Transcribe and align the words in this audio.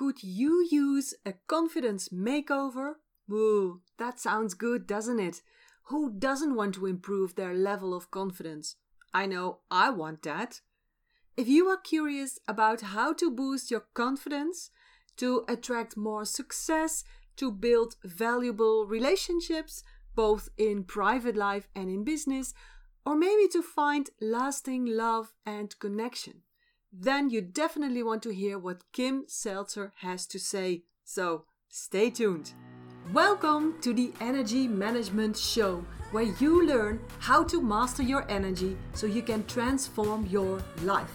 Could 0.00 0.22
you 0.22 0.66
use 0.70 1.12
a 1.26 1.34
confidence 1.46 2.08
makeover? 2.08 2.94
Woo, 3.28 3.82
that 3.98 4.18
sounds 4.18 4.54
good, 4.54 4.86
doesn't 4.86 5.20
it? 5.20 5.42
Who 5.88 6.10
doesn't 6.10 6.54
want 6.54 6.76
to 6.76 6.86
improve 6.86 7.34
their 7.34 7.52
level 7.52 7.92
of 7.92 8.10
confidence? 8.10 8.76
I 9.12 9.26
know 9.26 9.58
I 9.70 9.90
want 9.90 10.22
that. 10.22 10.62
If 11.36 11.48
you 11.48 11.66
are 11.68 11.76
curious 11.76 12.38
about 12.48 12.80
how 12.80 13.12
to 13.12 13.30
boost 13.30 13.70
your 13.70 13.88
confidence, 13.92 14.70
to 15.18 15.44
attract 15.48 15.98
more 15.98 16.24
success, 16.24 17.04
to 17.36 17.52
build 17.52 17.96
valuable 18.02 18.86
relationships, 18.86 19.82
both 20.14 20.48
in 20.56 20.84
private 20.84 21.36
life 21.36 21.68
and 21.76 21.90
in 21.90 22.04
business, 22.04 22.54
or 23.04 23.16
maybe 23.16 23.48
to 23.48 23.60
find 23.60 24.08
lasting 24.18 24.86
love 24.86 25.34
and 25.44 25.78
connection, 25.78 26.40
then 26.92 27.30
you 27.30 27.40
definitely 27.40 28.02
want 28.02 28.22
to 28.22 28.34
hear 28.34 28.58
what 28.58 28.82
Kim 28.92 29.24
Seltzer 29.28 29.92
has 29.98 30.26
to 30.26 30.38
say. 30.40 30.82
So 31.04 31.44
stay 31.68 32.10
tuned. 32.10 32.52
Welcome 33.12 33.80
to 33.82 33.92
the 33.94 34.12
Energy 34.20 34.66
Management 34.66 35.36
Show, 35.36 35.84
where 36.10 36.24
you 36.40 36.66
learn 36.66 37.00
how 37.20 37.44
to 37.44 37.62
master 37.62 38.02
your 38.02 38.28
energy 38.28 38.76
so 38.92 39.06
you 39.06 39.22
can 39.22 39.46
transform 39.46 40.26
your 40.26 40.62
life. 40.82 41.12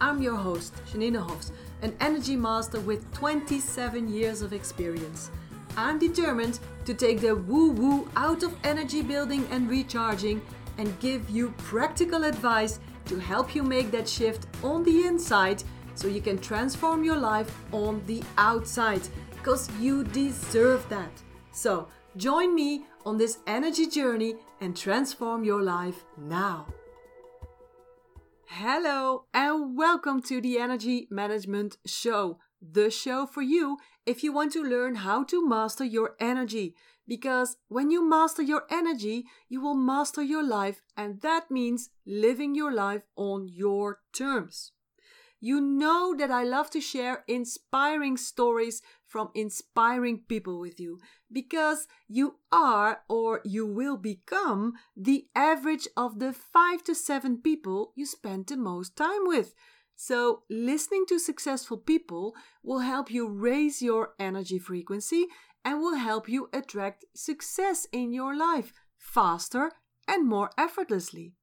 I'm 0.00 0.22
your 0.22 0.36
host, 0.36 0.74
Janine 0.90 1.22
Hofs, 1.22 1.52
an 1.82 1.94
energy 2.00 2.36
master 2.36 2.80
with 2.80 3.12
27 3.12 4.08
years 4.08 4.40
of 4.40 4.54
experience. 4.54 5.30
I'm 5.76 5.98
determined 5.98 6.58
to 6.86 6.94
take 6.94 7.20
the 7.20 7.36
woo 7.36 7.72
woo 7.72 8.08
out 8.16 8.42
of 8.42 8.56
energy 8.64 9.02
building 9.02 9.46
and 9.50 9.68
recharging 9.68 10.40
and 10.78 10.98
give 10.98 11.28
you 11.28 11.50
practical 11.58 12.24
advice 12.24 12.80
to 13.10 13.18
help 13.18 13.56
you 13.56 13.64
make 13.64 13.90
that 13.90 14.08
shift 14.08 14.46
on 14.62 14.84
the 14.84 15.04
inside 15.04 15.64
so 15.96 16.06
you 16.06 16.20
can 16.20 16.38
transform 16.38 17.02
your 17.02 17.16
life 17.16 17.52
on 17.72 18.00
the 18.06 18.22
outside 18.38 19.02
because 19.32 19.68
you 19.80 20.04
deserve 20.04 20.88
that. 20.88 21.10
So, 21.50 21.88
join 22.16 22.54
me 22.54 22.84
on 23.04 23.18
this 23.18 23.38
energy 23.48 23.88
journey 23.88 24.36
and 24.60 24.76
transform 24.76 25.42
your 25.42 25.60
life 25.60 26.04
now. 26.16 26.68
Hello, 28.46 29.24
and 29.34 29.76
welcome 29.76 30.22
to 30.22 30.40
the 30.40 30.60
Energy 30.60 31.08
Management 31.10 31.78
Show, 31.84 32.38
the 32.62 32.92
show 32.92 33.26
for 33.26 33.42
you 33.42 33.78
if 34.06 34.22
you 34.22 34.32
want 34.32 34.52
to 34.52 34.62
learn 34.62 34.94
how 34.94 35.24
to 35.24 35.44
master 35.48 35.84
your 35.84 36.14
energy 36.20 36.76
because 37.10 37.56
when 37.66 37.90
you 37.90 38.08
master 38.08 38.40
your 38.40 38.66
energy, 38.70 39.24
you 39.48 39.60
will 39.60 39.74
master 39.74 40.22
your 40.22 40.44
life, 40.44 40.80
and 40.96 41.20
that 41.22 41.50
means 41.50 41.90
living 42.06 42.54
your 42.54 42.72
life 42.72 43.02
on 43.16 43.48
your 43.48 43.98
terms. 44.12 44.70
You 45.40 45.60
know 45.60 46.14
that 46.16 46.30
I 46.30 46.44
love 46.44 46.70
to 46.70 46.80
share 46.80 47.24
inspiring 47.26 48.16
stories 48.16 48.80
from 49.08 49.30
inspiring 49.34 50.20
people 50.28 50.60
with 50.60 50.78
you 50.78 51.00
because 51.32 51.88
you 52.06 52.36
are 52.52 53.00
or 53.08 53.40
you 53.44 53.66
will 53.66 53.96
become 53.96 54.74
the 54.96 55.26
average 55.34 55.88
of 55.96 56.20
the 56.20 56.32
five 56.32 56.84
to 56.84 56.94
seven 56.94 57.38
people 57.38 57.92
you 57.96 58.06
spend 58.06 58.46
the 58.46 58.56
most 58.56 58.94
time 58.94 59.24
with. 59.24 59.52
So, 59.96 60.44
listening 60.48 61.04
to 61.08 61.18
successful 61.18 61.76
people 61.76 62.34
will 62.62 62.78
help 62.78 63.10
you 63.10 63.28
raise 63.28 63.82
your 63.82 64.14
energy 64.18 64.58
frequency 64.58 65.26
and 65.64 65.80
will 65.80 65.96
help 65.96 66.28
you 66.28 66.48
attract 66.52 67.04
success 67.14 67.86
in 67.92 68.12
your 68.12 68.36
life 68.36 68.72
faster 68.98 69.72
and 70.06 70.28
more 70.28 70.50
effortlessly. 70.56 71.34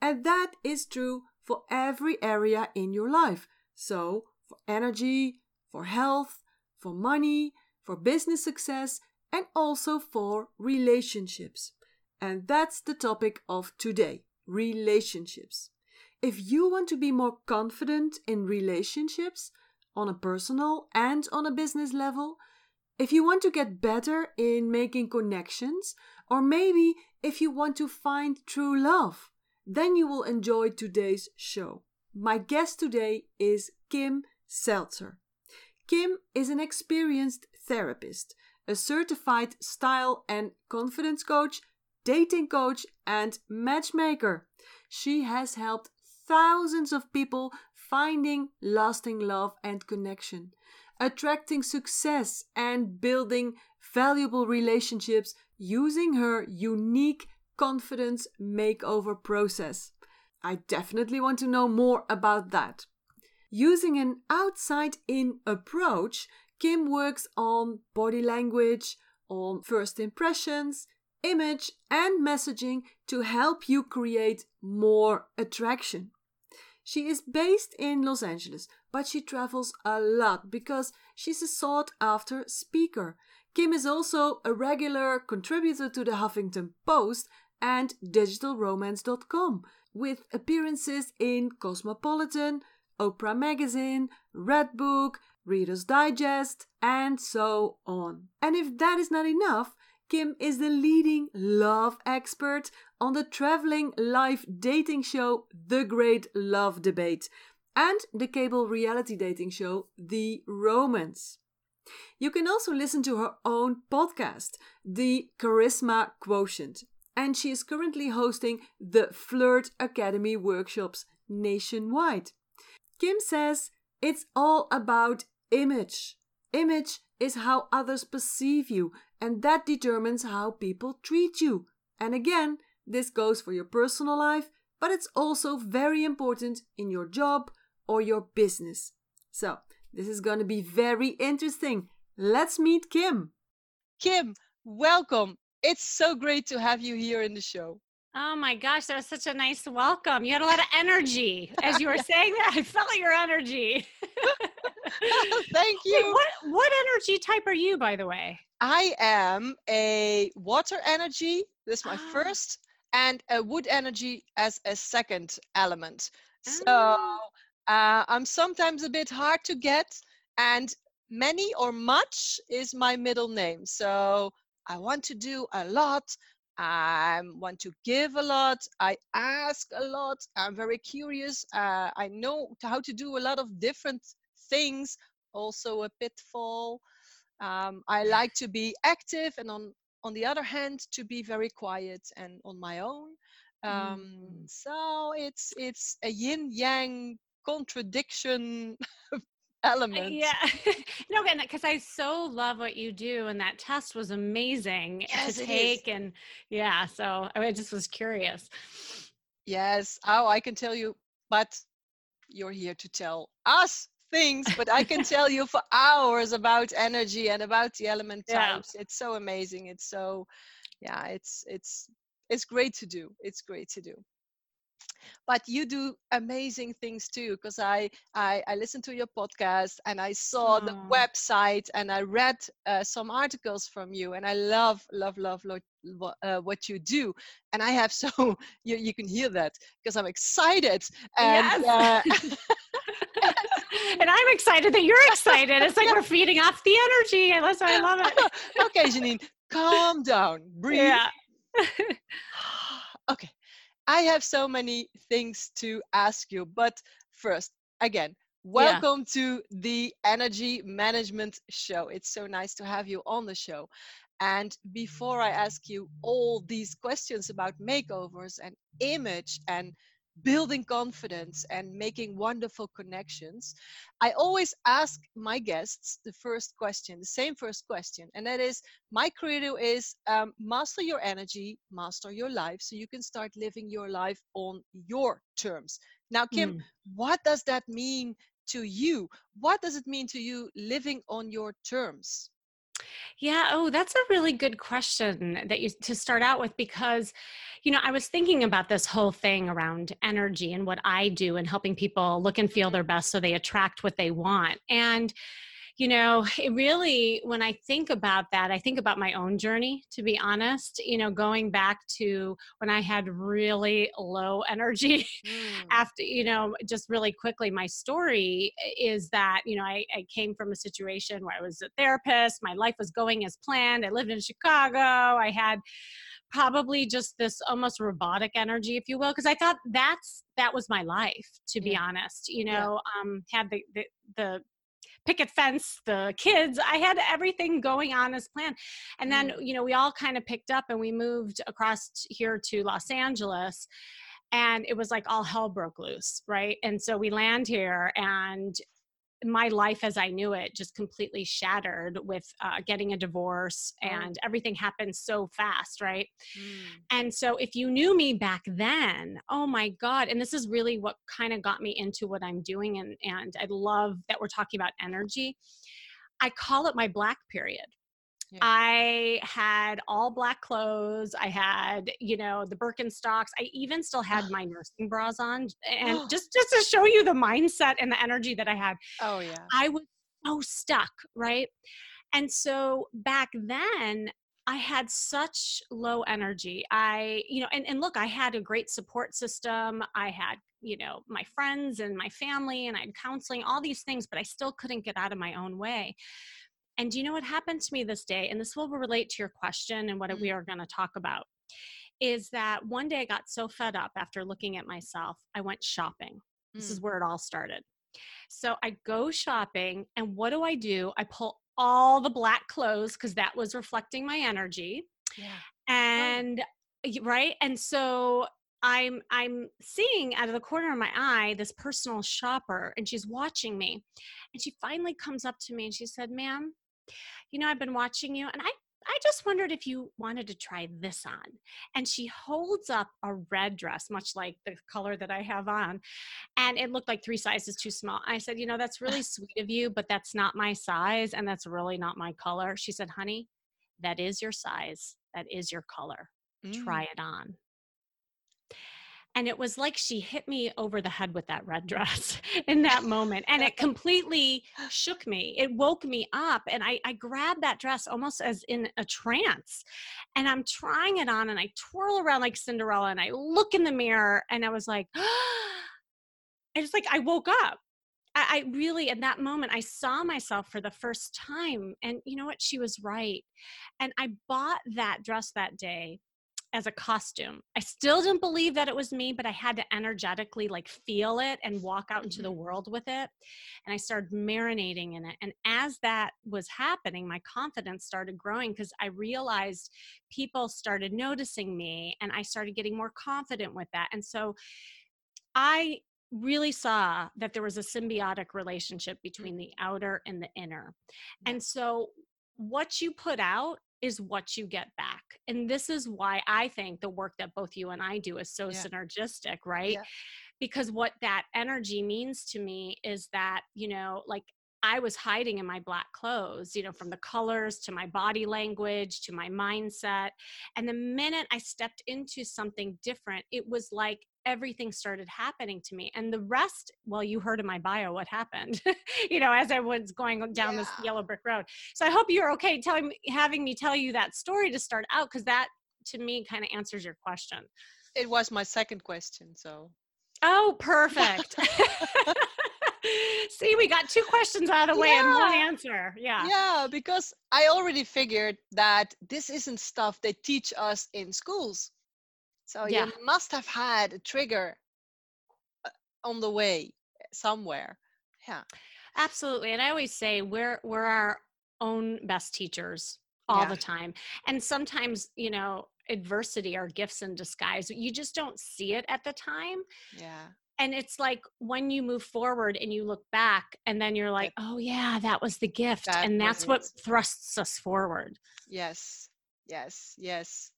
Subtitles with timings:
[0.00, 3.48] And that is true for every area in your life.
[3.74, 5.36] So, for energy,
[5.70, 6.42] for health,
[6.78, 9.00] for money, for business success,
[9.32, 11.72] and also for relationships.
[12.20, 15.70] And that's the topic of today relationships.
[16.22, 19.52] If you want to be more confident in relationships
[19.94, 22.38] on a personal and on a business level,
[22.98, 25.94] if you want to get better in making connections,
[26.28, 29.30] or maybe if you want to find true love,
[29.66, 31.82] then you will enjoy today's show.
[32.14, 35.18] My guest today is Kim Seltzer.
[35.86, 38.34] Kim is an experienced therapist,
[38.66, 41.60] a certified style and confidence coach,
[42.04, 44.48] dating coach, and matchmaker.
[44.88, 45.90] She has helped
[46.26, 50.52] thousands of people finding lasting love and connection
[51.00, 53.54] attracting success, and building
[53.94, 59.92] valuable relationships using her unique confidence makeover process.
[60.42, 62.86] I definitely want to know more about that.
[63.50, 66.28] Using an outside in approach,
[66.60, 68.96] Kim works on body language,
[69.28, 70.86] on first impressions,
[71.22, 76.10] image, and messaging to help you create more attraction.
[76.88, 81.90] She is based in Los Angeles, but she travels a lot because she's a sought
[82.00, 83.14] after speaker.
[83.52, 87.28] Kim is also a regular contributor to the Huffington Post
[87.60, 92.62] and digitalromance.com with appearances in Cosmopolitan,
[92.98, 98.28] Oprah Magazine, Redbook, Reader's Digest, and so on.
[98.40, 99.76] And if that is not enough,
[100.08, 106.80] Kim is the leading love expert on the traveling live dating show The Great Love
[106.80, 107.28] Debate
[107.76, 111.38] and the cable reality dating show The Romance.
[112.18, 118.08] You can also listen to her own podcast, The Charisma Quotient, and she is currently
[118.08, 122.32] hosting the Flirt Academy workshops nationwide.
[122.98, 126.16] Kim says it's all about image.
[126.54, 131.66] Image is how others perceive you, and that determines how people treat you.
[131.98, 137.06] And again, this goes for your personal life, but it's also very important in your
[137.06, 137.50] job
[137.86, 138.92] or your business.
[139.30, 139.58] So,
[139.92, 141.88] this is going to be very interesting.
[142.16, 143.32] Let's meet Kim.
[144.00, 144.34] Kim,
[144.64, 145.36] welcome.
[145.62, 147.80] It's so great to have you here in the show.
[148.14, 150.24] Oh my gosh, that was such a nice welcome.
[150.24, 152.52] You had a lot of energy as you were saying that.
[152.54, 153.86] I felt your energy.
[155.52, 155.94] Thank you.
[155.94, 158.40] Wait, what what energy type are you, by the way?
[158.60, 161.44] I am a water energy.
[161.66, 162.12] This is my oh.
[162.12, 162.58] first,
[162.92, 166.10] and a wood energy as a second element.
[166.42, 167.18] So oh.
[167.66, 169.86] uh, I'm sometimes a bit hard to get,
[170.38, 170.74] and
[171.10, 173.66] many or much is my middle name.
[173.66, 174.32] So
[174.66, 176.04] I want to do a lot.
[176.58, 178.58] I want to give a lot.
[178.80, 180.18] I ask a lot.
[180.36, 181.46] I'm very curious.
[181.54, 184.02] Uh, I know how to do a lot of different
[184.50, 184.98] things
[185.32, 186.80] also a pitfall.
[187.40, 189.72] Um, I like to be active, and on
[190.04, 193.10] on the other hand, to be very quiet and on my own.
[193.64, 194.48] Um, Mm.
[194.48, 198.76] So it's it's a yin yang contradiction
[199.64, 200.12] Uh, element.
[200.12, 200.32] Yeah.
[201.10, 205.36] no, and because I so love what you do, and that test was amazing Yes,
[205.36, 205.88] to take.
[205.88, 206.12] And
[206.50, 208.48] yeah, so I just was curious.
[209.46, 209.98] Yes.
[210.06, 210.96] Oh, I can tell you,
[211.30, 211.58] but
[212.28, 217.28] you're here to tell us things, but I can tell you for hours about energy
[217.30, 218.58] and about the element Yeah.
[218.58, 218.74] types.
[218.74, 219.66] It's so amazing.
[219.66, 220.26] It's so,
[220.80, 221.88] yeah, it's it's
[222.28, 223.14] it's great to do.
[223.20, 223.94] It's great to do.
[225.26, 230.00] But you do amazing things too, because I, I I listened to your podcast and
[230.00, 230.90] I saw the Oh.
[230.90, 235.58] website and I read uh, some articles from you, and I love love love lo-
[235.84, 237.14] wha- uh, what you do.
[237.52, 238.08] And I have so
[238.64, 239.52] you you can hear that
[239.82, 240.82] because I'm excited
[241.18, 241.52] and.
[241.52, 241.68] Yes.
[241.68, 242.02] Uh,
[244.00, 245.62] and I'm excited that you're excited.
[245.62, 248.32] It's like we're feeding off the energy, and that's why I love it.
[248.66, 249.20] okay, Janine,
[249.50, 250.80] calm down, breathe.
[250.80, 251.06] Yeah.
[253.10, 253.30] okay,
[253.86, 256.80] I have so many things to ask you, but
[257.12, 261.88] first, again, welcome to the Energy Management Show.
[261.88, 263.68] It's so nice to have you on the show.
[264.20, 269.72] And before I ask you all these questions about makeovers and image and
[270.22, 273.54] building confidence and making wonderful connections,
[274.00, 278.08] I always ask my guests the first question, the same first question.
[278.14, 282.86] And that is my credo is um, master your energy, master your life, so you
[282.88, 285.78] can start living your life on your terms.
[286.10, 286.64] Now, Kim, Mm.
[286.94, 288.14] what does that mean
[288.48, 289.08] to you?
[289.38, 292.30] What does it mean to you living on your terms?
[293.18, 293.48] Yeah.
[293.50, 297.12] Oh, that's a really good question that you to start out with because,
[297.62, 301.36] you know, I was thinking about this whole thing around energy and what I do
[301.36, 302.74] and helping people look and feel mm-hmm.
[302.74, 304.58] their best so they attract what they want.
[304.70, 305.12] And,
[305.78, 309.84] you know, it really, when I think about that, I think about my own journey,
[309.92, 315.70] to be honest, you know, going back to when I had really low energy Mm,
[315.70, 320.34] after you know just really quickly my story is that you know I, I came
[320.34, 323.90] from a situation where i was a therapist my life was going as planned i
[323.90, 325.60] lived in chicago i had
[326.30, 330.68] probably just this almost robotic energy if you will because i thought that's that was
[330.68, 331.80] my life to be Yeah.
[331.80, 332.66] honest you Yeah.
[332.66, 333.84] know um had the, the
[334.16, 334.40] the
[335.08, 338.54] picket fence the kids i had everything going on as planned
[338.98, 339.34] and then Mm.
[339.46, 342.90] you know we all kind of picked up and we moved across here to los
[342.90, 343.66] angeles
[344.32, 348.56] and it was like all hell broke loose right and so we land here and
[349.24, 353.88] my life as i knew it just completely shattered with uh, getting a divorce Oh.
[353.88, 356.08] and everything happened so fast right?
[356.38, 356.52] Mm,
[356.90, 360.78] and so if you knew me back then oh my god and this is really
[360.78, 364.28] what kind of got me into what i'm doing and and i love that we're
[364.28, 365.36] talking about energy.
[366.20, 367.66] I call it my black period
[368.30, 368.40] Yeah.
[368.42, 371.14] I had all black clothes.
[371.18, 373.28] I had, you know, the Birkenstocks.
[373.38, 374.30] I even still had oh.
[374.30, 378.34] my nursing bras on, and just just to show you the mindset and the energy
[378.34, 378.76] that I had.
[379.00, 379.34] Oh, yeah.
[379.52, 379.82] I was
[380.24, 381.48] so stuck, right?
[382.12, 384.10] And so back then,
[384.46, 386.64] I had such low energy.
[386.70, 389.82] I, you know, and, and look, I had a great support system.
[389.94, 393.82] I had, you know, my friends and my family, and I had counseling, all these
[393.82, 395.96] things, but I still couldn't get out of my own way.
[396.78, 398.28] And do you know what happened to me this day?
[398.28, 400.34] And this will relate to your question and what we Mm.
[400.34, 401.26] are going to talk about.
[402.00, 405.62] Is that one day I got so fed up after looking at myself, I went
[405.64, 406.20] shopping.
[406.54, 406.82] This is Mm.
[406.82, 407.64] where it all started.
[408.28, 410.92] So I go shopping, and what do I do?
[410.96, 414.86] I pull all the black clothes because that was reflecting my energy.
[415.16, 415.40] Yeah.
[415.66, 416.44] And
[416.84, 418.28] y- right, and so
[418.62, 423.06] I'm I'm seeing out of the corner of my eye this personal shopper, and she's
[423.06, 423.84] watching me,
[424.32, 426.54] and she finally comes up to me and she said, "Ma'am,
[427.30, 428.50] you know I've been watching you, and I."
[428.90, 431.22] I just wondered if you wanted to try this on.
[431.74, 435.82] And she holds up a red dress, much like the color that I have on
[436.38, 438.00] and it looked like three sizes too small.
[438.06, 441.28] I said, you know, that's really sweet of you, but that's not my size and
[441.28, 442.56] that's really not my color.
[442.56, 443.28] She said, honey,
[443.80, 444.96] that is your size.
[445.14, 446.08] That is your color.
[446.52, 446.92] Try Mm.
[446.92, 447.34] it on.
[449.18, 452.62] And it was like she hit me over the head with that red dress in
[452.62, 453.24] that moment.
[453.26, 455.34] And it completely shook me.
[455.36, 456.42] It woke me up.
[456.46, 459.64] And I, I grabbed that dress almost as in a trance.
[460.14, 463.64] And I'm trying it on and I twirl around like Cinderella and I look in
[463.64, 467.58] the mirror and I was like, I just like, I woke up.
[468.14, 471.74] I, I really, in that moment, I saw myself for the first time.
[471.82, 472.40] And you know what?
[472.40, 473.24] She was right.
[473.80, 475.98] And I bought that dress that day
[476.58, 477.40] as a costume.
[477.56, 481.20] I still didn't believe that it was me, but I had to energetically like feel
[481.20, 482.36] it and walk out into the Mhm.
[482.36, 483.10] world with it.
[483.64, 485.16] And I started marinating in it.
[485.22, 489.72] And as that was happening, my confidence started growing because I realized
[490.10, 493.88] people started noticing me and I started getting more confident with that.
[493.92, 494.34] And so
[495.36, 500.74] I really saw that there was a symbiotic relationship between the outer and the inner.
[501.24, 501.90] And so
[502.36, 505.02] what you put out is what you get back.
[505.28, 508.30] And this is why I think the work that both you and I do is
[508.30, 508.64] so Yeah.
[508.66, 509.74] synergistic, right?
[509.74, 509.84] Yeah.
[510.40, 514.24] Because what that energy means to me is that, you know, like
[514.62, 518.26] I was hiding in my black clothes, you know, from the colors to my body
[518.26, 520.10] language to my mindset.
[520.56, 525.74] And the minute I stepped into something different, it was like everything started happening to
[525.74, 525.90] me.
[525.94, 528.60] And the rest, well, you heard in my bio what happened,
[529.10, 531.46] you know, as I was going down this yellow brick road.
[531.74, 535.08] So I hope you're okay telling having me tell you that story to start out,
[535.10, 535.48] because that
[535.86, 537.38] to me kind of answers your question.
[537.96, 539.28] It was my second question.
[539.34, 539.70] So
[540.22, 541.36] Oh, perfect.
[543.30, 545.94] See, we got two questions out of the way and one answer.
[545.98, 546.26] Yeah.
[546.28, 551.70] yeah, because I already figured that this isn't stuff they teach us in schools.
[552.48, 552.86] So Yeah.
[552.86, 554.56] you must have had a trigger
[555.64, 555.70] uh,
[556.02, 556.72] on the way
[557.12, 557.78] somewhere.
[558.26, 558.42] Yeah.
[558.96, 559.52] Absolutely.
[559.52, 561.18] And I always say we're we're our
[561.60, 563.48] own best teachers all Yeah.
[563.48, 563.92] the time.
[564.26, 567.68] And sometimes, you know, adversity are gifts in disguise.
[567.70, 569.58] You just don't see it at the time.
[569.92, 570.28] Yeah.
[570.58, 574.32] And it's like when you move forward and you look back and then you're like,
[574.38, 576.70] "Oh yeah, that was the gift." That and that's what it.
[576.82, 578.18] thrusts us forward.
[578.48, 579.08] Yes.
[579.46, 579.94] Yes.
[579.98, 580.50] Yes.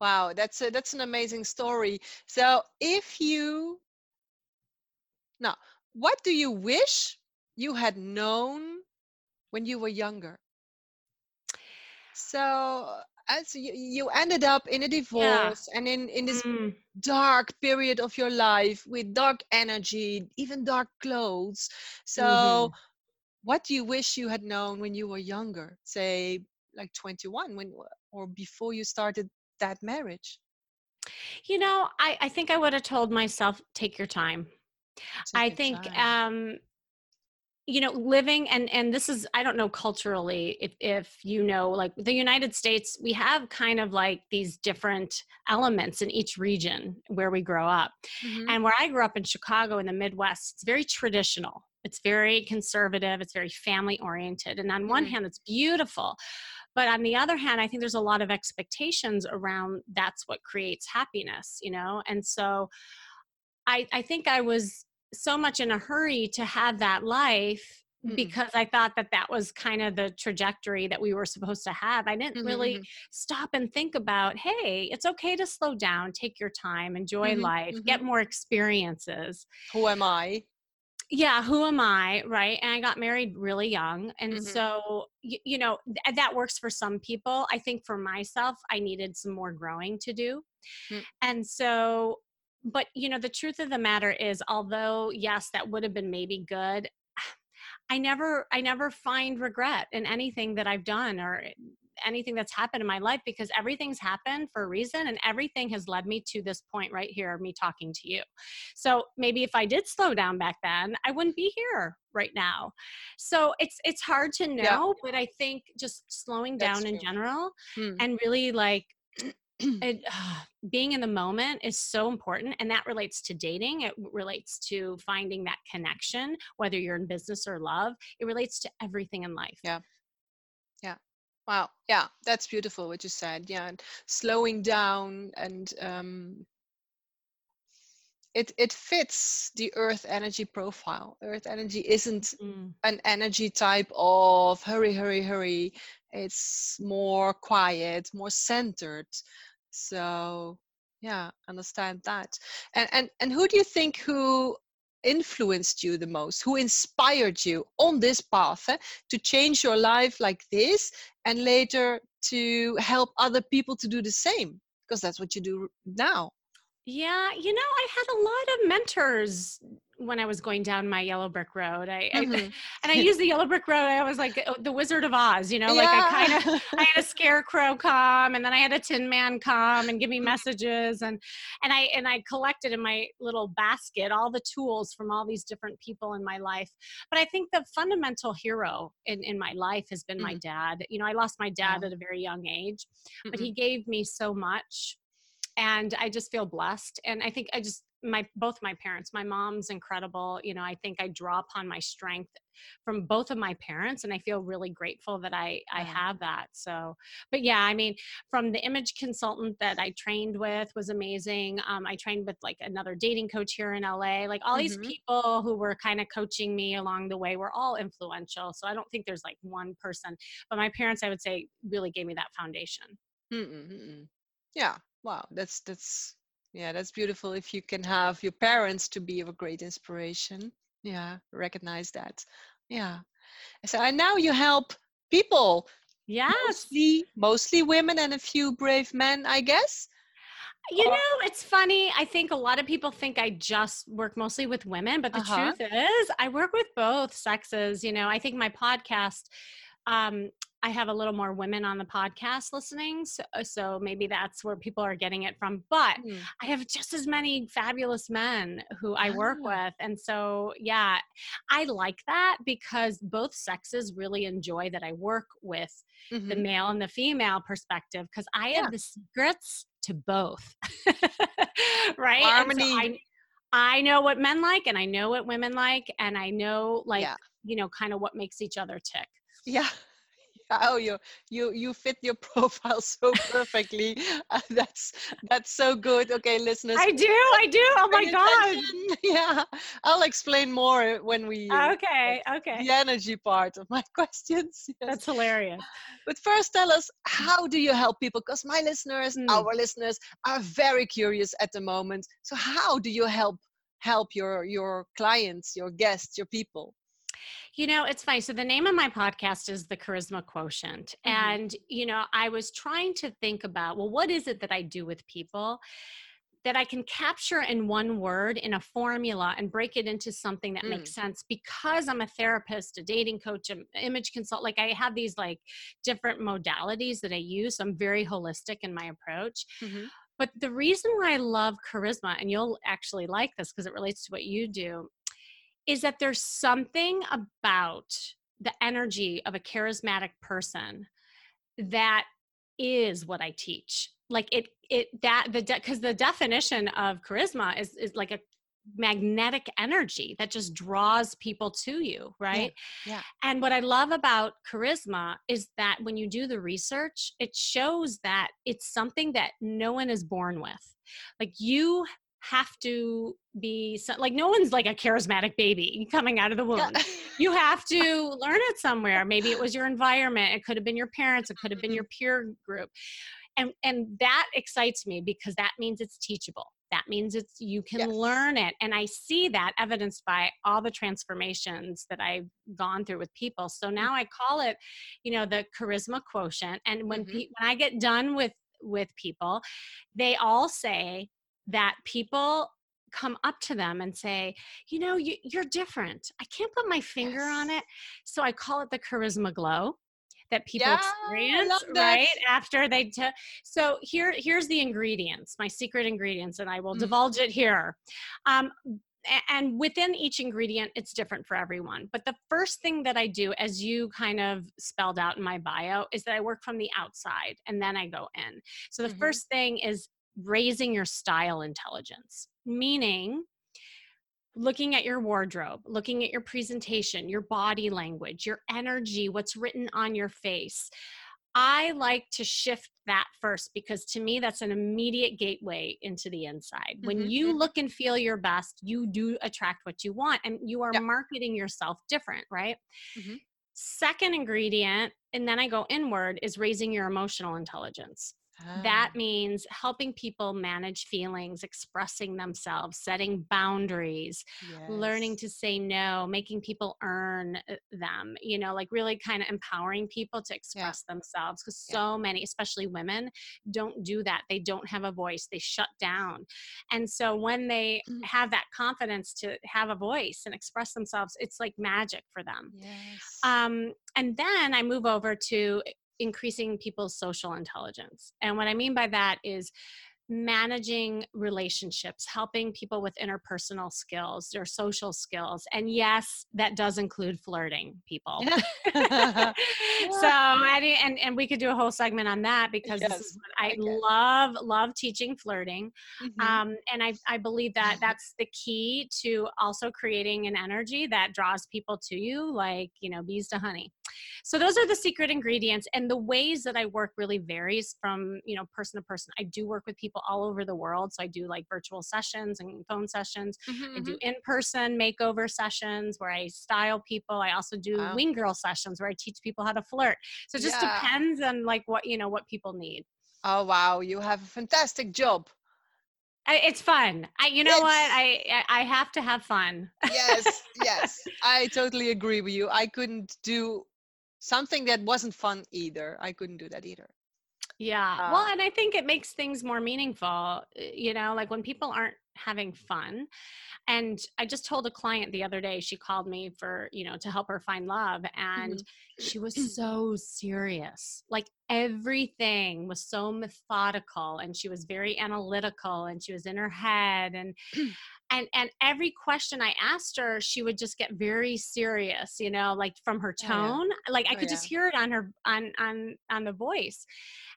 [0.00, 2.00] Wow, that's a, that's an amazing story.
[2.26, 3.80] So if you
[5.40, 5.56] now,
[5.92, 7.18] what do you wish
[7.56, 8.80] you had known
[9.50, 10.40] when you were younger?
[12.12, 16.74] So as you, you ended up in a divorce and in in this Mm.
[16.98, 21.68] dark period of your life with dark energy, even dark clothes.
[22.04, 22.74] So Mhm.
[23.42, 26.40] what do you wish you had known when you were younger say
[26.76, 27.72] like 21 when
[28.12, 29.30] or before you started
[29.60, 30.40] that marriage
[31.46, 34.46] You know, I, I think I would have told myself, take your time.
[35.24, 35.94] Take I your think time.
[35.98, 36.58] um
[37.66, 41.70] you know living and and this is i don't know culturally if if you know
[41.70, 46.96] like the united states we have kind of like these different elements in each region
[47.08, 48.46] where we grow up Mhm.
[48.48, 52.44] and where i grew up in chicago in the midwest it's very traditional it's very
[52.44, 55.06] conservative it's very family oriented and on one Mhm.
[55.06, 56.16] hand it's beautiful
[56.74, 60.42] but on the other hand i think there's a lot of expectations around that's what
[60.42, 62.68] creates happiness you know and so
[63.66, 68.16] i i think i was so much in a hurry to have that life Mm.
[68.16, 71.72] because I thought that that was kind of the trajectory that we were supposed to
[71.74, 72.08] have.
[72.08, 72.86] I didn't Mhm, really mhm.
[73.10, 77.42] stop and think about, hey, it's okay to slow down, take your time, enjoy Mhm,
[77.42, 79.46] life, get more experiences.
[79.72, 80.42] who am i
[81.12, 82.22] Yeah, who am I?
[82.24, 82.58] Right.
[82.62, 84.12] And I got married really young.
[84.20, 84.42] And Mhm.
[84.42, 87.46] so, you, you know, th- that works for some people.
[87.50, 90.44] I think for myself, I needed some more growing to do.
[90.90, 91.06] Mm.
[91.22, 92.20] And so,
[92.64, 96.10] but you know, the truth of the matter is, although, yes, that would have been
[96.10, 96.90] maybe good.
[97.90, 101.44] I never, I never find regret in anything that I've done or
[102.06, 105.88] anything that's happened in my life because everything's happened for a reason and everything has
[105.88, 108.22] led me to this point right here, me talking to you.
[108.74, 112.72] So maybe if I did slow down back then, I wouldn't be here right now.
[113.18, 114.92] So it's it's hard to know, Yeah.
[115.02, 117.94] but I think just slowing That's down in general Hmm.
[118.00, 118.86] and really like
[119.60, 120.00] it,
[120.70, 124.96] being in the moment is so important and that relates to dating it relates to
[125.04, 129.58] finding that connection whether you're in business or love it relates to everything in life
[129.62, 129.80] Yeah.
[131.50, 131.70] Wow.
[131.88, 136.46] Yeah that's beautiful what you said yeah and slowing down and um
[138.34, 141.16] it it fits the earth energy profile.
[141.22, 142.74] Earth energy isn't Mm.
[142.84, 145.72] an energy type of hurry hurry hurry.
[146.12, 149.08] It's more quiet more centered.
[149.70, 150.58] So
[151.00, 152.38] yeah understand that.
[152.74, 154.56] And and, and who do you think who
[155.02, 156.42] influenced you the most?
[156.44, 158.78] Who inspired you on this path eh,
[159.10, 160.92] to change your life like this
[161.24, 165.68] and later to help other people to do the same because that's what you do
[165.86, 166.30] now.
[166.86, 169.60] Yeah, you know, I had a lot of mentors
[170.00, 171.88] when I was going down my yellow brick road.
[171.90, 172.52] I, I Mhm.
[172.82, 173.76] and I used the yellow brick road.
[173.84, 176.86] I was like uh, the Wizard of Oz, you know, like I kind of I
[176.94, 180.18] had a scarecrow come and then I had a tin man come and give me
[180.18, 181.22] messages and
[181.62, 185.44] and I and I collected in my little basket all the tools from all these
[185.44, 186.70] different people in my life.
[187.10, 190.78] But I think the fundamental hero in, in my life has been my dad.
[190.88, 191.88] You know, I lost my dad Yeah.
[191.88, 192.86] at a very young age,
[193.24, 193.44] but Mhm.
[193.44, 194.96] he gave me so much
[195.56, 197.00] and I just feel blessed.
[197.04, 200.74] And I think I just my both my parents my mom's incredible you know i
[200.82, 202.30] think i draw upon my strength
[202.84, 206.46] from both of my parents and i feel really grateful that i i have that
[206.52, 206.96] so
[207.30, 207.94] but yeah i mean
[208.30, 212.56] from the image consultant that i trained with was amazing um, i trained with like
[212.60, 214.62] another dating coach here in la like all mm-hmm.
[214.62, 218.66] these people who were kind of coaching me along the way were all influential so
[218.66, 220.16] i don't think there's like one person
[220.48, 222.86] but my parents i would say really gave me that foundation
[223.32, 224.06] Mm-mm-mm.
[224.54, 226.16] yeah wow that's that's
[226.52, 230.52] yeah that's beautiful if you can have your parents to be of a great inspiration.
[230.82, 232.24] Yeah recognize that.
[232.68, 232.98] Yeah.
[233.66, 234.72] So and now you help
[235.10, 235.68] people
[236.06, 236.34] yes.
[236.46, 239.88] mostly, mostly women and a few brave men i guess?
[240.70, 244.46] You know it's funny i think a lot of people think i just work mostly
[244.46, 245.54] with women but the uh-huh.
[245.56, 249.22] truth is i work with both sexes you know i think my podcast
[249.86, 250.30] um,
[250.62, 253.06] I have a little more women on the podcast listening.
[253.06, 255.62] So, uh, so maybe that's where people are getting it from.
[255.70, 256.18] But mm.
[256.42, 259.48] I have just as many fabulous men who I work ah.
[259.48, 259.74] with.
[259.80, 260.98] And so, yeah,
[261.50, 265.72] I like that because both sexes really enjoy that I work with
[266.12, 266.28] mm-hmm.
[266.28, 268.62] the male and the female perspective because I yeah.
[268.62, 270.56] have the secrets to both.
[271.96, 272.22] right?
[272.22, 272.70] Harmony.
[272.70, 272.98] So I,
[273.52, 275.86] I know what men like and I know what women like.
[275.98, 277.16] And I know, like, yeah.
[277.44, 279.08] you know, kind of what makes each other tick.
[279.46, 279.68] Yeah
[280.50, 280.96] oh you
[281.30, 283.96] you you fit your profile so perfectly.
[284.30, 284.92] Uh, that's
[285.28, 286.10] that's so good.
[286.10, 287.06] Okay listeners i do
[287.42, 287.66] i do.
[287.78, 288.96] Oh my god.
[289.02, 289.44] yeah
[289.84, 292.66] i'll explain more when we okay okay.
[292.66, 294.76] the energy part of my questions yes.
[294.80, 295.60] that's hilarious.
[296.06, 298.20] But first tell us how do you help people?
[298.20, 299.28] Because my listeners mm.
[299.28, 302.06] our listeners are very curious at the moment.
[302.22, 303.36] So how do you help
[303.80, 306.74] help your your clients your guests your people
[307.54, 308.20] you know, it's funny.
[308.20, 310.94] So the name of my podcast is The Charisma Quotient.
[311.06, 311.30] Mm-hmm.
[311.30, 314.62] And, you know, I was trying to think about, well, what is it that I
[314.62, 315.60] do with people?
[316.44, 320.54] that I can capture in one word in a formula and break it into something
[320.54, 320.70] that mm.
[320.70, 324.42] makes sense because I'm a therapist, a dating coach, an image consult.
[324.42, 325.38] Like I have these like
[325.84, 327.56] different modalities that I use.
[327.56, 329.44] So I'm very holistic in my approach.
[329.62, 329.84] Mm-hmm.
[330.18, 334.04] But the reason why I love charisma, and you'll actually like this because it relates
[334.04, 334.88] to what you do,
[335.66, 337.94] is that there's something about
[338.40, 340.86] the energy of a charismatic person
[341.58, 342.04] that
[342.58, 343.90] is what I teach.
[344.08, 348.18] Like it, it that the because de- the definition of charisma is is like a
[348.76, 352.52] magnetic energy that just draws people to you, right?
[352.86, 352.94] Yeah.
[352.94, 353.00] yeah.
[353.22, 357.98] And what I love about charisma is that when you do the research, it shows
[358.04, 360.76] that it's something that no one is born with.
[361.18, 361.86] Like you
[362.22, 366.44] have to be so, like no one's like a charismatic baby coming out of the
[366.44, 366.72] womb.
[367.18, 369.04] you have to learn it somewhere.
[369.04, 371.72] Maybe it was your environment, it could have been your parents, it could have been
[371.72, 372.70] your peer group.
[373.36, 376.46] And and that excites me because that means it's teachable.
[376.70, 377.88] That means it's you can yes.
[377.88, 378.54] learn it.
[378.60, 383.48] And I see that evidenced by all the transformations that I've gone through with people.
[383.48, 383.74] So mm.
[383.74, 384.56] now I call it,
[385.02, 386.60] you know, the charisma quotient.
[386.66, 387.18] And when mm-hmm.
[387.18, 389.40] pe- when I get done with with people,
[389.94, 391.08] they all say,
[391.48, 392.48] that people
[392.92, 394.34] come up to them and say,
[394.68, 396.10] you know, you, are different.
[396.20, 397.36] I can't put my finger yes.
[397.36, 397.64] on it.
[398.04, 399.76] So I call it the charisma glow
[400.30, 405.86] that people yeah, experience right after they took so here here's the ingredients my secret
[405.86, 406.78] ingredients and i will mm.
[406.78, 407.76] divulge it here
[408.26, 408.50] um,
[409.28, 413.32] and within each ingredient it's different for everyone but the first thing that i do
[413.38, 416.70] as you kind of spelled out in my bio is that i work from the
[416.78, 418.98] outside and then i go in so the mm-hmm.
[418.98, 419.88] first thing is
[420.24, 423.24] raising your style intelligence, meaning
[424.36, 429.68] looking at your wardrobe, looking at your presentation, your body language, your energy, what's written
[429.72, 430.70] on your face.
[431.34, 436.24] I like to shift that first because to me, that's an immediate gateway into the
[436.24, 436.78] inside.
[436.82, 437.08] When mm-hmm.
[437.08, 437.38] you mm-hmm.
[437.38, 440.82] look and feel your best, you do attract what you want and you are yep.
[440.82, 442.56] marketing yourself different, right?
[442.98, 443.14] Mm-hmm.
[443.54, 448.14] Second ingredient, and then I go inward, is raising your emotional intelligence.
[448.62, 448.96] That ah.
[448.96, 454.60] means helping people manage feelings, expressing themselves, setting boundaries, yes.
[454.68, 459.28] learning to say no, making people earn uh, them, you know, like really kind of
[459.28, 460.94] empowering people to express yeah.
[460.94, 461.42] themselves.
[461.42, 461.76] Because yeah.
[461.76, 463.10] so many, especially women,
[463.50, 464.22] don't do that.
[464.28, 466.26] They don't have a voice, they shut down.
[466.72, 468.02] And so when they mm.
[468.04, 472.52] have that confidence to have a voice and express themselves, it's like magic for them.
[472.54, 473.18] Yes.
[473.24, 475.62] Um, and then I move over to
[476.00, 478.12] increasing people's social intelligence.
[478.22, 479.52] And what I mean by that is
[480.10, 485.44] managing relationships, helping people with interpersonal skills, their social skills.
[485.52, 488.24] And yes, that does include flirting people.
[488.26, 488.40] Yeah.
[490.00, 492.90] so, and, and, and we could do a whole segment on that because yes.
[492.90, 493.58] this is what I okay.
[493.60, 495.70] love, love teaching flirting.
[496.02, 496.20] Mm-hmm.
[496.20, 501.14] Um, and I, I believe that that's the key to also creating an energy that
[501.14, 503.70] draws people to you, like, you know, bees to honey.
[504.24, 505.66] So those are the secret ingredients.
[505.74, 509.12] And the ways that I work really varies from, you know, person to person.
[509.18, 510.92] I do work with people all over the world.
[510.92, 513.38] So I do like virtual sessions and phone sessions.
[513.48, 514.08] Mm-hmm, I do mm-hmm.
[514.08, 517.20] in-person makeover sessions where I style people.
[517.20, 517.94] I also do wow.
[517.94, 519.96] wing girl sessions where I teach people how to flirt.
[520.28, 520.80] So it just yeah.
[520.80, 522.84] depends on like what, you know, what people need.
[523.22, 525.28] Oh wow, you have a fantastic job.
[526.28, 527.08] It's fun.
[527.18, 527.90] I, you know what?
[527.92, 529.70] I I have to have fun.
[529.90, 531.00] yes, yes.
[531.22, 532.48] I totally agree with you.
[532.50, 533.64] I couldn't do
[534.20, 535.96] something that wasn't fun either.
[536.00, 536.88] I couldn't do that either.
[537.58, 537.98] Yeah.
[538.00, 540.44] Uh, well, and I think it makes things more meaningful.
[540.56, 543.06] Eh, you know, like when people aren't having fun.
[543.68, 546.96] And I just told a client the other day, she called me for, you know,
[547.00, 548.02] to help her find love.
[548.16, 549.04] And mm-hmm.
[549.04, 551.04] she was so serious.
[551.10, 556.50] Like everything was so methodical and she was very analytical and she was in her
[556.50, 557.14] head.
[557.14, 557.34] And
[558.10, 562.54] and and every question i asked her she would just get very serious you know
[562.54, 563.92] like from her tone oh, yeah.
[563.92, 564.34] like i oh, could yeah.
[564.34, 566.86] just hear it on her on on on the voice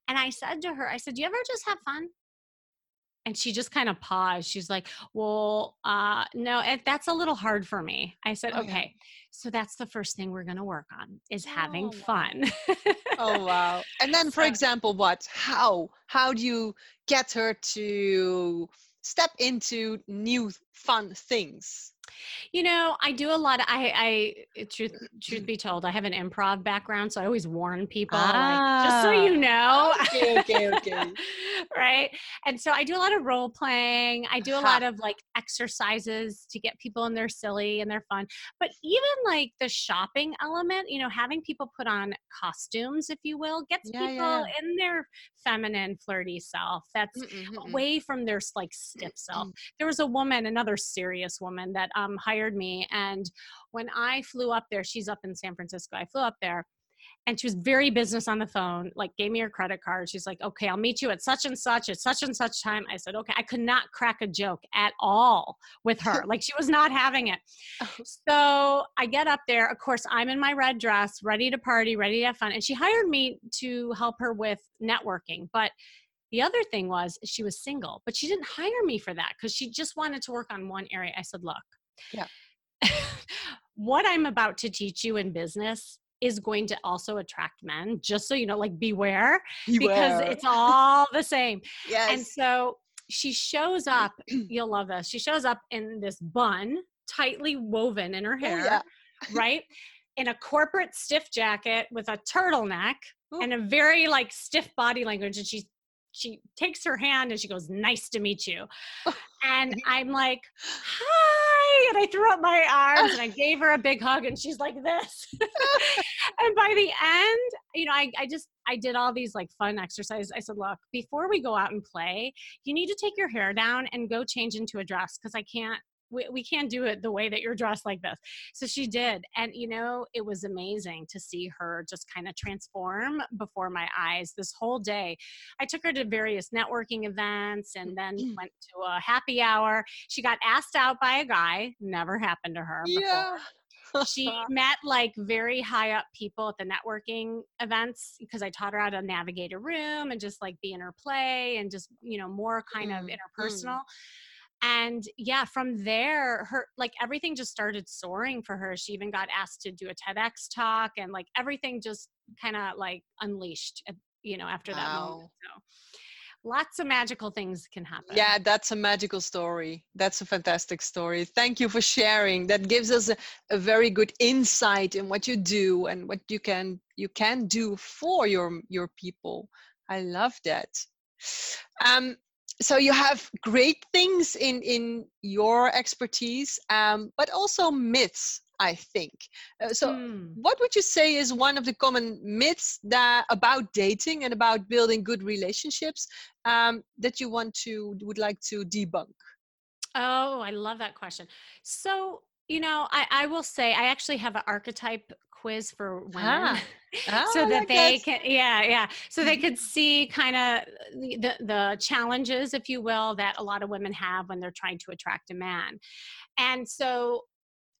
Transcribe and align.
and 0.07 0.17
i 0.17 0.29
said 0.29 0.61
to 0.61 0.73
her 0.73 0.89
i 0.89 0.97
said 0.97 1.15
do 1.15 1.21
you 1.21 1.27
ever 1.27 1.35
just 1.47 1.65
have 1.67 1.77
fun 1.85 2.07
and 3.25 3.37
she 3.37 3.51
just 3.51 3.71
kind 3.71 3.89
of 3.89 3.99
paused 3.99 4.47
she's 4.47 4.69
like 4.69 4.87
well 5.13 5.77
uh 5.85 6.25
no 6.33 6.61
it, 6.65 6.81
that's 6.85 7.07
a 7.07 7.13
little 7.13 7.35
hard 7.35 7.67
for 7.67 7.81
me. 7.81 8.17
I 8.25 8.33
said 8.33 8.53
oh, 8.55 8.61
okay 8.61 8.93
yeah. 8.95 9.05
so 9.31 9.49
that's 9.49 9.75
the 9.75 9.85
first 9.85 10.15
thing 10.15 10.31
we're 10.31 10.43
going 10.43 10.57
to 10.57 10.63
work 10.63 10.87
on 10.99 11.19
is 11.29 11.45
having 11.45 11.85
oh, 11.85 11.91
fun. 11.91 12.45
oh 13.19 13.45
wow. 13.45 13.81
And 14.01 14.13
then 14.13 14.31
for 14.31 14.43
so, 14.43 14.47
example 14.47 14.93
what? 14.93 15.27
How? 15.31 15.89
How 16.07 16.33
do 16.33 16.45
you 16.45 16.75
get 17.07 17.31
her 17.33 17.53
to 17.73 18.69
step 19.01 19.31
into 19.39 19.99
new 20.07 20.51
fun 20.71 21.13
things 21.13 21.92
you 22.51 22.61
know, 22.63 22.95
I 23.01 23.11
do 23.11 23.31
a 23.31 23.35
lot 23.35 23.59
of 23.59 23.65
I 23.67 24.35
I 24.57 24.65
truth 24.65 24.93
uh, 24.95 25.07
truth 25.21 25.43
mm. 25.43 25.47
be 25.47 25.57
told, 25.57 25.85
I 25.85 25.91
have 25.91 26.05
an 26.05 26.13
improv 26.13 26.63
background, 26.63 27.11
so 27.11 27.21
I 27.21 27.25
always 27.25 27.47
warn 27.47 27.87
people 27.87 28.19
ah. 28.21 28.83
like, 28.83 28.89
just 28.89 29.03
so 29.03 29.09
ah. 29.09 29.23
you 29.23 29.37
know. 29.37 29.93
Okay, 30.01 30.39
okay, 30.39 30.75
okay. 30.77 31.11
right? 31.77 32.09
And 32.45 32.59
so 32.59 32.71
I 32.71 32.83
do 32.83 32.95
a 32.95 32.99
lot 32.99 33.15
of 33.15 33.23
role 33.23 33.49
playing. 33.49 34.25
I 34.31 34.39
do 34.39 34.53
a 34.53 34.57
uh-huh. 34.57 34.67
lot 34.67 34.83
of 34.83 34.99
like 34.99 35.17
exercises 35.35 36.45
to 36.51 36.59
get 36.59 36.77
people 36.79 37.05
in 37.05 37.13
their 37.13 37.29
silly 37.29 37.81
and 37.81 37.89
their 37.89 38.05
fun. 38.09 38.27
But 38.59 38.69
even 38.83 39.01
like 39.25 39.51
the 39.59 39.69
shopping 39.69 40.33
element, 40.41 40.89
you 40.89 40.99
know, 40.99 41.09
having 41.09 41.41
people 41.41 41.71
put 41.75 41.87
on 41.87 42.13
costumes, 42.39 43.09
if 43.09 43.19
you 43.23 43.37
will, 43.37 43.65
gets 43.69 43.89
yeah, 43.91 43.99
people 43.99 44.15
yeah. 44.15 44.45
in 44.61 44.75
their 44.75 45.07
feminine, 45.43 45.97
flirty 46.03 46.39
self. 46.39 46.83
That's 46.93 47.19
Mm-mm-mm. 47.19 47.69
away 47.69 47.99
from 47.99 48.25
their 48.25 48.39
like 48.55 48.73
stiff 48.73 49.13
self. 49.15 49.49
There 49.79 49.87
was 49.87 49.99
a 49.99 50.07
woman, 50.07 50.45
another 50.45 50.77
serious 50.77 51.39
woman 51.41 51.73
that 51.73 51.89
um, 51.95 52.17
hired 52.17 52.55
me. 52.55 52.87
And 52.91 53.29
when 53.71 53.89
I 53.95 54.21
flew 54.23 54.51
up 54.51 54.65
there, 54.71 54.83
she's 54.83 55.07
up 55.07 55.19
in 55.23 55.35
San 55.35 55.55
Francisco. 55.55 55.97
I 55.97 56.05
flew 56.05 56.21
up 56.21 56.35
there 56.41 56.65
and 57.25 57.39
she 57.39 57.47
was 57.47 57.53
very 57.55 57.89
business 57.89 58.27
on 58.27 58.39
the 58.39 58.47
phone 58.47 58.91
like 58.95 59.15
gave 59.17 59.31
me 59.31 59.39
her 59.39 59.49
credit 59.49 59.81
card 59.81 60.09
she's 60.09 60.25
like 60.25 60.39
okay 60.41 60.67
i'll 60.67 60.77
meet 60.77 61.01
you 61.01 61.09
at 61.09 61.21
such 61.21 61.45
and 61.45 61.57
such 61.57 61.89
at 61.89 61.99
such 61.99 62.23
and 62.23 62.35
such 62.35 62.61
time 62.61 62.83
i 62.91 62.97
said 62.97 63.15
okay 63.15 63.33
i 63.37 63.41
could 63.41 63.59
not 63.59 63.89
crack 63.91 64.17
a 64.21 64.27
joke 64.27 64.61
at 64.73 64.93
all 64.99 65.57
with 65.83 65.99
her 66.01 66.23
like 66.27 66.41
she 66.41 66.53
was 66.57 66.69
not 66.69 66.91
having 66.91 67.27
it 67.27 67.39
oh. 67.81 67.89
so 68.27 68.83
i 68.97 69.05
get 69.05 69.27
up 69.27 69.39
there 69.47 69.69
of 69.69 69.77
course 69.77 70.05
i'm 70.09 70.29
in 70.29 70.39
my 70.39 70.53
red 70.53 70.77
dress 70.77 71.19
ready 71.23 71.49
to 71.49 71.57
party 71.57 71.95
ready 71.95 72.19
to 72.19 72.25
have 72.25 72.37
fun 72.37 72.51
and 72.51 72.63
she 72.63 72.73
hired 72.73 73.07
me 73.07 73.39
to 73.51 73.91
help 73.93 74.15
her 74.19 74.33
with 74.33 74.59
networking 74.81 75.47
but 75.53 75.71
the 76.31 76.41
other 76.41 76.63
thing 76.71 76.87
was 76.87 77.17
she 77.23 77.43
was 77.43 77.61
single 77.61 78.01
but 78.05 78.15
she 78.15 78.27
didn't 78.27 78.45
hire 78.45 78.83
me 78.85 78.97
for 78.97 79.13
that 79.13 79.33
because 79.37 79.53
she 79.53 79.69
just 79.69 79.95
wanted 79.95 80.21
to 80.21 80.31
work 80.31 80.47
on 80.51 80.67
one 80.67 80.87
area 80.91 81.13
i 81.17 81.21
said 81.21 81.43
look 81.43 81.55
yeah. 82.13 82.27
what 83.75 84.05
I'm 84.07 84.25
about 84.25 84.57
to 84.59 84.69
teach 84.69 85.03
you 85.03 85.17
in 85.17 85.31
business 85.31 85.99
is 86.21 86.39
going 86.39 86.65
to 86.67 86.77
also 86.83 87.17
attract 87.17 87.63
men, 87.63 87.99
just 88.01 88.27
so 88.27 88.33
you 88.33 88.45
know, 88.45 88.57
like 88.57 88.79
beware, 88.79 89.41
beware. 89.67 89.79
because 89.79 90.31
it's 90.31 90.45
all 90.47 91.05
the 91.11 91.23
same. 91.23 91.61
Yes. 91.89 92.11
And 92.13 92.25
so 92.25 92.77
she 93.09 93.33
shows 93.33 93.87
up, 93.87 94.13
you'll 94.27 94.69
love 94.71 94.87
this. 94.87 95.07
She 95.07 95.19
shows 95.19 95.43
up 95.43 95.59
in 95.71 95.99
this 95.99 96.19
bun, 96.19 96.77
tightly 97.09 97.57
woven 97.57 98.15
in 98.15 98.23
her 98.23 98.35
oh, 98.35 98.45
hair, 98.45 98.59
oh, 98.59 98.63
yeah. 98.63 98.81
right? 99.33 99.63
In 100.15 100.29
a 100.29 100.33
corporate 100.35 100.95
stiff 100.95 101.29
jacket 101.31 101.87
with 101.91 102.07
a 102.07 102.17
turtleneck 102.17 102.95
Ooh. 103.33 103.41
and 103.41 103.53
a 103.53 103.59
very 103.59 104.07
like 104.07 104.31
stiff 104.31 104.69
body 104.77 105.03
language. 105.03 105.37
And 105.37 105.45
she's 105.45 105.65
she 106.13 106.39
takes 106.55 106.85
her 106.85 106.95
hand 106.95 107.31
and 107.31 107.39
she 107.39 107.47
goes, 107.47 107.69
Nice 107.69 108.07
to 108.09 108.19
meet 108.19 108.47
you. 108.47 108.65
and 109.43 109.75
I'm 109.85 110.09
like, 110.09 110.41
Hi. 110.61 111.89
And 111.89 111.97
I 111.97 112.07
threw 112.07 112.31
up 112.31 112.39
my 112.39 112.65
arms 112.71 113.13
and 113.13 113.21
I 113.21 113.27
gave 113.27 113.59
her 113.59 113.73
a 113.73 113.77
big 113.77 114.01
hug 114.01 114.25
and 114.25 114.37
she's 114.37 114.59
like 114.59 114.81
this. 114.81 115.27
and 115.41 116.55
by 116.55 116.71
the 116.75 116.89
end, 117.03 117.51
you 117.75 117.85
know, 117.85 117.91
I, 117.93 118.11
I 118.17 118.27
just 118.27 118.47
I 118.67 118.77
did 118.77 118.95
all 118.95 119.11
these 119.11 119.35
like 119.35 119.49
fun 119.57 119.79
exercises. 119.79 120.31
I 120.35 120.39
said, 120.39 120.57
look, 120.57 120.77
before 120.91 121.27
we 121.29 121.41
go 121.41 121.55
out 121.55 121.71
and 121.71 121.83
play, 121.83 122.33
you 122.63 122.73
need 122.73 122.87
to 122.87 122.97
take 122.99 123.13
your 123.17 123.27
hair 123.27 123.51
down 123.51 123.87
and 123.91 124.09
go 124.09 124.23
change 124.23 124.55
into 124.55 124.79
a 124.79 124.83
dress 124.83 125.17
because 125.17 125.35
I 125.35 125.43
can't 125.43 125.79
we, 126.13 126.27
we 126.31 126.43
can't 126.43 126.69
do 126.69 126.85
it 126.85 127.01
the 127.01 127.11
way 127.11 127.29
that 127.29 127.41
you're 127.41 127.55
dressed 127.55 127.85
like 127.85 128.01
this. 128.01 128.17
So 128.53 128.67
she 128.67 128.87
did. 128.87 129.23
And, 129.35 129.51
you 129.53 129.67
know, 129.67 130.05
it 130.13 130.25
was 130.25 130.43
amazing 130.43 131.07
to 131.09 131.19
see 131.19 131.51
her 131.59 131.85
just 131.89 132.05
kind 132.13 132.27
of 132.27 132.35
transform 132.35 133.21
before 133.37 133.69
my 133.69 133.87
eyes 133.97 134.33
this 134.37 134.53
whole 134.57 134.79
day. 134.79 135.17
I 135.59 135.65
took 135.65 135.81
her 135.83 135.93
to 135.93 136.05
various 136.05 136.49
networking 136.55 137.07
events 137.07 137.73
and 137.75 137.97
then 137.97 138.17
mm. 138.17 138.33
went 138.37 138.51
to 138.61 138.79
a 138.87 138.99
happy 138.99 139.41
hour. 139.41 139.83
She 140.09 140.21
got 140.21 140.37
asked 140.43 140.75
out 140.75 140.97
by 141.01 141.17
a 141.17 141.25
guy, 141.25 141.73
never 141.81 142.19
happened 142.19 142.55
to 142.55 142.61
her 142.61 142.83
before. 142.85 143.03
Yeah 143.03 143.37
she 144.07 144.27
met 144.49 144.77
like 144.83 145.13
very 145.17 145.61
high 145.61 145.91
up 145.91 146.05
people 146.15 146.49
at 146.49 146.55
the 146.57 146.65
networking 146.65 147.41
events 147.61 148.15
because 148.19 148.41
I 148.41 148.49
taught 148.49 148.73
her 148.73 148.79
how 148.79 148.89
to 148.89 149.01
navigate 149.01 149.53
a 149.53 149.59
room 149.59 150.11
and 150.11 150.19
just 150.19 150.41
like 150.41 150.55
be 150.61 150.73
in 150.73 150.79
her 150.79 150.93
play 151.03 151.57
and 151.57 151.69
just, 151.69 151.89
you 152.01 152.17
know, 152.17 152.27
more 152.27 152.63
kind 152.73 152.89
mm, 152.89 152.99
of 152.99 153.05
interpersonal. 153.05 153.77
Mm 153.77 153.81
and 154.63 155.03
yeah 155.17 155.43
from 155.43 155.83
there 155.83 156.45
her 156.45 156.65
like 156.77 156.93
everything 157.01 157.35
just 157.35 157.51
started 157.51 157.87
soaring 157.87 158.41
for 158.41 158.55
her. 158.57 158.75
She 158.77 158.93
even 158.93 159.11
got 159.11 159.27
asked 159.37 159.61
to 159.61 159.71
do 159.71 159.89
a 159.89 159.93
tedx 159.93 160.47
talk 160.53 160.91
and 160.97 161.11
like 161.11 161.27
everything 161.37 161.81
just 161.81 162.09
kind 162.41 162.55
of 162.55 162.77
like 162.77 163.03
unleashed 163.21 163.83
you 164.23 164.37
know 164.37 164.45
after 164.45 164.73
that 164.73 164.93
wow. 164.93 165.09
moment 165.09 165.29
so. 165.43 165.61
Lots 166.45 166.79
of 166.79 166.87
magical 166.87 167.31
things 167.31 167.67
can 167.73 167.85
happen. 167.85 168.15
Yeah 168.15 168.37
that's 168.37 168.71
a 168.71 168.75
magical 168.75 169.21
story. 169.21 169.85
That's 169.95 170.21
a 170.21 170.25
fantastic 170.25 170.81
story. 170.81 171.25
Thank 171.25 171.59
you 171.59 171.69
for 171.69 171.81
sharing. 171.81 172.47
That 172.47 172.67
gives 172.67 172.91
us 172.91 173.09
a, 173.09 173.17
a 173.49 173.57
very 173.57 173.89
good 173.89 174.13
insight 174.19 174.95
in 174.95 175.07
what 175.09 175.27
you 175.27 175.37
do 175.37 175.87
and 175.87 176.07
what 176.07 176.19
you 176.29 176.39
can 176.39 176.79
you 176.95 177.09
can 177.09 177.47
do 177.47 177.75
for 177.77 178.27
your 178.27 178.61
your 178.69 178.89
people. 178.97 179.49
I 179.89 180.01
love 180.01 180.33
that. 180.45 180.69
Um 181.85 182.17
so 182.61 182.77
you 182.77 182.93
have 182.93 183.29
great 183.41 183.85
things 183.93 184.35
in 184.35 184.61
in 184.61 185.05
your 185.21 185.73
expertise 185.75 186.59
um, 186.69 187.11
but 187.17 187.29
also 187.31 187.71
myths 187.71 188.41
i 188.59 188.75
think. 188.75 189.13
Uh, 189.63 189.69
so 189.69 189.93
mm. 189.93 190.29
what 190.35 190.59
would 190.59 190.75
you 190.75 190.81
say 190.81 191.15
is 191.15 191.33
one 191.33 191.57
of 191.57 191.65
the 191.65 191.73
common 191.73 192.19
myths 192.23 192.79
that 192.83 193.25
about 193.29 193.73
dating 193.73 194.23
and 194.23 194.33
about 194.33 194.69
building 194.69 195.03
good 195.03 195.23
relationships 195.23 196.07
um, 196.45 196.83
that 196.97 197.19
you 197.19 197.29
want 197.29 197.53
to 197.53 197.97
would 198.01 198.17
like 198.17 198.39
to 198.41 198.63
debunk? 198.65 199.13
Oh 199.95 200.41
i 200.41 200.51
love 200.51 200.77
that 200.79 200.95
question. 200.95 201.27
So 201.63 202.21
You 202.47 202.59
know, 202.59 202.87
I, 202.91 203.05
I 203.09 203.25
will 203.27 203.43
say 203.43 203.73
I 203.73 203.85
actually 203.85 204.17
have 204.17 204.35
an 204.35 204.43
archetype 204.47 205.11
quiz 205.31 205.71
for 205.71 206.05
women 206.05 206.23
Ah. 206.25 206.63
Ah, 207.09 207.25
so 207.33 207.45
that 207.49 207.67
they 207.67 207.99
can 207.99 208.21
yeah 208.23 208.61
yeah 208.63 208.87
so 209.09 209.25
they 209.25 209.35
could 209.35 209.57
see 209.73 210.07
kind 210.07 210.35
of 210.35 210.65
the, 210.93 211.33
the 211.39 211.77
challenges 211.79 212.53
if 212.53 212.69
you 212.69 212.81
will 212.81 213.15
that 213.15 213.35
a 213.39 213.43
lot 213.43 213.61
of 213.63 213.69
women 213.69 213.91
have 213.91 214.29
when 214.29 214.39
they're 214.39 214.53
trying 214.55 214.77
to 214.77 214.91
attract 214.91 215.31
a 215.31 215.33
man 215.33 215.79
and 216.37 216.69
so 216.69 217.23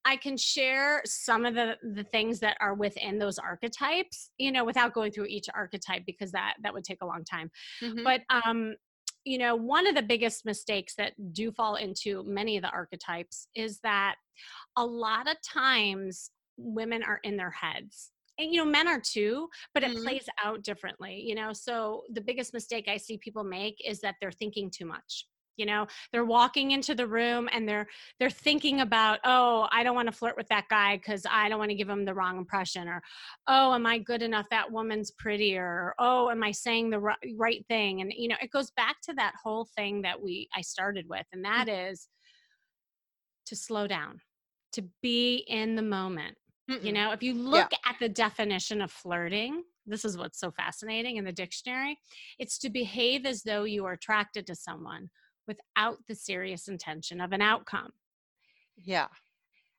i 0.04 0.18
can 0.18 0.36
share 0.36 1.02
some 1.06 1.46
of 1.46 1.54
the 1.54 1.78
the 1.94 2.04
things 2.04 2.40
that 2.40 2.58
are 2.60 2.74
within 2.74 3.18
those 3.20 3.38
archetypes 3.38 4.32
you 4.38 4.52
know 4.52 4.66
without 4.66 4.94
going 4.94 5.12
through 5.12 5.26
each 5.28 5.46
archetype 5.54 6.02
because 6.06 6.32
that 6.32 6.56
that 6.62 6.74
would 6.74 6.84
take 6.84 7.02
a 7.02 7.06
long 7.06 7.24
time 7.24 7.50
Mhm. 7.82 8.04
but 8.04 8.22
um 8.30 8.76
you 9.26 9.38
know 9.38 9.56
one 9.56 9.88
of 9.88 9.96
the 9.96 10.02
biggest 10.04 10.46
mistakes 10.46 10.96
that 10.96 11.14
do 11.34 11.52
fall 11.52 11.76
into 11.76 12.24
many 12.26 12.58
of 12.58 12.64
the 12.64 12.70
archetypes 12.70 13.48
is 13.56 13.80
that 13.82 14.16
a 14.78 14.86
lot 14.86 15.30
of 15.30 15.38
times 15.42 16.32
women 16.58 17.04
are 17.04 17.20
in 17.24 17.38
their 17.38 17.52
heads. 17.52 18.12
And 18.40 18.52
you 18.54 18.64
know 18.64 18.70
men 18.72 18.88
are 18.88 19.02
too 19.02 19.50
but 19.74 19.84
it 19.84 19.92
Mhm. 19.92 19.96
plays 19.96 20.28
out 20.44 20.64
differently 20.64 21.16
you 21.22 21.36
know? 21.36 21.54
So 21.54 22.04
the 22.12 22.22
biggest 22.22 22.54
mistake 22.54 22.88
i 22.88 22.98
see 22.98 23.18
people 23.20 23.44
make 23.44 23.78
is 23.86 24.02
that 24.02 24.16
they're 24.22 24.32
thinking 24.32 24.72
too 24.72 24.86
much 24.86 25.28
you 25.58 25.66
know 25.66 25.86
they're 26.12 26.26
walking 26.26 26.72
into 26.72 26.96
the 26.96 27.08
room 27.08 27.48
and 27.52 27.68
they're 27.68 27.88
they're 28.20 28.30
thinking 28.30 28.82
about 28.82 29.20
oh 29.24 29.68
i 29.72 29.84
don't 29.84 29.96
want 29.96 30.08
to 30.08 30.12
flirt 30.12 30.36
with 30.36 30.48
that 30.50 30.66
guy 30.70 30.98
because 30.98 31.26
i 31.30 31.50
don't 31.50 31.60
want 31.60 31.70
to 31.70 31.76
give 31.76 31.90
him 31.90 32.06
the 32.06 32.14
wrong 32.14 32.38
impression 32.38 32.88
or 32.88 33.02
oh 33.48 33.74
am 33.74 33.86
i 33.86 33.98
good 33.98 34.22
enough? 34.22 34.46
That 34.50 34.72
woman's 34.72 35.12
prettier 35.12 35.66
or 35.66 35.96
oh 36.00 36.30
am 36.30 36.44
i 36.44 36.52
saying 36.52 36.90
the 36.90 37.00
ri- 37.00 37.36
right 37.38 37.66
thing? 37.68 38.02
And 38.02 38.12
you 38.16 38.28
know 38.28 38.36
it 38.42 38.52
goes 38.52 38.72
back 38.72 38.98
to 39.04 39.14
that 39.16 39.34
whole 39.42 39.68
thing 39.76 40.02
that 40.04 40.22
we 40.22 40.48
i 40.56 40.62
started 40.62 41.06
with 41.10 41.26
and 41.32 41.44
that 41.46 41.68
mm-hmm. 41.68 41.92
is 41.92 42.08
to 43.48 43.56
slow 43.56 43.88
down 43.88 44.20
to 44.74 44.84
be 45.02 45.46
in 45.48 45.76
the 45.76 45.82
moment. 45.82 46.36
You 46.68 46.78
Mm-mm. 46.78 46.94
know 46.94 47.12
if 47.12 47.22
you 47.22 47.34
look 47.34 47.72
at 47.86 47.96
the 48.00 48.10
definition 48.10 48.82
of 48.82 48.92
flirting 48.92 49.64
this 49.86 50.06
is 50.06 50.18
what's 50.18 50.40
so 50.40 50.50
fascinating 50.52 51.18
in 51.18 51.26
the 51.26 51.32
dictionary 51.32 51.98
it's 52.40 52.58
to 52.60 52.70
behave 52.70 53.26
as 53.26 53.44
though 53.44 53.66
you 53.66 53.86
are 53.86 53.92
attracted 53.94 54.48
to 54.48 54.56
someone 54.56 55.10
without 55.48 55.98
the 56.08 56.16
serious 56.16 56.68
intention 56.68 57.20
of 57.22 57.32
an 57.32 57.42
outcome 57.42 57.92
Yeah. 58.78 59.08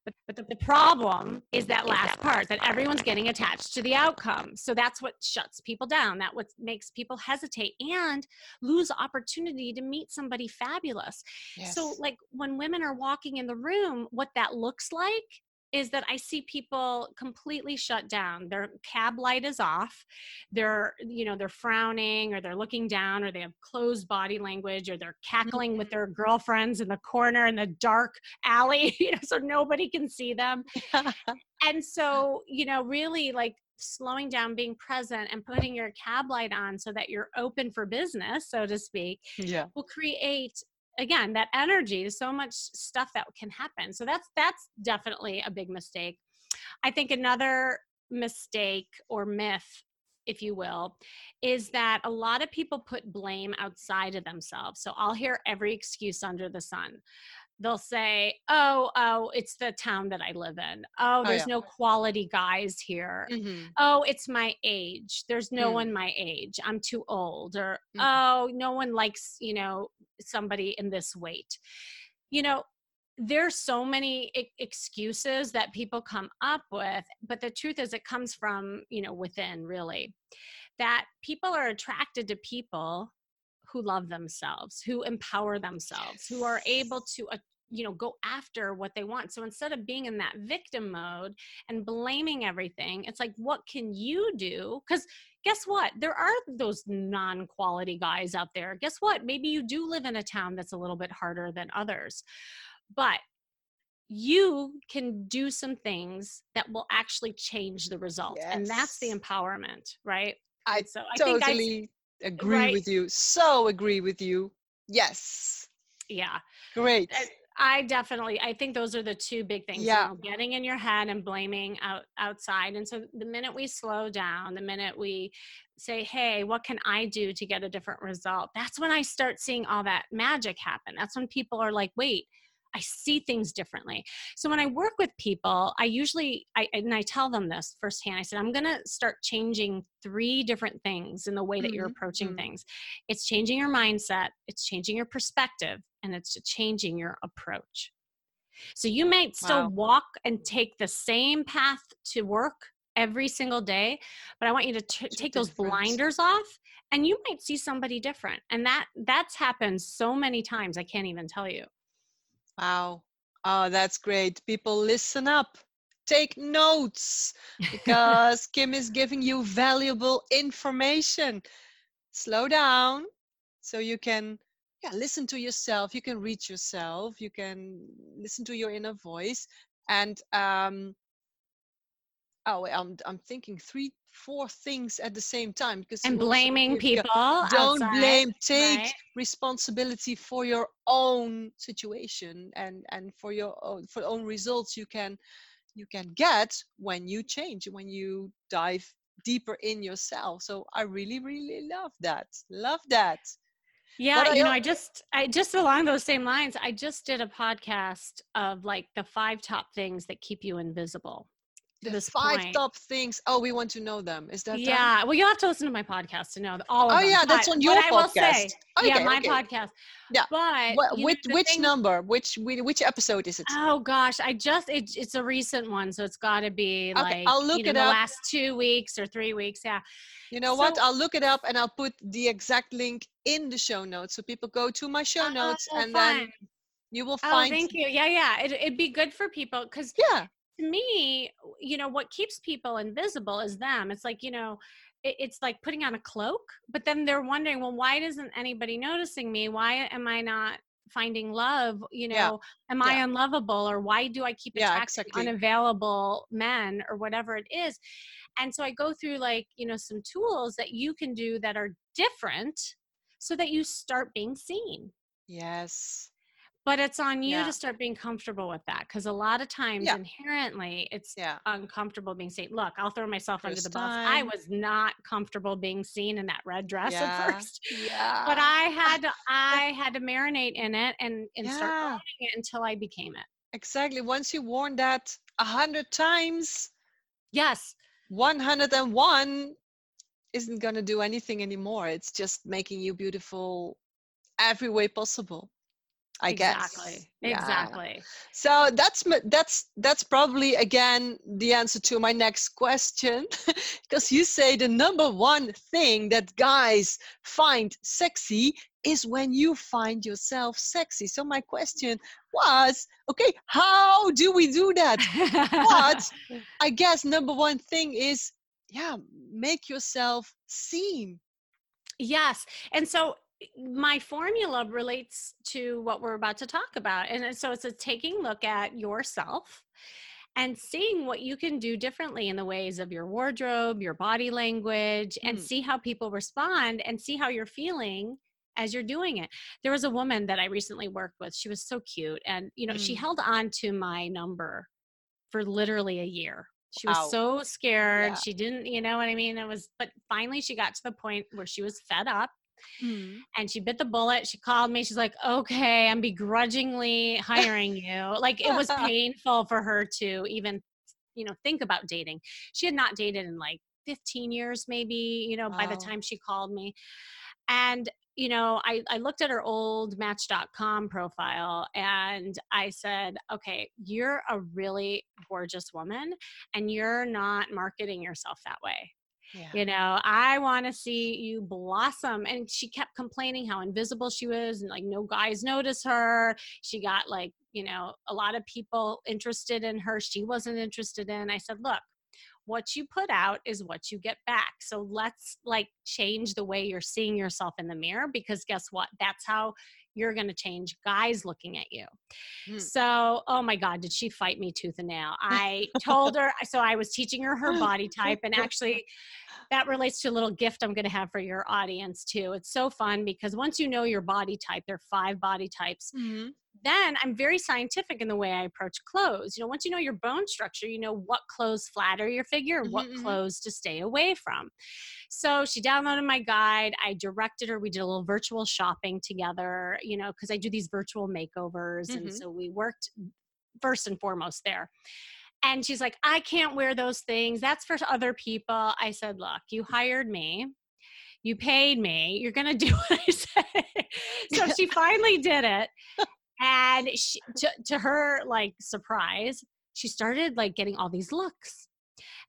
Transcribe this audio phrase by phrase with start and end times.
[0.04, 3.94] but, but the, the problem is that last part that everyone's getting attached to the
[3.94, 4.54] outcome.
[4.56, 6.18] So that's what shuts people down.
[6.18, 8.26] That what makes people hesitate and
[8.60, 11.22] lose opportunity to meet somebody fabulous.
[11.56, 11.74] Yes.
[11.74, 15.24] So like when women are walking in the room, what that looks like
[15.74, 18.48] is that I see people completely shut down.
[18.48, 20.06] Their cab light is off.
[20.52, 24.88] They're, you know, they're frowning or they're looking down or they have closed body language
[24.88, 25.96] or they're cackling with mm-hmm.
[25.96, 30.32] their girlfriends in the corner in the dark alley, you know, so nobody can see
[30.32, 30.62] them.
[31.66, 36.52] And so, you know, really like slowing down, being present and putting your cab light
[36.52, 39.66] on so that you're open for business, so to speak, yeah.
[39.74, 40.62] will create
[40.98, 45.50] again that energy there's so much stuff that can happen so that's that's definitely a
[45.50, 46.18] big mistake.
[46.82, 47.78] I think another
[48.10, 49.82] mistake or myth
[50.26, 50.96] if you will
[51.42, 55.74] is that a lot of people put blame outside of themselves so i'll hear every
[55.74, 56.92] excuse under the sun
[57.64, 61.54] they'll say oh oh it's the town that i live in oh Oh, there's yeah.
[61.56, 63.70] no quality guys here Mhm.
[63.78, 65.74] oh it's my age there's no Mm.
[65.74, 68.00] one my age i'm too old or Mhm.
[68.00, 69.88] oh no one likes you know
[70.20, 71.58] somebody in this weight
[72.30, 72.62] you know
[73.16, 78.04] there's so many e- excuses that people come up with but the truth is it
[78.04, 80.12] comes from you know within really
[80.78, 83.12] that people are attracted to people
[83.72, 87.26] who love themselves who empower themselves who are able to
[87.74, 91.34] you know go after what they want so instead of being in that victim mode
[91.68, 95.06] and blaming everything it's like what can you do because
[95.44, 100.04] guess what there are those non-quality guys out there guess what maybe you do live
[100.04, 102.22] in a town that's a little bit harder than others
[102.94, 103.18] but
[104.08, 109.96] you can do some things that will actually change the result and that's the empowerment
[110.04, 111.90] right I so i think I, totally
[112.24, 112.72] agree right.
[112.72, 113.08] with you.
[113.08, 114.50] So agree with you.
[114.88, 115.68] Yes.
[116.08, 116.38] yeah
[116.74, 117.10] Great.
[117.14, 119.92] I- I definitely I think those are the two big things.
[119.92, 120.08] you Yeah.
[120.08, 122.74] know, getting in your head and blaming out outside.
[122.74, 125.32] And so the minute we slow down, the minute we
[125.78, 129.38] say, "Hey, what can I do to get a different result?" That's when I start
[129.40, 130.94] seeing all that magic happen.
[130.96, 132.26] That's when people are like, "Wait,
[132.74, 134.04] I see things differently."
[134.36, 138.18] So when I work with people, I usually I and I tell them this firsthand.
[138.18, 141.86] I said, "I'm going to start changing three different things in the way that you're
[141.86, 142.34] Mhm, approaching mhm.
[142.34, 142.64] things.
[143.08, 147.92] It's changing your mindset, it's changing your perspective, and it's changing your approach.
[148.74, 149.70] So you might still Wow.
[149.70, 152.54] walk and take the same path to work
[152.96, 154.00] every single day,
[154.38, 155.50] but I want you to t- take those different.
[155.50, 156.58] blinders off
[156.92, 158.42] and you might see somebody different.
[158.50, 161.64] And that that's happened so many times I can't even tell you.
[162.58, 163.02] Wow.
[163.44, 164.44] Oh, that's great.
[164.46, 165.58] People listen up.
[166.06, 167.34] Take notes
[167.70, 171.42] because Kim is giving you valuable information.
[172.12, 173.04] Slow down
[173.60, 174.38] so you can
[174.82, 175.94] yeah, listen to yourself.
[175.94, 177.20] You can read yourself.
[177.20, 177.88] You can
[178.18, 179.46] listen to your inner voice.
[179.88, 180.94] And um
[182.46, 187.10] oh, I'm I'm thinking three, four things at the same time because and blaming people
[187.50, 188.92] don't outside, blame take right?
[189.16, 195.18] responsibility for your own situation and and for your own for own results you can
[195.74, 198.84] you can get when you change when you dive
[199.24, 203.18] deeper in yourself so i really really love that love that
[203.98, 207.26] Yeah, you know, I just I just along those same lines, I just did a
[207.26, 211.28] podcast of like the five top things that keep you invisible.
[211.90, 212.54] The five point.
[212.54, 213.20] top things.
[213.26, 214.28] Oh, we want to know them.
[214.32, 214.60] Is that done?
[214.60, 217.00] yeah, well, you'll have to listen to my podcast to know all oh, of Oh
[217.02, 217.10] them.
[217.10, 218.86] yeah, that's but on your what I say, podcast.
[218.86, 219.28] yeah, my okay.
[219.28, 219.68] podcast.
[220.12, 222.02] Yeah, but Wha- you know, which which thing- number?
[222.02, 223.46] Which which episode is it?
[223.50, 227.02] Oh gosh, I just it, it's a recent one, so it's got to be Okay,
[227.02, 229.60] like I'll look you know, it the last two weeks or three weeks.
[229.64, 229.80] Yeah,
[230.30, 230.78] You know what?
[230.80, 234.22] I'll look it up and I'll put the exact link in the show notes so
[234.22, 236.28] people go to my show notes Oh, and then
[236.90, 237.32] you will find.
[237.32, 237.50] Oh, find.
[237.50, 237.86] thank you.
[237.88, 238.40] Yeah, yeah.
[238.44, 240.26] It, it'd be good for people because Yeah,
[240.58, 243.90] to me, you know, what keeps people invisible is them.
[243.90, 244.58] It's like, you know,
[245.02, 248.76] it, it's like putting on a cloak, but then they're wondering, well, why isn't anybody
[248.76, 249.48] noticing me?
[249.48, 250.58] Why am I not
[250.90, 251.82] finding love?
[251.90, 252.36] You know, Yeah.
[252.70, 253.04] am I Yeah.
[253.04, 255.28] unlovable or why do I keep Yeah, attracting exactly.
[255.28, 257.78] unavailable men or whatever it is?
[258.38, 261.56] And so I go through like, you know, some tools that you can do that
[261.56, 262.60] are different
[263.18, 264.92] so that you start being seen
[265.26, 266.10] yes.
[266.64, 267.44] But it's on you Yeah.
[267.46, 269.96] to start being comfortable with that because a lot of times Yeah.
[269.96, 271.38] inherently it's Yeah.
[271.46, 275.84] uncomfortable being seen look i'll throw myself under the bus i was not comfortable being
[275.84, 278.24] seen in that red dress at first Yeah.
[278.26, 282.32] but i had to i had to marinate in it and and start owning it
[282.36, 284.00] until i became it Exactly.
[284.00, 286.70] Once you worn that a hundred times,
[287.30, 287.76] yes
[288.08, 289.54] 101
[290.32, 291.86] isn't going to do anything anymore.
[291.86, 293.78] It's just making you beautiful
[294.40, 295.50] every way possible.
[296.20, 297.06] I exactly guess.
[297.20, 297.38] Yeah.
[297.38, 303.26] exactly So that's that's that's probably again the answer to my next question
[303.82, 310.04] because you say the number one thing that guys find sexy is when you find
[310.04, 311.06] yourself sexy.
[311.06, 311.98] So my question
[312.32, 314.98] was, okay, how do we do that?
[315.50, 318.30] But I guess number one thing is
[318.70, 318.96] yeah,
[319.32, 321.20] make yourself seen.
[321.98, 322.44] Yes.
[322.72, 323.14] And so
[323.56, 327.08] my formula relates to what we're about to talk about.
[327.08, 329.62] And so it's a taking look at yourself
[330.36, 334.30] and seeing what you can do differently in the ways of your wardrobe, your body
[334.30, 335.40] language, and Mm.
[335.40, 338.18] see how people respond and see how you're feeling
[338.56, 339.30] as you're doing it.
[339.62, 341.34] There was a woman that I recently worked with.
[341.34, 342.22] She was so cute.
[342.24, 342.98] And, you know, she Mm.
[342.98, 344.68] held on to my number
[345.30, 346.48] for literally a year.
[346.78, 347.08] She was Wow.
[347.08, 348.12] so scared.
[348.12, 348.18] Yeah.
[348.18, 349.38] She didn't, you know what I mean?
[349.38, 352.30] It was, but finally she got to the point where she was fed up
[352.82, 353.18] Mm-hmm.
[353.36, 354.26] and she bit the bullet.
[354.26, 354.84] She called me.
[354.84, 358.14] She's like, okay, I'm begrudgingly hiring you.
[358.18, 360.62] Like it was painful for her to even,
[361.14, 362.20] you know, think about dating.
[362.52, 366.18] She had not dated in like 15 years, maybe, you know, by the time she
[366.18, 366.74] called me.
[367.48, 373.70] And, you know, I, I looked at her old match.com profile and I said, okay,
[373.82, 376.14] you're a really gorgeous woman
[376.54, 378.92] and you're not marketing yourself that way
[379.34, 379.48] Yeah.
[379.52, 384.26] you know i want to see you blossom and she kept complaining how invisible she
[384.28, 386.36] was and like no guys notice her.
[386.62, 391.08] She got like you know a lot of people interested in her she wasn't interested
[391.08, 391.30] in.
[391.30, 391.80] I said look
[392.46, 394.52] what you put out is what you get back.
[394.60, 398.88] So let's like change the way you're seeing yourself in the mirror because guess what?
[399.00, 399.54] That's how
[399.94, 401.84] you're going to change guys looking at you
[402.46, 402.58] Hmm.
[402.58, 406.58] so oh my god did she fight me tooth and nail i told her so
[406.58, 408.84] i was teaching her her body type and actually
[409.50, 412.32] that relates to a little gift I'm going to have for your audience too.
[412.32, 415.92] It's so fun because once you know your body type, there are five body types.
[415.96, 416.30] Mhm.
[416.62, 419.36] Then I'm very scientific in the way I approach clothes.
[419.36, 422.60] You know, once you know your bone structure, you know what clothes flatter your figure
[422.62, 423.02] and what Mhm, mhm.
[423.02, 424.50] clothes to stay away from.
[425.10, 426.74] So she downloaded my guide.
[426.84, 427.58] I directed her.
[427.58, 431.94] We did a little virtual shopping together, you know, because I do these virtual makeovers.
[431.94, 432.10] And Mhm.
[432.12, 432.90] so we worked
[433.60, 434.70] first and foremost there.
[435.44, 437.40] And she's like, I can't wear those things.
[437.40, 438.72] That's for other people.
[438.80, 440.46] I said, Look, you hired me.
[441.22, 442.18] You paid me.
[442.22, 443.64] You're going to do what I say.
[444.30, 445.68] so she finally did it.
[446.44, 451.68] And she, to, to her like surprise, she started like getting all these looks.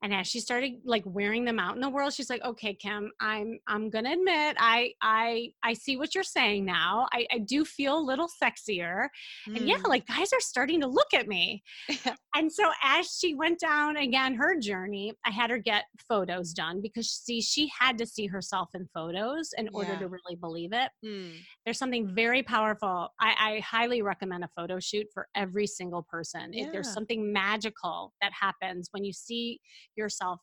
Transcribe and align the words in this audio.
And 0.02 0.12
as 0.14 0.26
she 0.26 0.40
started 0.40 0.74
like 0.84 1.02
wearing 1.06 1.44
them 1.44 1.58
out 1.58 1.74
in 1.74 1.80
the 1.80 1.88
world, 1.88 2.12
she's 2.12 2.30
like, 2.30 2.42
"Okay, 2.44 2.74
Kim, 2.74 3.10
I'm 3.20 3.58
I'm 3.66 3.90
gonna 3.90 4.12
admit, 4.12 4.56
I 4.58 4.92
I 5.02 5.48
I 5.62 5.72
see 5.74 5.96
what 5.96 6.14
you're 6.14 6.24
saying 6.24 6.64
now. 6.64 7.06
I, 7.12 7.26
I 7.32 7.38
do 7.38 7.64
feel 7.64 7.98
a 7.98 8.00
little 8.00 8.28
sexier, 8.42 9.08
and 9.46 9.66
yeah, 9.68 9.76
Mm. 9.76 9.88
like 9.88 10.06
guys 10.06 10.32
are 10.32 10.40
starting 10.40 10.80
to 10.80 10.86
look 10.86 11.12
at 11.14 11.28
me." 11.28 11.62
And 12.36 12.52
so 12.52 12.70
as 12.82 13.16
she 13.18 13.34
went 13.34 13.58
down 13.60 13.96
again 13.96 14.34
her 14.34 14.58
journey, 14.60 15.14
I 15.24 15.30
had 15.30 15.48
her 15.48 15.56
get 15.56 15.84
photos 16.06 16.52
done 16.52 16.82
because 16.82 17.10
see, 17.10 17.40
she 17.40 17.70
had 17.80 17.96
to 17.96 18.04
see 18.04 18.26
herself 18.26 18.68
in 18.74 18.86
photos 18.92 19.54
in 19.56 19.70
order 19.72 19.92
Yeah. 19.94 20.00
to 20.00 20.08
really 20.08 20.36
believe 20.38 20.74
it. 20.74 20.90
Mm. 21.02 21.32
There's 21.64 21.78
something 21.78 22.14
very 22.14 22.42
powerful. 22.42 23.08
I, 23.18 23.34
I 23.56 23.60
highly 23.60 24.02
recommend 24.02 24.44
a 24.44 24.50
photo 24.54 24.78
shoot 24.78 25.06
for 25.14 25.28
every 25.34 25.66
single 25.66 26.02
person. 26.02 26.52
If 26.52 26.66
there's 26.72 26.92
something 26.92 27.32
magical 27.32 28.12
that 28.20 28.32
happens 28.38 28.88
when 28.90 29.02
you 29.02 29.14
see 29.14 29.58
yourself 29.96 30.40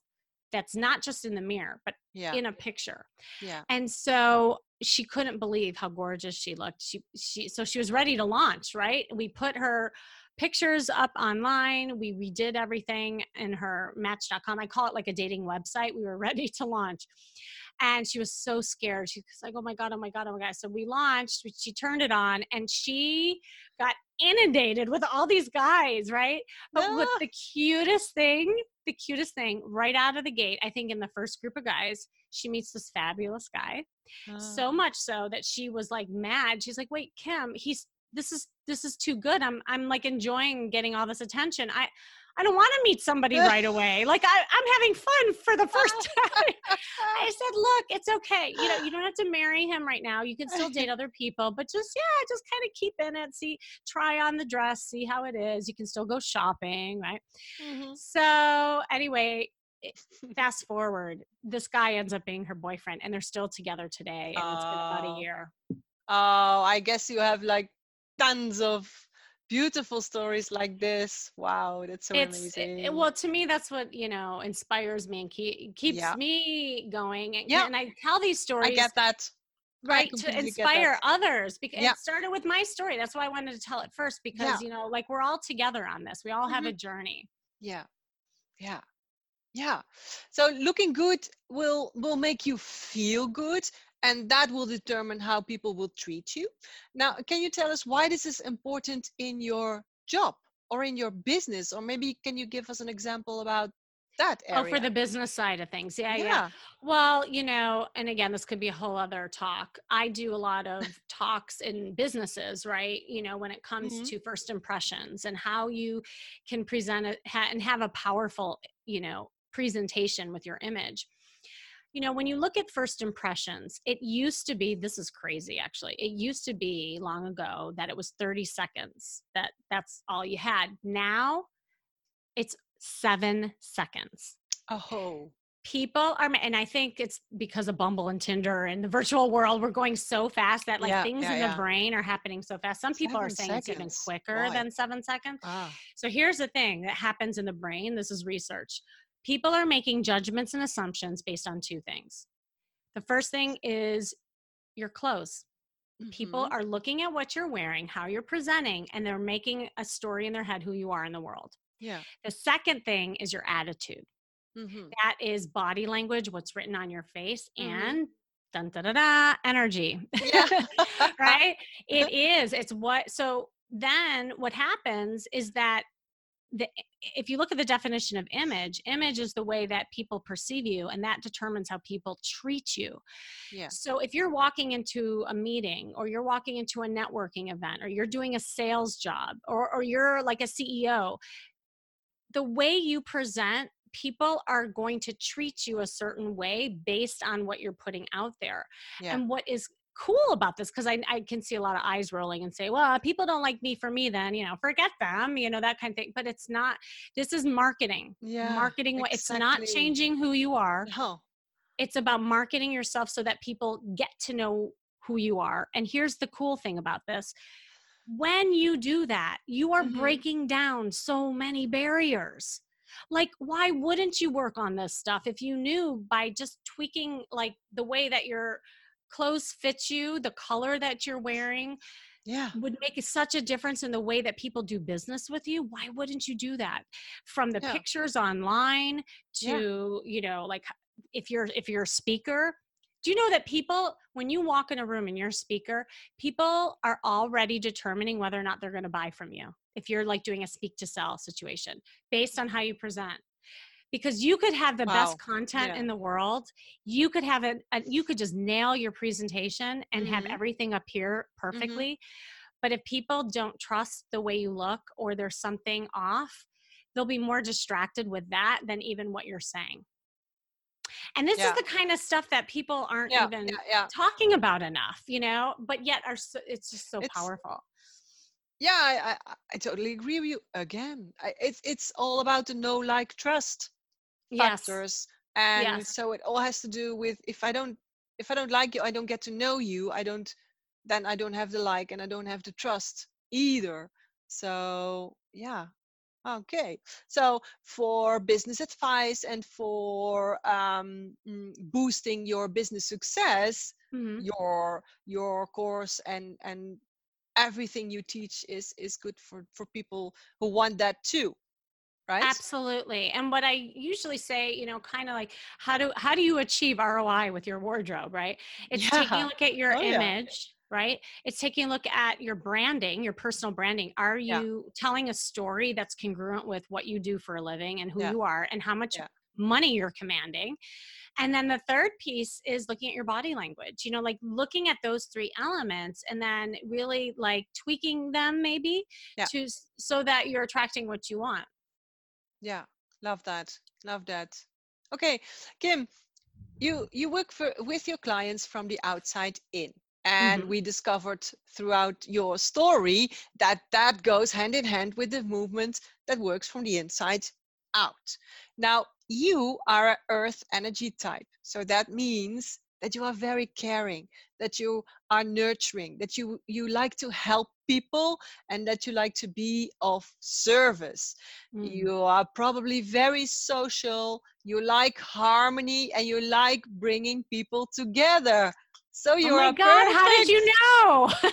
that's 0.51 0.75
not 0.75 1.01
just 1.01 1.25
in 1.25 1.33
the 1.33 1.41
mirror, 1.41 1.81
but 1.83 1.95
Yeah. 2.13 2.33
in 2.33 2.45
a 2.45 2.51
picture. 2.51 3.07
Yeah. 3.41 3.63
And 3.69 3.89
so 3.89 4.59
she 4.83 5.03
couldn't 5.03 5.39
believe 5.39 5.75
how 5.77 5.89
gorgeous 5.89 6.35
she 6.35 6.53
looked. 6.53 6.81
She 6.81 7.03
she 7.17 7.47
so 7.49 7.65
she 7.65 7.79
was 7.79 7.91
ready 7.91 8.17
to 8.17 8.23
launch, 8.23 8.75
right? 8.75 9.05
We 9.13 9.29
put 9.29 9.57
her 9.57 9.91
pictures 10.37 10.89
up 10.89 11.11
online. 11.19 11.97
We 11.99 12.13
redid 12.13 12.55
everything 12.55 13.23
in 13.35 13.53
her 13.53 13.93
match.com. 13.95 14.59
I 14.59 14.67
call 14.67 14.87
it 14.87 14.93
like 14.93 15.07
a 15.07 15.13
dating 15.13 15.43
website. 15.43 15.95
We 15.95 16.03
were 16.03 16.17
ready 16.29 16.47
to 16.57 16.65
launch. 16.65 17.05
And 17.81 18.07
she 18.07 18.19
was 18.19 18.31
so 18.31 18.61
scared. 18.61 19.09
She 19.09 19.19
was 19.21 19.39
like, 19.43 19.53
"Oh 19.55 19.61
my 19.61 19.73
god, 19.73 19.91
oh 19.93 19.97
my 19.97 20.09
god, 20.09 20.27
oh 20.27 20.33
my 20.33 20.39
god!" 20.39 20.55
So 20.55 20.67
we 20.67 20.85
launched. 20.85 21.45
She 21.57 21.73
turned 21.73 22.01
it 22.01 22.11
on, 22.11 22.43
and 22.51 22.69
she 22.69 23.39
got 23.79 23.95
inundated 24.21 24.89
with 24.89 25.03
all 25.11 25.27
these 25.27 25.49
guys, 25.49 26.11
right? 26.11 26.41
But 26.73 26.83
with 26.97 27.09
the 27.19 27.27
cutest 27.53 28.13
thing, 28.13 28.55
the 28.85 28.93
cutest 28.93 29.35
thing, 29.35 29.61
right 29.65 29.95
out 29.95 30.17
of 30.17 30.23
the 30.23 30.31
gate, 30.31 30.59
I 30.63 30.69
think 30.69 30.91
in 30.91 30.99
the 30.99 31.09
first 31.13 31.41
group 31.41 31.57
of 31.57 31.65
guys, 31.65 32.07
she 32.31 32.49
meets 32.49 32.71
this 32.71 32.91
fabulous 32.93 33.49
guy. 33.53 33.83
So 34.39 34.71
much 34.71 34.95
so 34.95 35.27
that 35.31 35.43
she 35.45 35.69
was 35.69 35.89
like 35.91 36.09
mad. 36.09 36.63
She's 36.63 36.77
like, 36.77 36.91
"Wait, 36.91 37.11
Kim, 37.17 37.53
he's 37.55 37.87
this 38.13 38.31
is 38.31 38.47
this 38.67 38.85
is 38.85 38.95
too 38.95 39.15
good. 39.15 39.41
I'm 39.41 39.61
I'm 39.67 39.89
like 39.89 40.05
enjoying 40.05 40.69
getting 40.69 40.95
all 40.95 41.07
this 41.07 41.21
attention. 41.21 41.69
I 41.73 41.87
I 42.37 42.43
don't 42.43 42.55
want 42.55 42.71
to 42.75 42.81
meet 42.83 43.01
somebody 43.01 43.37
right 43.53 43.65
away. 43.65 44.05
Like 44.05 44.23
I, 44.25 44.43
I'm 44.51 44.63
having 44.81 44.93
fun 44.95 45.33
for 45.43 45.55
the 45.57 45.67
first 45.67 45.93
time. 46.17 46.53
I 47.21 47.29
said, 47.29 47.55
look, 47.55 47.85
it's 47.89 48.07
okay. 48.09 48.53
You 48.57 48.67
know, 48.69 48.77
you 48.83 48.91
don't 48.91 49.03
have 49.03 49.13
to 49.15 49.29
marry 49.29 49.65
him 49.65 49.85
right 49.85 50.01
now. 50.03 50.23
You 50.23 50.35
can 50.35 50.49
still 50.49 50.69
date 50.69 50.89
other 50.89 51.09
people, 51.17 51.51
but 51.51 51.67
just 51.71 51.91
yeah, 51.95 52.25
just 52.27 52.43
kind 52.51 52.63
of 52.65 52.73
keep 52.73 52.93
in 52.99 53.15
it. 53.15 53.35
See, 53.35 53.59
try 53.87 54.19
on 54.21 54.37
the 54.37 54.45
dress, 54.45 54.83
see 54.83 55.05
how 55.05 55.25
it 55.25 55.35
is. 55.35 55.67
You 55.67 55.75
can 55.75 55.85
still 55.85 56.05
go 56.05 56.19
shopping, 56.19 56.99
right? 56.99 57.21
Mhm. 57.63 57.95
So 57.95 58.81
anyway, 58.91 59.49
fast 60.35 60.65
forward, 60.65 61.23
this 61.43 61.67
guy 61.67 61.93
ends 61.95 62.13
up 62.13 62.25
being 62.25 62.45
her 62.45 62.55
boyfriend, 62.55 63.01
and 63.03 63.13
they're 63.13 63.21
still 63.21 63.49
together 63.49 63.87
today, 63.89 64.33
and 64.35 64.55
it's 64.55 64.65
been 64.65 64.73
about 64.73 65.03
Oh. 65.05 65.15
a 65.17 65.19
year. 65.19 65.51
Oh, 66.09 66.63
I 66.63 66.79
guess 66.79 67.09
you 67.09 67.19
have 67.19 67.43
like 67.43 67.69
tons 68.19 68.59
of 68.61 68.89
beautiful 69.49 70.01
stories 70.01 70.51
like 70.51 70.79
this. 70.79 71.31
Wow, 71.37 71.85
that's 71.87 72.07
so 72.07 72.15
it's 72.15 72.37
amazing. 72.39 72.79
it- 72.79 72.93
well 72.93 73.11
to 73.11 73.27
me 73.27 73.45
that's 73.45 73.69
what 73.71 73.93
you 73.93 74.09
know 74.09 74.41
inspires 74.41 75.07
me 75.07 75.21
and 75.21 75.29
keep, 75.31 75.75
keeps 75.75 75.97
Yeah. 75.97 76.15
me 76.15 76.87
going 76.89 77.35
and, 77.37 77.49
Yeah. 77.49 77.65
and 77.65 77.75
i 77.75 77.93
tell 78.01 78.19
these 78.19 78.39
stories 78.39 78.71
I 78.71 78.75
get 78.75 78.95
that. 78.95 79.29
right 79.83 80.09
to 80.17 80.37
inspire 80.39 80.97
others 81.03 81.57
because 81.57 81.81
Yeah. 81.83 81.91
it 81.91 81.97
started 81.97 82.29
with 82.29 82.45
my 82.45 82.63
story 82.63 82.97
that's 82.97 83.13
why 83.15 83.25
i 83.25 83.27
wanted 83.27 83.53
to 83.53 83.59
tell 83.59 83.81
it 83.81 83.91
first 83.93 84.21
because 84.23 84.61
you 84.61 84.69
know 84.69 84.87
like 84.87 85.09
we're 85.09 85.21
all 85.21 85.37
together 85.39 85.85
on 85.85 86.03
this 86.03 86.23
we 86.23 86.31
all 86.31 86.47
have 86.47 86.65
a 86.65 86.69
Mm-hmm. 86.69 86.77
journey 86.77 87.29
Yeah. 87.59 87.83
Yeah. 88.59 88.81
Yeah. 89.53 89.81
So 90.31 90.47
looking 90.67 90.93
good 90.93 91.27
will 91.49 91.91
will 91.95 92.15
make 92.15 92.45
you 92.45 92.57
feel 92.57 93.27
good 93.27 93.63
and 94.03 94.29
that 94.29 94.51
will 94.51 94.65
determine 94.65 95.19
how 95.19 95.41
people 95.41 95.75
will 95.75 95.89
treat 95.97 96.35
you. 96.35 96.47
Now, 96.93 97.15
can 97.27 97.41
you 97.41 97.49
tell 97.49 97.71
us 97.71 97.85
why 97.85 98.09
this 98.09 98.25
is 98.25 98.39
important 98.41 99.09
in 99.17 99.41
your 99.41 99.83
job 100.07 100.35
or 100.69 100.83
in 100.83 100.97
your 100.97 101.11
business 101.11 101.73
or 101.73 101.81
maybe 101.81 102.17
can 102.23 102.37
you 102.37 102.45
give 102.45 102.69
us 102.69 102.79
an 102.81 102.89
example 102.89 103.41
about 103.41 103.71
that 104.19 104.43
area? 104.47 104.63
oh 104.63 104.69
for 104.69 104.79
the 104.79 104.91
business 104.91 105.33
side 105.33 105.59
of 105.59 105.69
things 105.69 105.97
yeah, 105.97 106.15
yeah 106.15 106.23
yeah. 106.25 106.49
Well, 106.81 107.25
you 107.27 107.43
know, 107.43 107.87
and 107.95 108.09
again, 108.09 108.31
this 108.33 108.43
could 108.45 108.59
be 108.59 108.67
a 108.67 108.73
whole 108.73 108.97
other 108.97 109.29
talk. 109.33 109.77
I 109.89 110.09
do 110.09 110.35
a 110.35 110.37
lot 110.37 110.67
of 110.67 110.85
talks 111.09 111.61
in 111.61 111.95
businesses, 111.95 112.65
right? 112.65 113.01
You 113.07 113.21
know, 113.21 113.37
when 113.37 113.51
it 113.51 113.63
comes 113.63 114.01
Mhm. 114.01 114.09
to 114.09 114.19
first 114.19 114.49
impressions 114.49 115.25
and 115.25 115.37
how 115.37 115.69
you 115.69 116.01
can 116.47 116.65
present 116.65 117.05
it 117.05 117.19
ha- 117.25 117.47
and 117.51 117.61
have 117.61 117.81
a 117.81 117.89
powerful, 117.89 118.59
you 118.85 118.99
know, 118.99 119.31
presentation 119.53 120.33
with 120.33 120.45
your 120.45 120.57
image. 120.61 121.07
You 121.93 122.01
know, 122.01 122.11
when 122.11 122.25
you 122.27 122.37
look 122.37 122.57
at 122.57 122.71
first 122.71 123.01
impressions, 123.01 123.79
it 123.85 123.99
used 124.01 124.47
to 124.47 124.55
be 124.55 124.73
this 124.75 124.97
is 124.97 125.09
crazy 125.11 125.59
actually. 125.59 125.93
It 125.99 126.11
used 126.11 126.43
to 126.45 126.53
be 126.53 126.97
long 127.01 127.27
ago 127.27 127.71
that 127.77 127.89
it 127.89 127.95
was 127.97 128.13
30 128.19 128.45
seconds. 128.45 129.21
That 129.35 129.51
that's 129.69 130.01
all 130.09 130.25
you 130.25 130.37
had. 130.37 130.67
Now 130.83 131.45
it's 132.35 132.55
7 132.79 133.53
seconds 133.59 134.37
Oh. 134.69 135.31
people 135.63 136.15
are 136.19 136.29
and 136.41 136.55
i 136.55 136.65
think 136.65 136.99
it's 136.99 137.21
because 137.37 137.67
of 137.69 137.77
bumble 137.77 138.09
and 138.09 138.19
tinder 138.19 138.65
and 138.65 138.83
the 138.83 138.87
virtual 138.89 139.29
world 139.31 139.61
we're 139.61 139.69
going 139.71 139.95
so 139.95 140.27
fast 140.27 140.65
that 140.65 140.81
like 140.81 140.89
Yeah, 140.89 141.03
things 141.03 141.23
yeah, 141.23 141.33
in 141.33 141.39
yeah. 141.39 141.51
the 141.51 141.55
brain 141.55 141.93
are 141.93 142.01
happening 142.01 142.41
so 142.41 142.57
fast 142.57 142.81
some 142.81 142.93
people 142.93 143.15
are 143.17 143.29
Seven 143.29 143.47
saying 143.47 143.57
it's 143.59 143.69
even 143.69 143.89
quicker 144.05 144.47
Boy. 144.47 144.53
than 144.53 144.71
seven 144.71 145.01
seconds 145.03 145.39
Ah. 145.43 145.73
so 145.95 146.09
here's 146.09 146.37
the 146.37 146.47
thing 146.49 146.81
that 146.81 146.95
happens 146.95 147.37
in 147.37 147.45
the 147.45 147.53
brain 147.53 147.95
this 147.95 148.11
is 148.11 148.25
research 148.25 148.81
people 149.25 149.51
are 149.51 149.65
making 149.65 150.03
judgments 150.03 150.53
and 150.53 150.63
assumptions 150.63 151.21
based 151.21 151.47
on 151.47 151.61
two 151.61 151.81
things 151.81 152.27
the 152.95 153.01
first 153.01 153.31
thing 153.31 153.57
is 153.63 154.13
your 154.75 154.89
clothes 154.89 155.45
people 156.11 156.45
Mhm. 156.45 156.51
are 156.51 156.63
looking 156.63 157.01
at 157.03 157.13
what 157.13 157.35
you're 157.35 157.47
wearing 157.47 157.87
how 157.87 158.07
you're 158.07 158.21
presenting 158.23 158.87
and 158.93 159.05
they're 159.05 159.19
making 159.19 159.69
a 159.77 159.85
story 159.85 160.27
in 160.27 160.33
their 160.33 160.43
head 160.43 160.63
who 160.63 160.73
you 160.73 160.91
are 160.91 161.05
in 161.05 161.11
the 161.13 161.21
world 161.21 161.53
Yeah. 161.79 162.03
the 162.23 162.31
second 162.31 162.83
thing 162.85 163.15
is 163.17 163.33
your 163.33 163.47
attitude 163.47 164.05
Mhm. 164.57 164.95
that 165.03 165.15
is 165.19 165.47
body 165.47 165.87
language, 165.87 166.29
what's 166.29 166.55
written 166.55 166.75
on 166.75 166.89
your 166.91 167.03
face, 167.03 167.49
Mhm. 167.59 167.65
and 167.65 168.07
dun 168.53 168.69
da 168.69 168.81
da 168.83 168.93
da 168.93 169.35
energy. 169.45 169.99
Yeah. 170.21 170.47
right? 171.19 171.57
It 171.87 172.11
is. 172.11 172.53
It's 172.53 172.71
what 172.73 173.09
so 173.09 173.49
then 173.71 174.31
what 174.37 174.53
happens 174.53 175.27
is 175.33 175.51
that 175.53 175.83
the 176.55 176.67
if 177.15 177.29
you 177.29 177.37
look 177.37 177.51
at 177.51 177.57
the 177.57 177.65
definition 177.65 178.17
of 178.17 178.27
image, 178.31 178.81
image 178.85 179.19
is 179.19 179.33
the 179.33 179.43
way 179.43 179.65
that 179.65 179.91
people 179.91 180.19
perceive 180.19 180.65
you, 180.65 180.87
and 180.87 181.03
that 181.03 181.21
determines 181.21 181.69
how 181.69 181.79
people 181.79 182.19
treat 182.23 182.77
you. 182.77 182.97
Yeah. 183.51 183.67
So 183.69 183.99
if 183.99 184.13
you're 184.13 184.29
walking 184.29 184.71
into 184.71 185.25
a 185.27 185.33
meeting 185.33 185.93
or 185.95 186.07
you're 186.07 186.23
walking 186.23 186.57
into 186.57 186.83
a 186.83 186.87
networking 186.87 187.51
event 187.51 187.81
or 187.81 187.87
you're 187.87 188.05
doing 188.05 188.35
a 188.35 188.39
sales 188.39 188.97
job 188.97 189.37
or, 189.47 189.73
or 189.73 189.83
you're 189.83 190.23
like 190.23 190.41
a 190.41 190.45
CEO, 190.45 191.17
the 192.33 192.43
way 192.43 192.75
you 192.75 193.01
present, 193.01 193.69
people 193.91 194.41
are 194.47 194.67
going 194.67 194.99
to 194.99 195.13
treat 195.13 195.67
you 195.67 195.79
a 195.79 195.87
certain 195.87 196.35
way 196.35 196.77
based 196.85 197.23
on 197.23 197.45
what 197.45 197.59
you're 197.59 197.73
putting 197.73 198.07
out 198.13 198.33
there. 198.41 198.65
Yeah. 199.01 199.15
And 199.15 199.27
what 199.27 199.43
is 199.47 199.67
cool 199.97 200.31
about 200.31 200.57
this, 200.57 200.69
because 200.71 200.87
I, 200.87 200.99
I 201.09 201.21
can 201.21 201.41
see 201.41 201.55
a 201.55 201.61
lot 201.61 201.75
of 201.75 201.81
eyes 201.83 202.11
rolling 202.11 202.43
and 202.43 202.53
say, 202.53 202.69
well, 202.69 202.99
people 202.99 203.25
don't 203.25 203.41
like 203.41 203.61
me 203.61 203.75
for 203.75 203.91
me, 203.91 204.09
then, 204.09 204.33
you 204.33 204.45
know, 204.45 204.55
forget 204.59 204.91
them, 204.99 205.37
you 205.37 205.49
know, 205.49 205.61
that 205.61 205.79
kind 205.79 205.91
of 205.91 205.95
thing. 205.95 206.11
But 206.15 206.27
it's 206.27 206.49
not, 206.49 206.77
this 207.15 207.31
is 207.33 207.45
marketing. 207.45 208.15
Yeah. 208.21 208.53
marketing, 208.55 208.99
what 208.99 209.13
it's 209.13 209.29
not 209.29 209.61
changing 209.65 210.17
who 210.17 210.33
you 210.33 210.55
are 210.55 210.87
No. 210.97 211.21
it's 211.77 211.95
about 211.95 212.21
marketing 212.21 212.71
yourself 212.71 213.09
so 213.09 213.23
that 213.23 213.41
people 213.41 213.81
get 213.95 214.09
to 214.21 214.33
know 214.33 214.71
who 215.05 215.17
you 215.17 215.39
are. 215.39 215.67
And 215.75 215.87
here's 215.87 216.17
the 216.17 216.27
cool 216.27 216.57
thing 216.57 216.77
about 216.77 217.01
this 217.07 217.33
when 218.05 218.51
you 218.51 218.75
do 218.77 219.05
that, 219.05 219.37
you 219.47 219.71
are 219.73 219.83
Mhm. 219.83 219.93
breaking 219.97 220.47
down 220.47 220.91
so 220.91 221.31
many 221.31 221.65
barriers. 221.67 222.59
Like, 223.09 223.31
why 223.39 223.71
wouldn't 223.71 224.19
you 224.19 224.29
work 224.29 224.57
on 224.57 224.75
this 224.75 224.93
stuff 224.93 225.25
if 225.25 225.41
you 225.41 225.55
knew 225.55 226.05
by 226.09 226.29
just 226.29 226.59
tweaking 226.65 227.23
like 227.31 227.55
the 227.71 227.83
way 227.83 228.09
that 228.09 228.25
your 228.25 228.59
clothes 229.13 229.55
fit 229.61 229.89
you, 229.89 230.19
the 230.19 230.31
color 230.31 230.79
that 230.79 231.05
you're 231.05 231.19
wearing 231.19 231.77
Yeah. 232.25 232.51
would 232.55 232.75
make 232.81 233.01
such 233.03 233.35
a 233.35 233.41
difference 233.41 233.83
in 233.83 233.91
the 233.91 233.99
way 233.99 234.21
that 234.21 234.37
people 234.37 234.63
do 234.63 234.79
business 234.79 235.27
with 235.29 235.47
you? 235.47 235.63
Why 235.63 235.89
wouldn't 235.93 236.27
you 236.27 236.35
do 236.35 236.57
that? 236.57 236.83
From 237.25 237.51
the 237.51 237.61
Yeah. 237.61 237.73
pictures 237.73 238.15
online 238.15 239.03
Yeah. 239.41 239.59
to, 239.59 240.01
you 240.05 240.21
know, 240.21 240.45
like 240.45 240.63
if 241.13 241.29
you're 241.29 241.49
if 241.55 241.67
you're 241.69 241.83
a 241.83 241.87
speaker 241.87 242.55
do 243.03 243.11
you 243.11 243.17
know 243.17 243.29
that 243.29 243.45
people 243.45 243.95
when 244.13 244.29
you 244.29 244.41
walk 244.41 244.71
in 244.71 244.79
a 244.79 244.85
room 244.85 245.07
and 245.07 245.17
you're 245.17 245.29
a 245.29 245.33
speaker 245.33 245.85
people 246.19 246.77
are 246.83 246.99
already 247.03 247.59
determining 247.59 248.19
whether 248.19 248.39
or 248.39 248.43
not 248.43 248.61
they're 248.61 248.71
going 248.71 248.83
to 248.83 248.89
buy 248.89 249.09
from 249.09 249.31
you 249.33 249.47
if 249.75 249.89
you're 249.89 250.05
like 250.05 250.23
doing 250.23 250.43
a 250.43 250.47
speak 250.47 250.75
to 250.77 250.87
sell 250.87 251.17
situation 251.17 251.81
based 252.11 252.39
on 252.39 252.47
how 252.47 252.61
you 252.61 252.75
present 252.75 253.19
because 253.93 254.23
you 254.23 254.37
could 254.37 254.53
have 254.55 254.75
the 254.77 254.85
Wow. 254.85 254.93
best 255.05 255.19
content 255.19 255.73
Yeah. 255.75 255.79
in 255.81 255.87
the 255.87 255.95
world 255.95 256.49
you 256.83 257.09
could 257.09 257.23
have 257.23 257.43
it 257.45 257.63
you 257.87 258.03
could 258.03 258.17
just 258.17 258.33
nail 258.33 258.75
your 258.75 258.91
presentation 258.91 259.85
and 259.93 260.07
have 260.09 260.25
Mhm. 260.25 260.33
everything 260.35 260.73
appear 260.73 261.29
perfectly 261.37 261.99
but 262.61 262.71
if 262.73 262.83
people 262.85 263.23
don't 263.23 263.59
trust 263.59 264.07
the 264.11 264.21
way 264.21 264.35
you 264.37 264.51
look 264.51 264.81
or 264.97 265.15
there's 265.15 265.37
something 265.37 265.87
off 265.93 266.45
they'll 266.95 267.05
be 267.05 267.19
more 267.31 267.41
distracted 267.41 268.07
with 268.07 268.29
that 268.31 268.61
than 268.67 268.81
even 268.81 269.13
what 269.13 269.25
you're 269.25 269.39
saying 269.57 269.85
and 271.15 271.27
this 271.27 271.39
Yeah. 271.39 271.51
is 271.51 271.55
the 271.57 271.63
kind 271.63 271.91
of 271.91 271.99
stuff 271.99 272.29
that 272.29 272.47
people 272.47 272.87
aren't 272.89 273.11
Yeah. 273.11 273.25
even 273.27 273.47
talking 273.93 274.33
about 274.33 274.61
enough 274.61 275.03
you 275.07 275.19
know 275.19 275.55
but 275.59 275.85
yet 275.85 276.01
are 276.05 276.15
so, 276.17 276.39
it's 276.47 276.69
just 276.71 276.89
so 276.89 277.01
It's- 277.01 277.13
powerful 277.13 277.63
Yeah, 278.59 278.71
I, 278.71 279.17
I, 279.27 279.35
I 279.53 279.57
totally 279.57 279.91
agree 279.93 280.19
with 280.21 280.29
you. 280.29 280.39
Again, 280.53 281.11
I, 281.19 281.33
it's 281.41 281.59
it's 281.65 281.91
all 281.97 282.21
about 282.21 282.45
the 282.47 282.53
know, 282.53 282.77
like, 282.79 283.13
trust 283.15 283.71
yes 284.33 284.85
factors, 284.87 285.07
and 285.35 285.85
Yes. 285.85 285.87
so 285.87 286.11
it 286.13 286.21
all 286.25 286.39
has 286.39 286.61
to 286.61 286.67
do 286.67 286.95
with 286.95 287.19
if 287.27 287.43
I 287.43 287.51
don't 287.51 287.77
if 288.19 288.31
I 288.31 288.35
don't 288.35 288.51
like 288.51 288.75
you, 288.75 288.81
I 288.81 288.91
don't 288.91 289.05
get 289.07 289.21
to 289.23 289.31
know 289.31 289.59
you. 289.59 289.91
I 289.91 290.03
don't, 290.03 290.33
then 290.85 291.05
I 291.05 291.15
don't 291.15 291.33
have 291.33 291.51
the 291.51 291.59
like, 291.59 291.91
and 291.91 292.01
I 292.01 292.07
don't 292.07 292.27
have 292.27 292.43
the 292.43 292.51
trust 292.51 293.07
either. 293.31 293.89
So 294.27 295.15
yeah, 295.33 295.67
okay. 296.27 296.79
So 297.07 297.41
for 297.63 298.19
business 298.19 298.59
advice 298.61 299.23
and 299.23 299.45
for 299.45 300.39
um, 300.47 301.15
mm, 301.27 301.53
boosting 301.59 302.25
your 302.25 302.47
business 302.47 302.85
success, 302.85 303.73
Mhm. 303.91 304.17
your 304.17 304.83
your 305.05 305.47
course 305.47 305.99
and 306.05 306.37
and 306.43 306.77
everything 307.37 307.89
you 307.89 308.01
teach 308.01 308.45
is 308.49 308.73
is 308.77 308.97
good 308.97 309.15
for 309.19 309.45
for 309.53 309.65
people 309.67 310.13
who 310.39 310.47
want 310.49 310.77
that 310.77 311.03
too 311.03 311.35
right 312.09 312.23
Absolutely. 312.23 313.09
And 313.09 313.31
what 313.31 313.43
I 313.43 313.71
usually 313.75 314.17
say, 314.17 314.53
you 314.53 314.65
know, 314.65 314.79
kind 314.79 315.09
of 315.09 315.15
like 315.15 315.31
how 315.59 315.77
do 315.77 315.91
how 315.95 316.15
do 316.15 316.21
you 316.21 316.39
achieve 316.39 316.79
ROI 316.79 317.31
with 317.31 317.47
your 317.47 317.59
wardrobe, 317.59 318.13
right? 318.13 318.37
It's 318.71 318.89
taking 318.89 319.21
a 319.21 319.25
look 319.25 319.41
at 319.41 319.55
your 319.55 319.75
oh 319.75 319.81
yeah 319.81 319.95
image, 319.95 320.53
right? 320.69 320.99
It's 321.25 321.39
taking 321.39 321.65
a 321.65 321.69
look 321.69 321.87
at 321.87 322.21
your 322.21 322.35
branding, 322.35 323.03
your 323.03 323.13
personal 323.13 323.53
branding. 323.53 323.93
Are 323.97 324.17
yeah 324.17 324.41
you 324.41 324.65
telling 324.75 325.09
a 325.09 325.13
story 325.13 325.73
that's 325.73 325.95
congruent 325.95 326.47
with 326.47 326.65
what 326.69 326.85
you 326.85 326.99
do 326.99 327.19
for 327.19 327.35
a 327.35 327.41
living 327.41 327.81
and 327.81 327.91
who 327.91 328.01
yeah 328.01 328.11
you 328.11 328.21
are 328.21 328.47
and 328.51 328.61
how 328.61 328.75
much 328.75 328.97
yeah 328.97 329.07
money 329.37 329.73
you're 329.73 329.93
commanding? 329.97 330.55
And 331.19 331.33
then 331.33 331.47
the 331.47 331.61
third 331.67 331.91
piece 331.99 332.41
is 332.43 332.67
looking 332.67 332.89
at 332.89 332.95
your 332.95 333.03
body 333.03 333.35
language, 333.35 333.85
you 333.85 333.91
know, 333.91 334.01
like 334.01 334.17
looking 334.23 334.67
at 334.67 334.77
those 334.81 335.05
three 335.05 335.31
elements 335.39 336.03
and 336.09 336.19
then 336.19 336.55
really 336.67 337.13
like 337.17 337.45
tweaking 337.55 338.11
them 338.11 338.41
maybe 338.41 338.83
yeah 339.15 339.25
to 339.25 339.47
so 339.77 340.03
that 340.03 340.29
you're 340.29 340.43
attracting 340.43 340.87
what 340.87 341.09
you 341.09 341.19
want. 341.19 341.45
Yeah 342.43 342.65
love 343.03 343.23
that 343.25 343.59
love 343.85 344.05
that 344.07 344.45
okay 344.93 345.21
kim 345.59 345.87
you 346.59 346.87
you 346.91 347.09
work 347.09 347.31
for 347.31 347.53
with 347.59 347.87
your 347.87 347.97
clients 347.97 348.45
from 348.45 348.67
the 348.67 348.79
outside 348.83 349.39
in 349.53 349.73
and 350.05 350.43
Mhm. 350.43 350.45
we 350.45 350.61
discovered 350.61 351.25
throughout 351.55 352.05
your 352.07 352.37
story 352.37 353.09
that 353.39 353.61
that 353.71 354.03
goes 354.03 354.31
hand 354.31 354.55
in 354.55 354.65
hand 354.65 354.93
with 354.95 355.11
the 355.11 355.23
movement 355.23 355.79
that 356.07 356.19
works 356.19 356.47
from 356.47 356.63
the 356.63 356.77
inside 356.77 357.25
out 357.75 358.17
now 358.57 358.85
you 359.09 359.59
are 359.67 359.91
a 359.91 359.97
earth 360.09 360.43
energy 360.53 360.91
type 360.91 361.27
so 361.43 361.63
that 361.63 361.89
means 361.89 362.59
that 362.83 362.95
you 362.95 363.05
are 363.05 363.13
very 363.13 363.47
caring 363.57 364.07
that 364.39 364.59
you 364.59 364.83
are 365.11 365.23
nurturing 365.23 365.97
that 365.99 366.17
you 366.17 366.39
you 366.47 366.67
like 366.69 366.95
to 366.97 367.09
help 367.09 367.47
people 367.69 368.19
and 368.51 368.67
that 368.67 368.85
you 368.87 368.93
like 368.93 369.15
to 369.15 369.27
be 369.29 369.71
of 369.81 370.05
service 370.19 371.15
Mm. 371.55 371.71
you 371.71 372.01
are 372.03 372.27
probably 372.35 372.81
very 372.81 373.25
social 373.25 374.21
you 374.43 374.61
like 374.61 374.99
harmony 374.99 375.93
and 375.93 376.07
you 376.07 376.21
like 376.21 376.63
bringing 376.79 377.23
people 377.31 377.67
together 377.73 378.53
so 378.93 379.15
Oh 379.23 379.29
you 379.29 379.35
my 379.35 379.51
are 379.51 379.53
God, 379.53 379.87
how 379.89 380.07
did 380.09 380.27
you 380.29 380.45
know? 380.45 381.11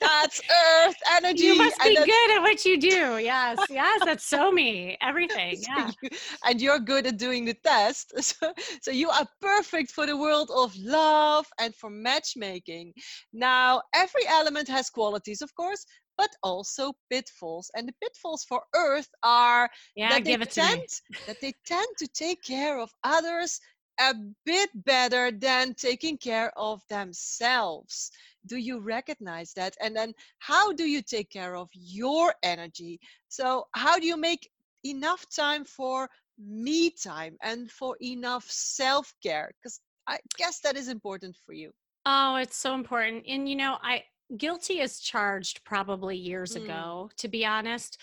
that's 0.00 0.40
earth 0.50 0.96
energy. 1.16 1.44
you 1.44 1.56
must 1.56 1.82
be 1.82 1.96
good 2.02 2.30
at 2.36 2.42
what 2.42 2.64
you 2.64 2.78
do. 2.80 3.18
Yes, 3.18 3.66
yes, 3.70 4.02
that's 4.04 4.24
so 4.24 4.50
me. 4.52 4.96
Everything. 5.02 5.62
so 5.62 5.68
Yeah. 5.68 5.92
you, 6.02 6.08
and 6.44 6.60
you're 6.60 6.78
good 6.80 7.06
at 7.06 7.18
doing 7.18 7.44
the 7.44 7.54
test 7.54 8.12
so, 8.22 8.52
so 8.82 8.90
you 8.90 9.08
are 9.10 9.26
perfect 9.40 9.90
for 9.90 10.06
the 10.06 10.16
world 10.16 10.50
of 10.54 10.74
love 10.78 11.46
and 11.60 11.74
for 11.74 11.90
matchmaking 11.90 12.92
now 13.32 13.82
every 13.94 14.26
element 14.28 14.68
has 14.68 14.90
qualities 14.90 15.42
of 15.42 15.54
course 15.54 15.84
but 16.16 16.30
also 16.42 16.92
pitfalls 17.10 17.70
and 17.76 17.88
the 17.88 17.92
pitfalls 18.02 18.44
for 18.44 18.62
earth 18.74 19.08
are 19.22 19.68
Yeah, 19.96 20.08
that 20.08 20.24
they 20.24 20.36
it 20.36 20.48
tend 20.50 20.88
that 21.26 21.40
they 21.40 21.52
tend 21.66 21.88
to 21.98 22.08
take 22.08 22.42
care 22.42 22.78
of 22.78 22.90
others 23.04 23.60
a 24.00 24.14
bit 24.44 24.70
better 24.84 25.30
than 25.30 25.74
taking 25.74 26.16
care 26.18 26.56
of 26.58 26.82
themselves. 26.88 28.10
Do 28.46 28.56
you 28.56 28.80
recognize 28.80 29.52
that? 29.54 29.76
And 29.80 29.94
then 29.96 30.14
how 30.38 30.72
do 30.72 30.84
you 30.84 31.02
take 31.02 31.30
care 31.30 31.56
of 31.56 31.68
your 31.72 32.34
energy? 32.42 33.00
So 33.28 33.68
how 33.74 33.98
do 33.98 34.06
you 34.06 34.16
make 34.16 34.50
enough 34.84 35.28
time 35.28 35.64
for 35.64 36.08
me 36.38 36.90
time 36.90 37.36
and 37.42 37.70
for 37.70 37.96
enough 38.00 38.44
self-care? 38.50 39.52
Because 39.60 39.80
i 40.06 40.18
guess 40.36 40.60
that 40.60 40.76
is 40.76 40.88
important 40.88 41.36
for 41.44 41.52
you. 41.52 41.72
Oh, 42.06 42.36
it's 42.36 42.56
so 42.56 42.74
important. 42.74 43.24
And 43.28 43.48
you 43.48 43.56
know, 43.56 43.78
I 43.82 44.04
guilty 44.36 44.80
as 44.80 45.00
charged 45.00 45.64
probably 45.64 46.16
years 46.16 46.54
Mm, 46.54 46.56
ago, 46.56 47.10
to 47.16 47.28
be 47.28 47.44
honest. 47.46 47.98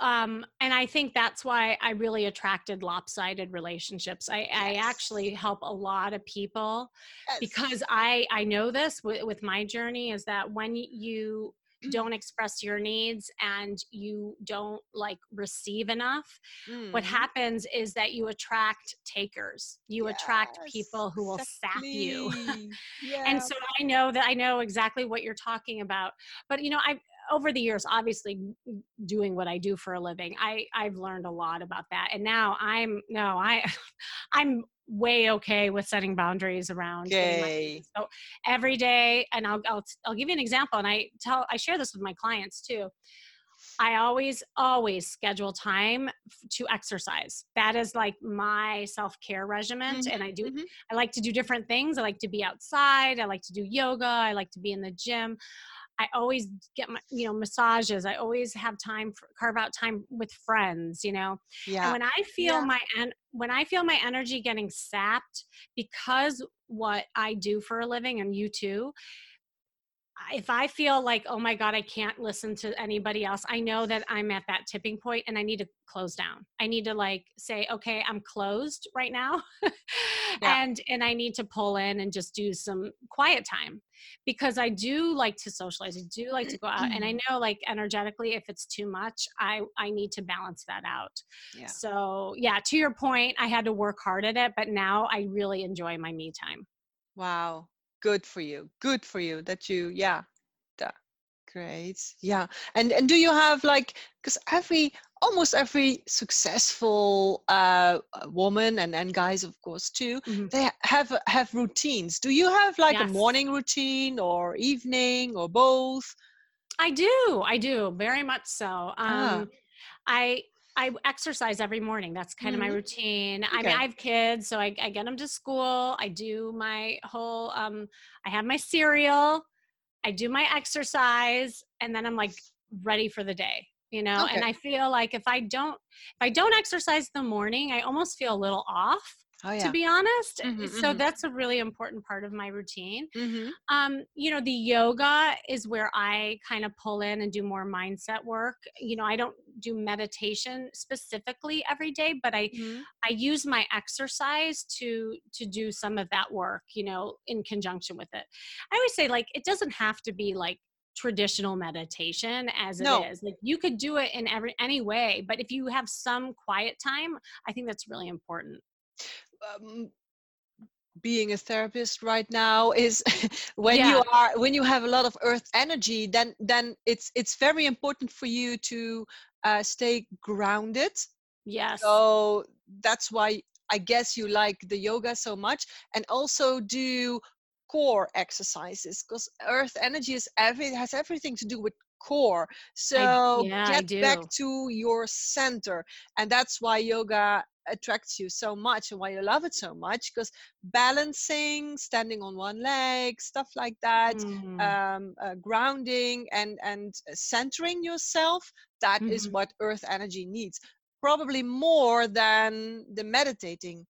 Um, 0.00 0.44
and 0.60 0.74
I 0.74 0.86
think 0.86 1.14
that's 1.14 1.44
why 1.44 1.78
I 1.80 1.90
really 1.90 2.26
attracted 2.26 2.82
lopsided 2.82 3.52
relationships. 3.52 4.28
I, 4.28 4.48
I 4.52 4.74
actually 4.74 5.30
help 5.30 5.60
a 5.62 5.72
lot 5.72 6.12
of 6.12 6.24
people 6.26 6.90
yes. 7.28 7.38
because 7.38 7.82
I 7.88 8.26
I 8.30 8.44
know 8.44 8.70
this 8.70 9.02
with, 9.04 9.22
with 9.22 9.42
my 9.42 9.64
journey 9.64 10.10
is 10.10 10.24
that 10.24 10.50
when 10.50 10.74
you 10.74 11.54
don't 11.90 12.12
express 12.12 12.62
your 12.62 12.78
needs 12.78 13.30
and 13.40 13.78
you 13.90 14.36
don't 14.44 14.80
like 14.94 15.18
receive 15.32 15.88
enough 15.88 16.40
what 16.90 17.02
mm, 17.02 17.06
happens 17.06 17.66
is 17.74 17.92
that 17.94 18.12
you 18.12 18.28
attract 18.28 18.96
takers. 19.04 19.78
You 19.88 20.08
attract 20.08 20.58
people 20.70 21.10
who 21.10 21.24
will 21.24 21.38
sap 21.38 21.82
you. 21.82 22.32
Exactly. 22.34 22.70
And 23.26 23.42
so 23.42 23.54
i 23.80 23.82
know 23.82 24.10
that 24.12 24.24
i 24.26 24.34
know 24.34 24.60
exactly 24.60 25.04
what 25.04 25.22
you're 25.22 25.34
talking 25.34 25.80
about. 25.80 26.12
But 26.48 26.62
you 26.62 26.70
know 26.70 26.78
i 26.78 26.98
over 27.30 27.52
the 27.52 27.60
years 27.60 27.84
obviously 27.90 28.38
doing 29.06 29.34
what 29.34 29.48
i 29.48 29.58
do 29.58 29.76
for 29.76 29.94
a 29.94 30.00
living 30.00 30.34
i 30.40 30.64
i've 30.74 30.96
learned 30.96 31.26
a 31.26 31.30
lot 31.30 31.62
about 31.62 31.84
that 31.90 32.08
and 32.12 32.22
now 32.22 32.56
i'm 32.60 33.00
no 33.08 33.38
i 33.38 33.64
i'm 34.32 34.62
way 34.86 35.30
okay 35.30 35.70
with 35.70 35.86
setting 35.86 36.14
boundaries 36.14 36.70
around 36.70 37.06
okay 37.06 37.40
so 37.96 38.06
every 38.46 38.76
day 38.76 39.26
and 39.32 39.46
I'll, 39.46 39.62
I'll 39.66 39.84
i'll 40.04 40.14
give 40.14 40.28
you 40.28 40.34
an 40.34 40.40
example 40.40 40.78
and 40.78 40.86
i 40.86 41.06
tell 41.20 41.46
i 41.50 41.56
share 41.56 41.78
this 41.78 41.94
with 41.94 42.02
my 42.02 42.12
clients 42.14 42.60
too 42.60 42.88
I 43.78 43.96
always, 43.96 44.42
always 44.56 45.08
schedule 45.08 45.52
time 45.52 46.08
f- 46.08 46.14
to 46.52 46.66
exercise. 46.70 47.44
That 47.56 47.74
is 47.74 47.94
like 47.94 48.14
my 48.22 48.84
self 48.84 49.16
care 49.20 49.46
regiment. 49.46 50.06
hmm 50.06 50.12
And 50.12 50.22
I 50.22 50.30
do, 50.30 50.44
hmm 50.44 50.60
I 50.90 50.94
like 50.94 51.10
to 51.12 51.20
do 51.20 51.32
different 51.32 51.66
things. 51.66 51.98
I 51.98 52.02
like 52.02 52.18
to 52.20 52.28
be 52.28 52.44
outside. 52.44 53.18
I 53.18 53.24
like 53.24 53.42
to 53.42 53.52
do 53.52 53.64
yoga. 53.68 54.06
I 54.06 54.32
like 54.32 54.50
to 54.52 54.60
be 54.60 54.72
in 54.72 54.80
the 54.80 54.92
gym. 54.92 55.36
I 55.98 56.06
always 56.14 56.48
get 56.76 56.88
my, 56.88 57.00
you 57.10 57.26
know, 57.26 57.32
massages. 57.32 58.04
I 58.04 58.14
always 58.14 58.52
have 58.54 58.76
time 58.84 59.12
for 59.12 59.28
carve 59.38 59.56
out 59.56 59.72
time 59.78 60.04
with 60.10 60.32
friends, 60.44 61.04
you 61.04 61.12
know. 61.12 61.38
And 61.66 61.70
yeah 61.74 61.92
when 61.92 62.02
I 62.02 62.22
feel 62.34 62.54
yeah 62.54 62.64
my 62.64 62.80
en- 62.98 63.12
when 63.32 63.50
I 63.50 63.64
feel 63.64 63.84
my 63.84 63.98
energy 64.04 64.40
getting 64.40 64.70
sapped 64.70 65.44
because 65.76 66.44
what 66.66 67.04
I 67.16 67.34
do 67.34 67.60
for 67.60 67.80
a 67.80 67.86
living 67.86 68.20
and 68.20 68.34
you 68.34 68.48
too, 68.48 68.92
if 70.32 70.48
I 70.48 70.66
feel 70.66 71.02
like, 71.02 71.24
oh 71.26 71.38
my 71.38 71.54
God, 71.54 71.74
I 71.74 71.82
can't 71.82 72.18
listen 72.18 72.54
to 72.56 72.80
anybody 72.80 73.24
else, 73.24 73.44
I 73.48 73.60
know 73.60 73.86
that 73.86 74.04
I'm 74.08 74.30
at 74.30 74.44
that 74.48 74.62
tipping 74.70 74.98
point 74.98 75.24
and 75.26 75.36
I 75.38 75.42
need 75.42 75.58
to 75.58 75.68
close 75.86 76.14
down. 76.14 76.46
I 76.60 76.66
need 76.66 76.84
to 76.84 76.94
like 76.94 77.24
say, 77.38 77.66
okay, 77.70 78.02
I'm 78.08 78.20
closed 78.20 78.88
right 78.94 79.12
now. 79.12 79.42
yeah 80.40 80.56
and 80.56 80.80
and 80.88 81.02
I 81.02 81.14
need 81.14 81.34
to 81.34 81.44
pull 81.44 81.76
in 81.76 82.00
and 82.00 82.12
just 82.12 82.34
do 82.34 82.52
some 82.52 82.90
quiet 83.10 83.44
time 83.44 83.82
because 84.26 84.58
I 84.58 84.68
do 84.68 85.14
like 85.14 85.36
to 85.36 85.50
socialize. 85.50 85.96
I 85.96 86.02
do 86.14 86.30
like 86.32 86.48
to 86.48 86.58
go 86.58 86.68
out. 86.68 86.90
And 86.92 87.04
I 87.04 87.12
know 87.30 87.38
like 87.38 87.58
energetically, 87.68 88.34
if 88.34 88.44
it's 88.48 88.66
too 88.66 88.86
much, 88.90 89.26
I 89.38 89.62
I 89.78 89.90
need 89.90 90.12
to 90.12 90.22
balance 90.22 90.64
that 90.68 90.82
out. 90.86 91.22
yeah 91.52 91.66
So 91.68 92.34
yeah, 92.36 92.60
to 92.66 92.76
your 92.76 92.94
point, 92.94 93.36
I 93.38 93.46
had 93.46 93.64
to 93.66 93.72
work 93.72 93.98
hard 94.02 94.24
at 94.24 94.36
it, 94.36 94.52
but 94.56 94.68
now 94.68 95.08
I 95.10 95.26
really 95.30 95.62
enjoy 95.62 95.98
my 95.98 96.12
me 96.12 96.32
time. 96.32 96.66
wow 97.16 97.68
good 98.04 98.26
for 98.26 98.42
you 98.42 98.70
good 98.82 99.06
for 99.06 99.20
you 99.20 99.42
that 99.42 99.70
you 99.70 99.88
yeah 99.88 100.24
that, 100.78 100.94
great 101.52 101.98
yeah 102.22 102.46
and 102.74 102.92
and 102.92 103.08
do 103.08 103.16
you 103.16 103.30
have 103.30 103.64
like 103.64 103.94
because 104.22 104.38
every 104.52 104.92
almost 105.22 105.54
every 105.54 106.02
successful 106.08 107.44
uh 107.48 107.98
uh, 108.14 108.28
woman 108.30 108.78
and 108.78 108.94
and 108.94 109.14
guys 109.14 109.44
of 109.44 109.60
course 109.62 109.90
too 109.90 110.20
Mhm. 110.26 110.50
they 110.52 110.68
have 110.84 111.12
have 111.28 111.54
routines 111.54 112.20
do 112.20 112.30
you 112.30 112.48
have 112.50 112.78
like 112.78 113.00
a 113.00 113.04
morning 113.06 113.50
routine 113.52 114.18
or 114.20 114.56
evening 114.56 115.36
or 115.36 115.48
both 115.48 116.14
I 116.78 116.90
do. 116.90 117.42
I 117.46 117.58
do 117.58 117.90
very 117.92 118.22
much 118.22 118.46
so. 118.46 118.92
ah 119.06 119.46
Um, 119.46 119.50
I 120.06 120.42
I 120.76 120.90
exercise 121.04 121.60
every 121.60 121.80
morning. 121.80 122.12
That's 122.12 122.34
kind 122.34 122.54
of 122.54 122.60
my 122.60 122.66
hmm 122.66 122.72
routine. 122.74 123.44
I 123.44 123.62
mean, 123.62 123.66
I 123.66 123.82
have 123.82 123.96
kids, 123.96 124.48
so 124.48 124.58
I, 124.58 124.74
I 124.80 124.90
get 124.90 125.04
them 125.04 125.16
to 125.18 125.28
school. 125.28 125.96
I 126.00 126.08
do 126.08 126.52
my 126.56 126.98
whole. 127.04 127.50
Um, 127.50 127.86
I 128.26 128.30
have 128.30 128.44
my 128.44 128.56
cereal. 128.56 129.44
I 130.04 130.10
do 130.10 130.28
my 130.28 130.46
exercise, 130.54 131.62
and 131.80 131.94
then 131.94 132.06
I'm 132.06 132.16
like 132.16 132.34
ready 132.82 133.08
for 133.08 133.24
the 133.24 133.34
day. 133.34 133.66
You 133.90 134.02
know, 134.02 134.26
and 134.26 134.42
I 134.44 134.52
feel 134.52 134.90
like 134.90 135.14
if 135.14 135.22
I 135.26 135.40
don't 135.40 135.74
if 135.74 136.16
I 136.20 136.28
don't 136.30 136.54
exercise 136.54 137.08
in 137.14 137.22
the 137.22 137.28
morning, 137.28 137.70
I 137.72 137.82
almost 137.82 138.18
feel 138.18 138.34
a 138.34 138.36
little 138.36 138.64
off. 138.68 139.23
Oh 139.44 139.58
To 139.60 139.70
be 139.70 139.86
honest, 139.86 140.40
hmm 140.42 140.66
so 140.66 140.92
hmm 140.92 140.98
that's 140.98 141.24
a 141.24 141.30
really 141.30 141.58
important 141.58 142.04
part 142.04 142.24
of 142.24 142.32
my 142.32 142.48
routine. 142.48 143.08
Hmm 143.14 143.48
um 143.70 144.04
you 144.14 144.30
know 144.30 144.40
the 144.40 144.50
yoga 144.50 145.34
is 145.48 145.66
where 145.66 145.90
i 145.94 146.38
kind 146.46 146.64
of 146.64 146.72
pull 146.76 147.00
in 147.00 147.22
and 147.22 147.32
do 147.32 147.42
more 147.42 147.66
mindset 147.66 148.22
work. 148.24 148.56
You 148.78 148.96
know 148.96 149.04
i 149.04 149.16
don't 149.16 149.34
do 149.60 149.74
meditation 149.74 150.68
specifically 150.74 151.64
every 151.70 151.92
day 151.92 152.14
but 152.22 152.34
i 152.34 152.50
hmm 152.54 152.80
i 153.08 153.10
use 153.12 153.46
my 153.46 153.64
exercise 153.72 154.64
to 154.64 155.16
to 155.32 155.46
do 155.46 155.70
some 155.72 155.96
of 155.98 156.08
that 156.10 156.30
work 156.32 156.62
you 156.74 156.84
know 156.84 157.14
in 157.26 157.42
conjunction 157.42 157.96
with 157.96 158.08
it. 158.12 158.24
I 158.72 158.76
always 158.76 158.94
say 158.94 159.08
like 159.08 159.28
it 159.34 159.44
doesn't 159.44 159.72
have 159.72 160.00
to 160.02 160.12
be 160.12 160.34
like 160.34 160.58
traditional 160.96 161.56
meditation 161.56 162.48
as 162.58 162.80
it 162.80 162.84
no. 162.84 163.02
is. 163.10 163.22
Like 163.22 163.34
you 163.40 163.58
could 163.58 163.78
do 163.78 163.96
it 163.96 164.10
in 164.14 164.28
every 164.28 164.54
any 164.60 164.80
way 164.80 165.24
but 165.26 165.40
if 165.40 165.50
you 165.50 165.66
have 165.66 165.88
some 165.88 166.34
quiet 166.44 166.76
time 166.84 167.16
i 167.48 167.52
think 167.52 167.66
that's 167.66 167.88
really 167.88 168.08
important 168.08 168.60
um, 169.52 169.90
being 171.02 171.32
a 171.32 171.36
therapist 171.36 172.02
right 172.02 172.30
now 172.30 172.72
is 172.72 173.02
when 173.56 173.84
you 173.84 174.02
are 174.12 174.30
when 174.36 174.54
you 174.54 174.62
have 174.62 174.84
a 174.84 174.88
lot 174.88 175.04
of 175.04 175.16
earth 175.22 175.48
energy 175.54 176.06
then 176.06 176.34
then 176.38 176.76
it's 176.86 177.10
it's 177.14 177.36
very 177.36 177.66
important 177.66 178.10
for 178.10 178.26
you 178.26 178.56
to 178.56 179.06
uh, 179.44 179.62
stay 179.62 180.06
grounded. 180.20 180.92
Yes. 181.44 181.82
So 181.82 182.44
that's 182.82 183.10
why 183.12 183.42
I 183.70 183.78
guess 183.78 184.16
you 184.16 184.28
like 184.28 184.58
the 184.68 184.78
yoga 184.78 185.14
so 185.16 185.36
much 185.36 185.66
and 185.94 186.04
also 186.08 186.60
do 186.60 187.20
core 187.70 188.08
exercises 188.14 189.04
because 189.06 189.28
earth 189.48 189.76
energy 189.80 190.14
is 190.14 190.28
every 190.38 190.72
has 190.74 190.94
everything 190.94 191.36
to 191.36 191.46
do 191.46 191.60
with 191.60 191.74
core. 192.00 192.48
So 192.74 193.44
yeah, 193.44 193.64
I 193.66 193.72
get 193.72 193.84
back 194.00 194.18
to 194.36 194.68
your 194.70 195.06
center 195.06 195.84
and 196.18 196.30
that's 196.30 196.60
why 196.60 196.78
yoga 196.78 197.44
attracts 197.68 198.18
you 198.18 198.28
so 198.28 198.54
much 198.56 198.90
and 198.90 199.00
why 199.00 199.10
you 199.10 199.22
love 199.22 199.44
it 199.44 199.54
so 199.54 199.74
much 199.74 200.12
because 200.14 200.30
balancing 200.64 201.76
standing 201.76 202.22
on 202.22 202.36
one 202.36 202.60
leg 202.62 203.20
stuff 203.20 203.48
like 203.56 203.76
that 203.82 204.16
Mm, 204.44 204.60
um, 204.60 205.14
uh, 205.22 205.34
grounding 205.40 206.26
and 206.32 206.58
and 206.62 206.94
centering 207.14 207.82
yourself 207.84 208.52
That 208.80 209.02
is 209.08 209.28
mhm. 209.28 209.30
what 209.30 209.52
earth 209.60 209.84
energy 209.88 210.24
needs 210.26 210.60
probably 211.00 211.42
more 211.42 212.06
than 212.08 212.84
the 212.94 213.04
meditating 213.04 213.86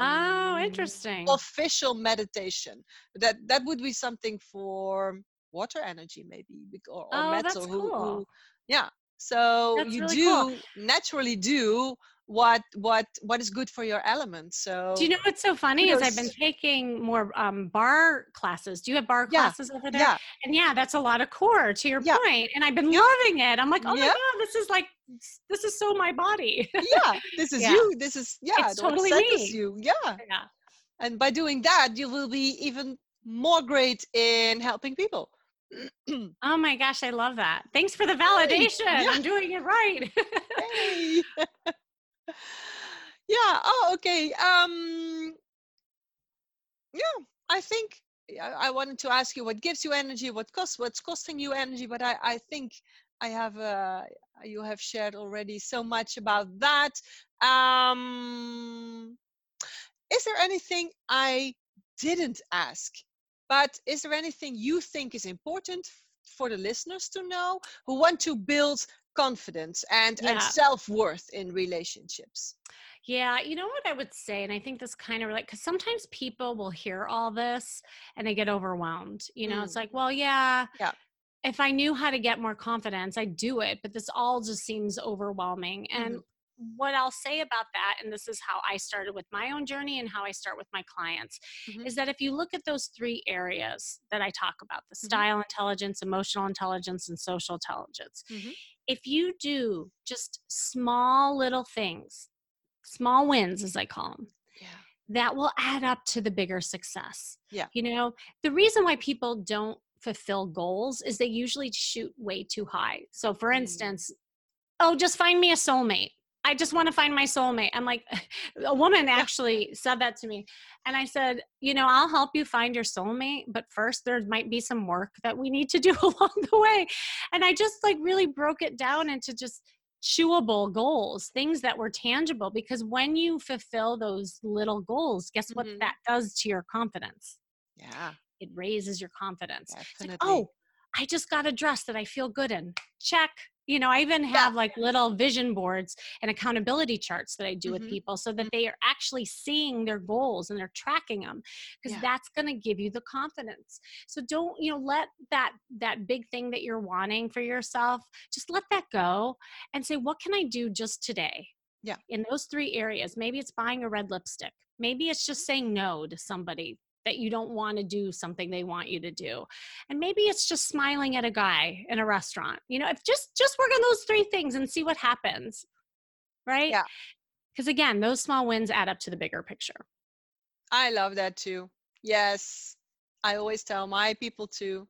Oh, 0.00 0.58
um, 0.58 0.62
interesting. 0.64 1.38
official 1.38 1.94
meditation 1.94 2.84
that 3.14 3.36
that 3.46 3.62
would 3.66 3.78
be 3.78 3.92
something 3.92 4.38
for 4.38 5.20
water 5.52 5.80
energy 5.80 6.24
maybe 6.28 6.80
or, 6.88 7.04
or 7.04 7.22
Oh, 7.22 7.42
that's 7.42 7.64
metal 7.64 7.68
who, 7.68 7.90
cool. 7.90 7.94
who 7.96 8.26
yeah 8.68 8.88
so 9.18 9.84
That's 9.84 9.88
you 9.88 10.00
really 10.00 10.16
do 10.16 10.26
cool. 10.26 10.62
naturally 10.76 11.36
do 11.36 11.94
what 12.26 12.62
what 12.76 13.06
what 13.22 13.40
is 13.40 13.50
good 13.50 13.68
for 13.68 13.84
your 13.84 14.00
element 14.06 14.54
so 14.54 14.94
Do 14.96 15.02
you 15.04 15.10
know 15.10 15.18
what's 15.24 15.42
so 15.42 15.54
funny 15.54 15.90
is 15.90 16.00
I've 16.00 16.16
been 16.16 16.30
taking 16.30 17.02
more 17.02 17.30
um, 17.36 17.68
barre 17.68 18.26
classes. 18.32 18.80
Do 18.80 18.90
you 18.92 18.96
have 18.96 19.06
barre 19.08 19.28
yeah 19.30 19.40
classes 19.42 19.70
over 19.74 19.90
there? 19.90 20.00
yeah 20.00 20.16
And 20.44 20.54
yeah, 20.54 20.72
that's 20.74 20.94
a 20.94 21.00
lot 21.00 21.20
of 21.20 21.30
core 21.30 21.72
to 21.74 21.88
your 21.88 22.00
yeah 22.02 22.16
point. 22.24 22.50
And 22.54 22.64
I've 22.64 22.74
been 22.74 22.90
yeah 22.92 23.00
loving 23.00 23.40
it. 23.40 23.58
I'm 23.58 23.70
like, 23.70 23.82
oh 23.84 23.94
my 23.94 24.06
God, 24.06 24.16
this 24.38 24.54
is 24.54 24.70
like, 24.70 24.86
this 25.50 25.64
is 25.64 25.78
so 25.78 25.94
my 25.94 26.12
body. 26.12 26.70
yeah 26.74 27.18
this 27.36 27.52
is 27.52 27.62
you 27.62 27.92
this 27.98 28.16
is 28.16 28.38
yeah 28.40 28.54
it's 28.70 28.80
totally 28.80 29.10
me. 29.12 29.46
you 29.52 29.76
yeah 29.80 29.92
Yeah. 30.28 30.44
and 31.00 31.18
by 31.18 31.30
doing 31.30 31.60
that 31.62 31.88
you 31.96 32.08
will 32.08 32.28
be 32.28 32.56
even 32.64 32.96
more 33.24 33.62
great 33.62 34.04
in 34.14 34.60
helping 34.60 34.94
people 34.94 35.28
Oh 36.42 36.56
my 36.58 36.76
gosh, 36.76 37.02
I 37.02 37.10
love 37.10 37.36
that. 37.36 37.62
Thanks 37.72 37.94
for 37.94 38.06
the 38.06 38.12
validation. 38.14 38.84
I'm 38.86 39.22
doing 39.22 39.52
it 39.52 39.62
right. 39.62 40.10
yeah 43.28 43.60
oh 43.64 43.90
okay 43.94 44.32
um 44.34 45.34
yeah 46.94 47.24
i 47.50 47.60
think 47.60 48.00
yeah, 48.28 48.54
i 48.58 48.70
wanted 48.70 48.98
to 48.98 49.12
ask 49.12 49.36
you 49.36 49.44
what 49.44 49.60
gives 49.60 49.84
you 49.84 49.92
energy 49.92 50.30
what 50.30 50.52
costs 50.52 50.78
what's 50.78 51.00
costing 51.00 51.38
you 51.38 51.52
energy 51.52 51.86
but 51.86 52.02
i 52.02 52.16
i 52.22 52.38
think 52.50 52.72
i 53.20 53.28
have 53.28 53.56
uh 53.58 54.02
you 54.44 54.62
have 54.62 54.80
shared 54.80 55.14
already 55.14 55.58
so 55.58 55.82
much 55.82 56.16
about 56.16 56.46
that 56.58 56.92
um 57.40 59.16
is 60.12 60.24
there 60.24 60.36
anything 60.40 60.90
i 61.08 61.54
didn't 62.00 62.40
ask 62.52 62.92
but 63.48 63.78
is 63.86 64.02
there 64.02 64.12
anything 64.12 64.54
you 64.56 64.80
think 64.80 65.14
is 65.14 65.26
important 65.26 65.86
for 66.36 66.48
the 66.48 66.56
listeners 66.56 67.08
to 67.08 67.26
know 67.28 67.60
who 67.86 67.98
want 67.98 68.18
to 68.20 68.34
build 68.34 68.86
confidence 69.14 69.84
and 69.90 70.20
and 70.26 70.42
self-worth 70.42 71.28
in 71.32 71.52
relationships 71.52 72.56
Yeah, 73.04 73.40
you 73.40 73.56
know 73.56 73.66
what 73.66 73.86
I 73.86 73.92
would 73.92 74.14
say, 74.14 74.44
and 74.44 74.52
I 74.52 74.58
think 74.58 74.80
this 74.80 74.94
kind 74.94 75.22
of 75.22 75.30
like 75.30 75.46
because 75.46 75.62
sometimes 75.62 76.06
people 76.06 76.54
will 76.56 76.70
hear 76.70 77.04
all 77.06 77.30
this 77.30 77.82
and 78.16 78.26
they 78.26 78.34
get 78.34 78.48
overwhelmed. 78.48 79.26
You 79.34 79.48
know, 79.48 79.62
it's 79.62 79.74
Mm, 79.74 79.76
like, 79.76 79.92
well, 79.92 80.10
yeah, 80.12 80.66
yeah 80.78 80.92
if 81.44 81.60
I 81.60 81.72
knew 81.72 81.94
how 81.94 82.10
to 82.10 82.18
get 82.20 82.40
more 82.40 82.54
confidence, 82.56 83.18
I'd 83.18 83.36
do 83.36 83.60
it, 83.62 83.80
but 83.82 83.92
this 83.94 84.08
all 84.14 84.40
just 84.42 84.64
seems 84.64 84.98
overwhelming. 84.98 85.90
And 85.92 86.18
hmm 86.18 86.22
what 86.56 86.94
I'll 86.94 87.10
say 87.10 87.40
about 87.40 87.66
that, 87.74 87.96
and 88.02 88.12
this 88.12 88.28
is 88.28 88.40
how 88.46 88.60
I 88.68 88.76
started 88.76 89.14
with 89.14 89.26
my 89.32 89.50
own 89.52 89.66
journey 89.66 89.98
and 90.00 90.08
how 90.08 90.24
I 90.24 90.30
start 90.32 90.56
with 90.56 90.68
my 90.72 90.82
clients, 90.86 91.40
hmm 91.66 91.86
is 91.86 91.94
that 91.96 92.08
if 92.08 92.20
you 92.20 92.32
look 92.34 92.54
at 92.54 92.64
those 92.64 92.86
three 92.96 93.22
areas 93.26 94.00
that 94.10 94.22
I 94.22 94.30
talk 94.30 94.56
about 94.62 94.82
the 94.88 94.96
hmm 95.02 95.06
style 95.06 95.38
intelligence, 95.38 96.02
emotional 96.02 96.46
intelligence, 96.46 97.08
and 97.08 97.18
social 97.18 97.54
intelligence 97.56 98.24
hmm 98.28 98.52
if 98.86 99.06
you 99.06 99.34
do 99.40 99.90
just 100.04 100.40
small 100.48 101.36
little 101.36 101.64
things, 101.64 102.28
small 102.84 103.28
wins, 103.28 103.62
as 103.62 103.76
I 103.76 103.86
call 103.86 104.10
them, 104.10 104.26
yeah 104.60 104.82
that 105.08 105.36
will 105.36 105.50
add 105.58 105.84
up 105.84 106.04
to 106.06 106.20
the 106.20 106.30
bigger 106.30 106.60
success. 106.60 107.38
yeah 107.50 107.68
You 107.72 107.82
know, 107.82 108.14
the 108.42 108.52
reason 108.52 108.84
why 108.84 108.96
people 108.96 109.36
don't 109.36 109.78
fulfill 110.00 110.46
goals 110.46 111.02
is 111.02 111.18
they 111.18 111.26
usually 111.26 111.70
shoot 111.72 112.12
way 112.18 112.44
too 112.44 112.64
high. 112.64 113.02
So, 113.10 113.34
for 113.34 113.52
mm, 113.52 113.52
instance, 113.52 114.10
oh, 114.80 114.96
just 114.96 115.16
find 115.18 115.40
me 115.40 115.52
a 115.52 115.56
soulmate. 115.56 116.12
I 116.44 116.54
just 116.54 116.72
want 116.72 116.86
to 116.86 116.92
find 116.92 117.14
my 117.14 117.24
soulmate. 117.24 117.70
I'm 117.72 117.84
like, 117.84 118.04
a 118.64 118.74
woman 118.74 119.08
actually 119.08 119.74
said 119.74 120.00
that 120.00 120.16
to 120.16 120.26
me. 120.26 120.44
And 120.86 120.96
I 120.96 121.04
said, 121.04 121.40
you 121.60 121.74
know, 121.74 121.86
I'll 121.88 122.08
help 122.08 122.30
you 122.34 122.44
find 122.44 122.74
your 122.74 122.84
soulmate, 122.84 123.44
but 123.48 123.66
first 123.70 124.04
there 124.04 124.20
might 124.26 124.50
be 124.50 124.60
some 124.60 124.86
work 124.86 125.10
that 125.22 125.36
we 125.38 125.50
need 125.50 125.68
to 125.70 125.78
do 125.78 125.90
along 126.02 126.30
the 126.50 126.58
way. 126.58 126.86
And 127.32 127.44
I 127.44 127.54
just 127.54 127.76
like 127.82 127.96
really 128.00 128.26
broke 128.26 128.62
it 128.62 128.76
down 128.76 129.08
into 129.08 129.32
just 129.34 129.62
chewable 130.02 130.72
goals, 130.72 131.28
things 131.28 131.60
that 131.60 131.78
were 131.78 131.90
tangible. 131.90 132.50
Because 132.50 132.82
when 132.82 133.14
you 133.14 133.38
fulfill 133.38 133.96
those 133.96 134.40
little 134.42 134.80
goals, 134.80 135.30
guess 135.32 135.50
what 135.54 135.66
hmm 135.66 135.78
that 135.80 135.94
does 136.06 136.34
to 136.40 136.48
your 136.48 136.64
confidence? 136.70 137.38
yeah 137.76 138.14
It 138.40 138.50
raises 138.54 139.00
your 139.00 139.10
confidence. 139.16 139.76
Like, 140.00 140.10
oh, 140.20 140.48
I 140.96 141.06
just 141.06 141.30
got 141.30 141.46
a 141.46 141.52
dress 141.52 141.84
that 141.84 141.96
I 141.96 142.04
feel 142.04 142.28
good 142.28 142.50
in. 142.50 142.74
Check. 143.00 143.30
You 143.66 143.78
know, 143.78 143.90
I 143.90 144.00
even 144.00 144.22
yeah. 144.22 144.30
have 144.30 144.54
like 144.54 144.76
little 144.76 145.14
vision 145.14 145.54
boards 145.54 145.96
and 146.20 146.30
accountability 146.30 146.98
charts 146.98 147.36
that 147.36 147.46
I 147.46 147.54
do 147.54 147.72
with 147.72 147.82
hmm 147.82 147.88
people 147.92 148.16
so 148.16 148.32
that 148.32 148.48
they 148.52 148.66
are 148.66 148.76
actually 148.82 149.26
seeing 149.26 149.84
their 149.84 149.98
goals 149.98 150.48
and 150.48 150.58
they're 150.58 150.72
tracking 150.74 151.20
them 151.20 151.42
because 151.82 151.96
yeah. 151.96 152.00
that's 152.00 152.28
going 152.30 152.46
to 152.46 152.54
give 152.54 152.80
you 152.80 152.90
the 152.90 153.02
confidence. 153.02 153.80
So 154.06 154.22
don't, 154.26 154.56
you 154.58 154.70
know, 154.72 154.78
let 154.78 155.08
that 155.30 155.52
that 155.78 156.06
big 156.06 156.26
thing 156.30 156.50
that 156.52 156.62
you're 156.62 156.80
wanting 156.80 157.28
for 157.28 157.42
yourself, 157.42 158.00
just 158.32 158.48
let 158.50 158.62
that 158.70 158.84
go 158.92 159.36
and 159.74 159.84
say 159.84 159.96
what 159.96 160.20
can 160.20 160.32
I 160.32 160.44
do 160.44 160.70
just 160.70 161.02
today? 161.02 161.48
yeah. 161.82 161.96
In 162.08 162.24
those 162.30 162.44
three 162.44 162.74
areas, 162.74 163.16
maybe 163.16 163.38
it's 163.38 163.50
buying 163.50 163.82
a 163.84 163.88
red 163.88 164.10
lipstick. 164.10 164.52
Maybe 164.78 165.08
it's 165.08 165.26
just 165.26 165.46
saying 165.46 165.72
no 165.72 166.06
to 166.06 166.16
somebody 166.16 166.78
that 167.04 167.18
you 167.18 167.30
don't 167.30 167.50
want 167.50 167.76
to 167.76 167.82
do 167.82 168.12
something 168.12 168.50
they 168.50 168.64
want 168.64 168.88
you 168.88 169.00
to 169.00 169.10
do 169.10 169.44
and 169.88 169.98
maybe 169.98 170.22
it's 170.22 170.48
just 170.48 170.68
smiling 170.68 171.16
at 171.16 171.24
a 171.24 171.30
guy 171.30 171.84
in 171.88 171.98
a 171.98 172.06
restaurant 172.06 172.60
you 172.68 172.78
know 172.78 172.88
if 172.88 173.02
just 173.04 173.36
just 173.36 173.56
work 173.58 173.70
on 173.74 173.82
those 173.82 174.04
three 174.04 174.24
things 174.24 174.54
and 174.54 174.68
see 174.68 174.84
what 174.84 174.96
happens 174.96 175.64
right 176.46 176.70
yeah 176.70 176.84
because 177.54 177.68
again 177.68 178.00
those 178.00 178.20
small 178.20 178.46
wins 178.46 178.70
add 178.70 178.88
up 178.88 178.98
to 178.98 179.10
the 179.10 179.16
bigger 179.16 179.42
picture 179.42 179.86
i 180.70 180.90
love 180.90 181.14
that 181.16 181.36
too 181.36 181.68
yes 182.02 182.76
i 183.24 183.36
always 183.36 183.62
tell 183.62 183.86
my 183.86 184.14
people 184.14 184.46
too 184.46 184.86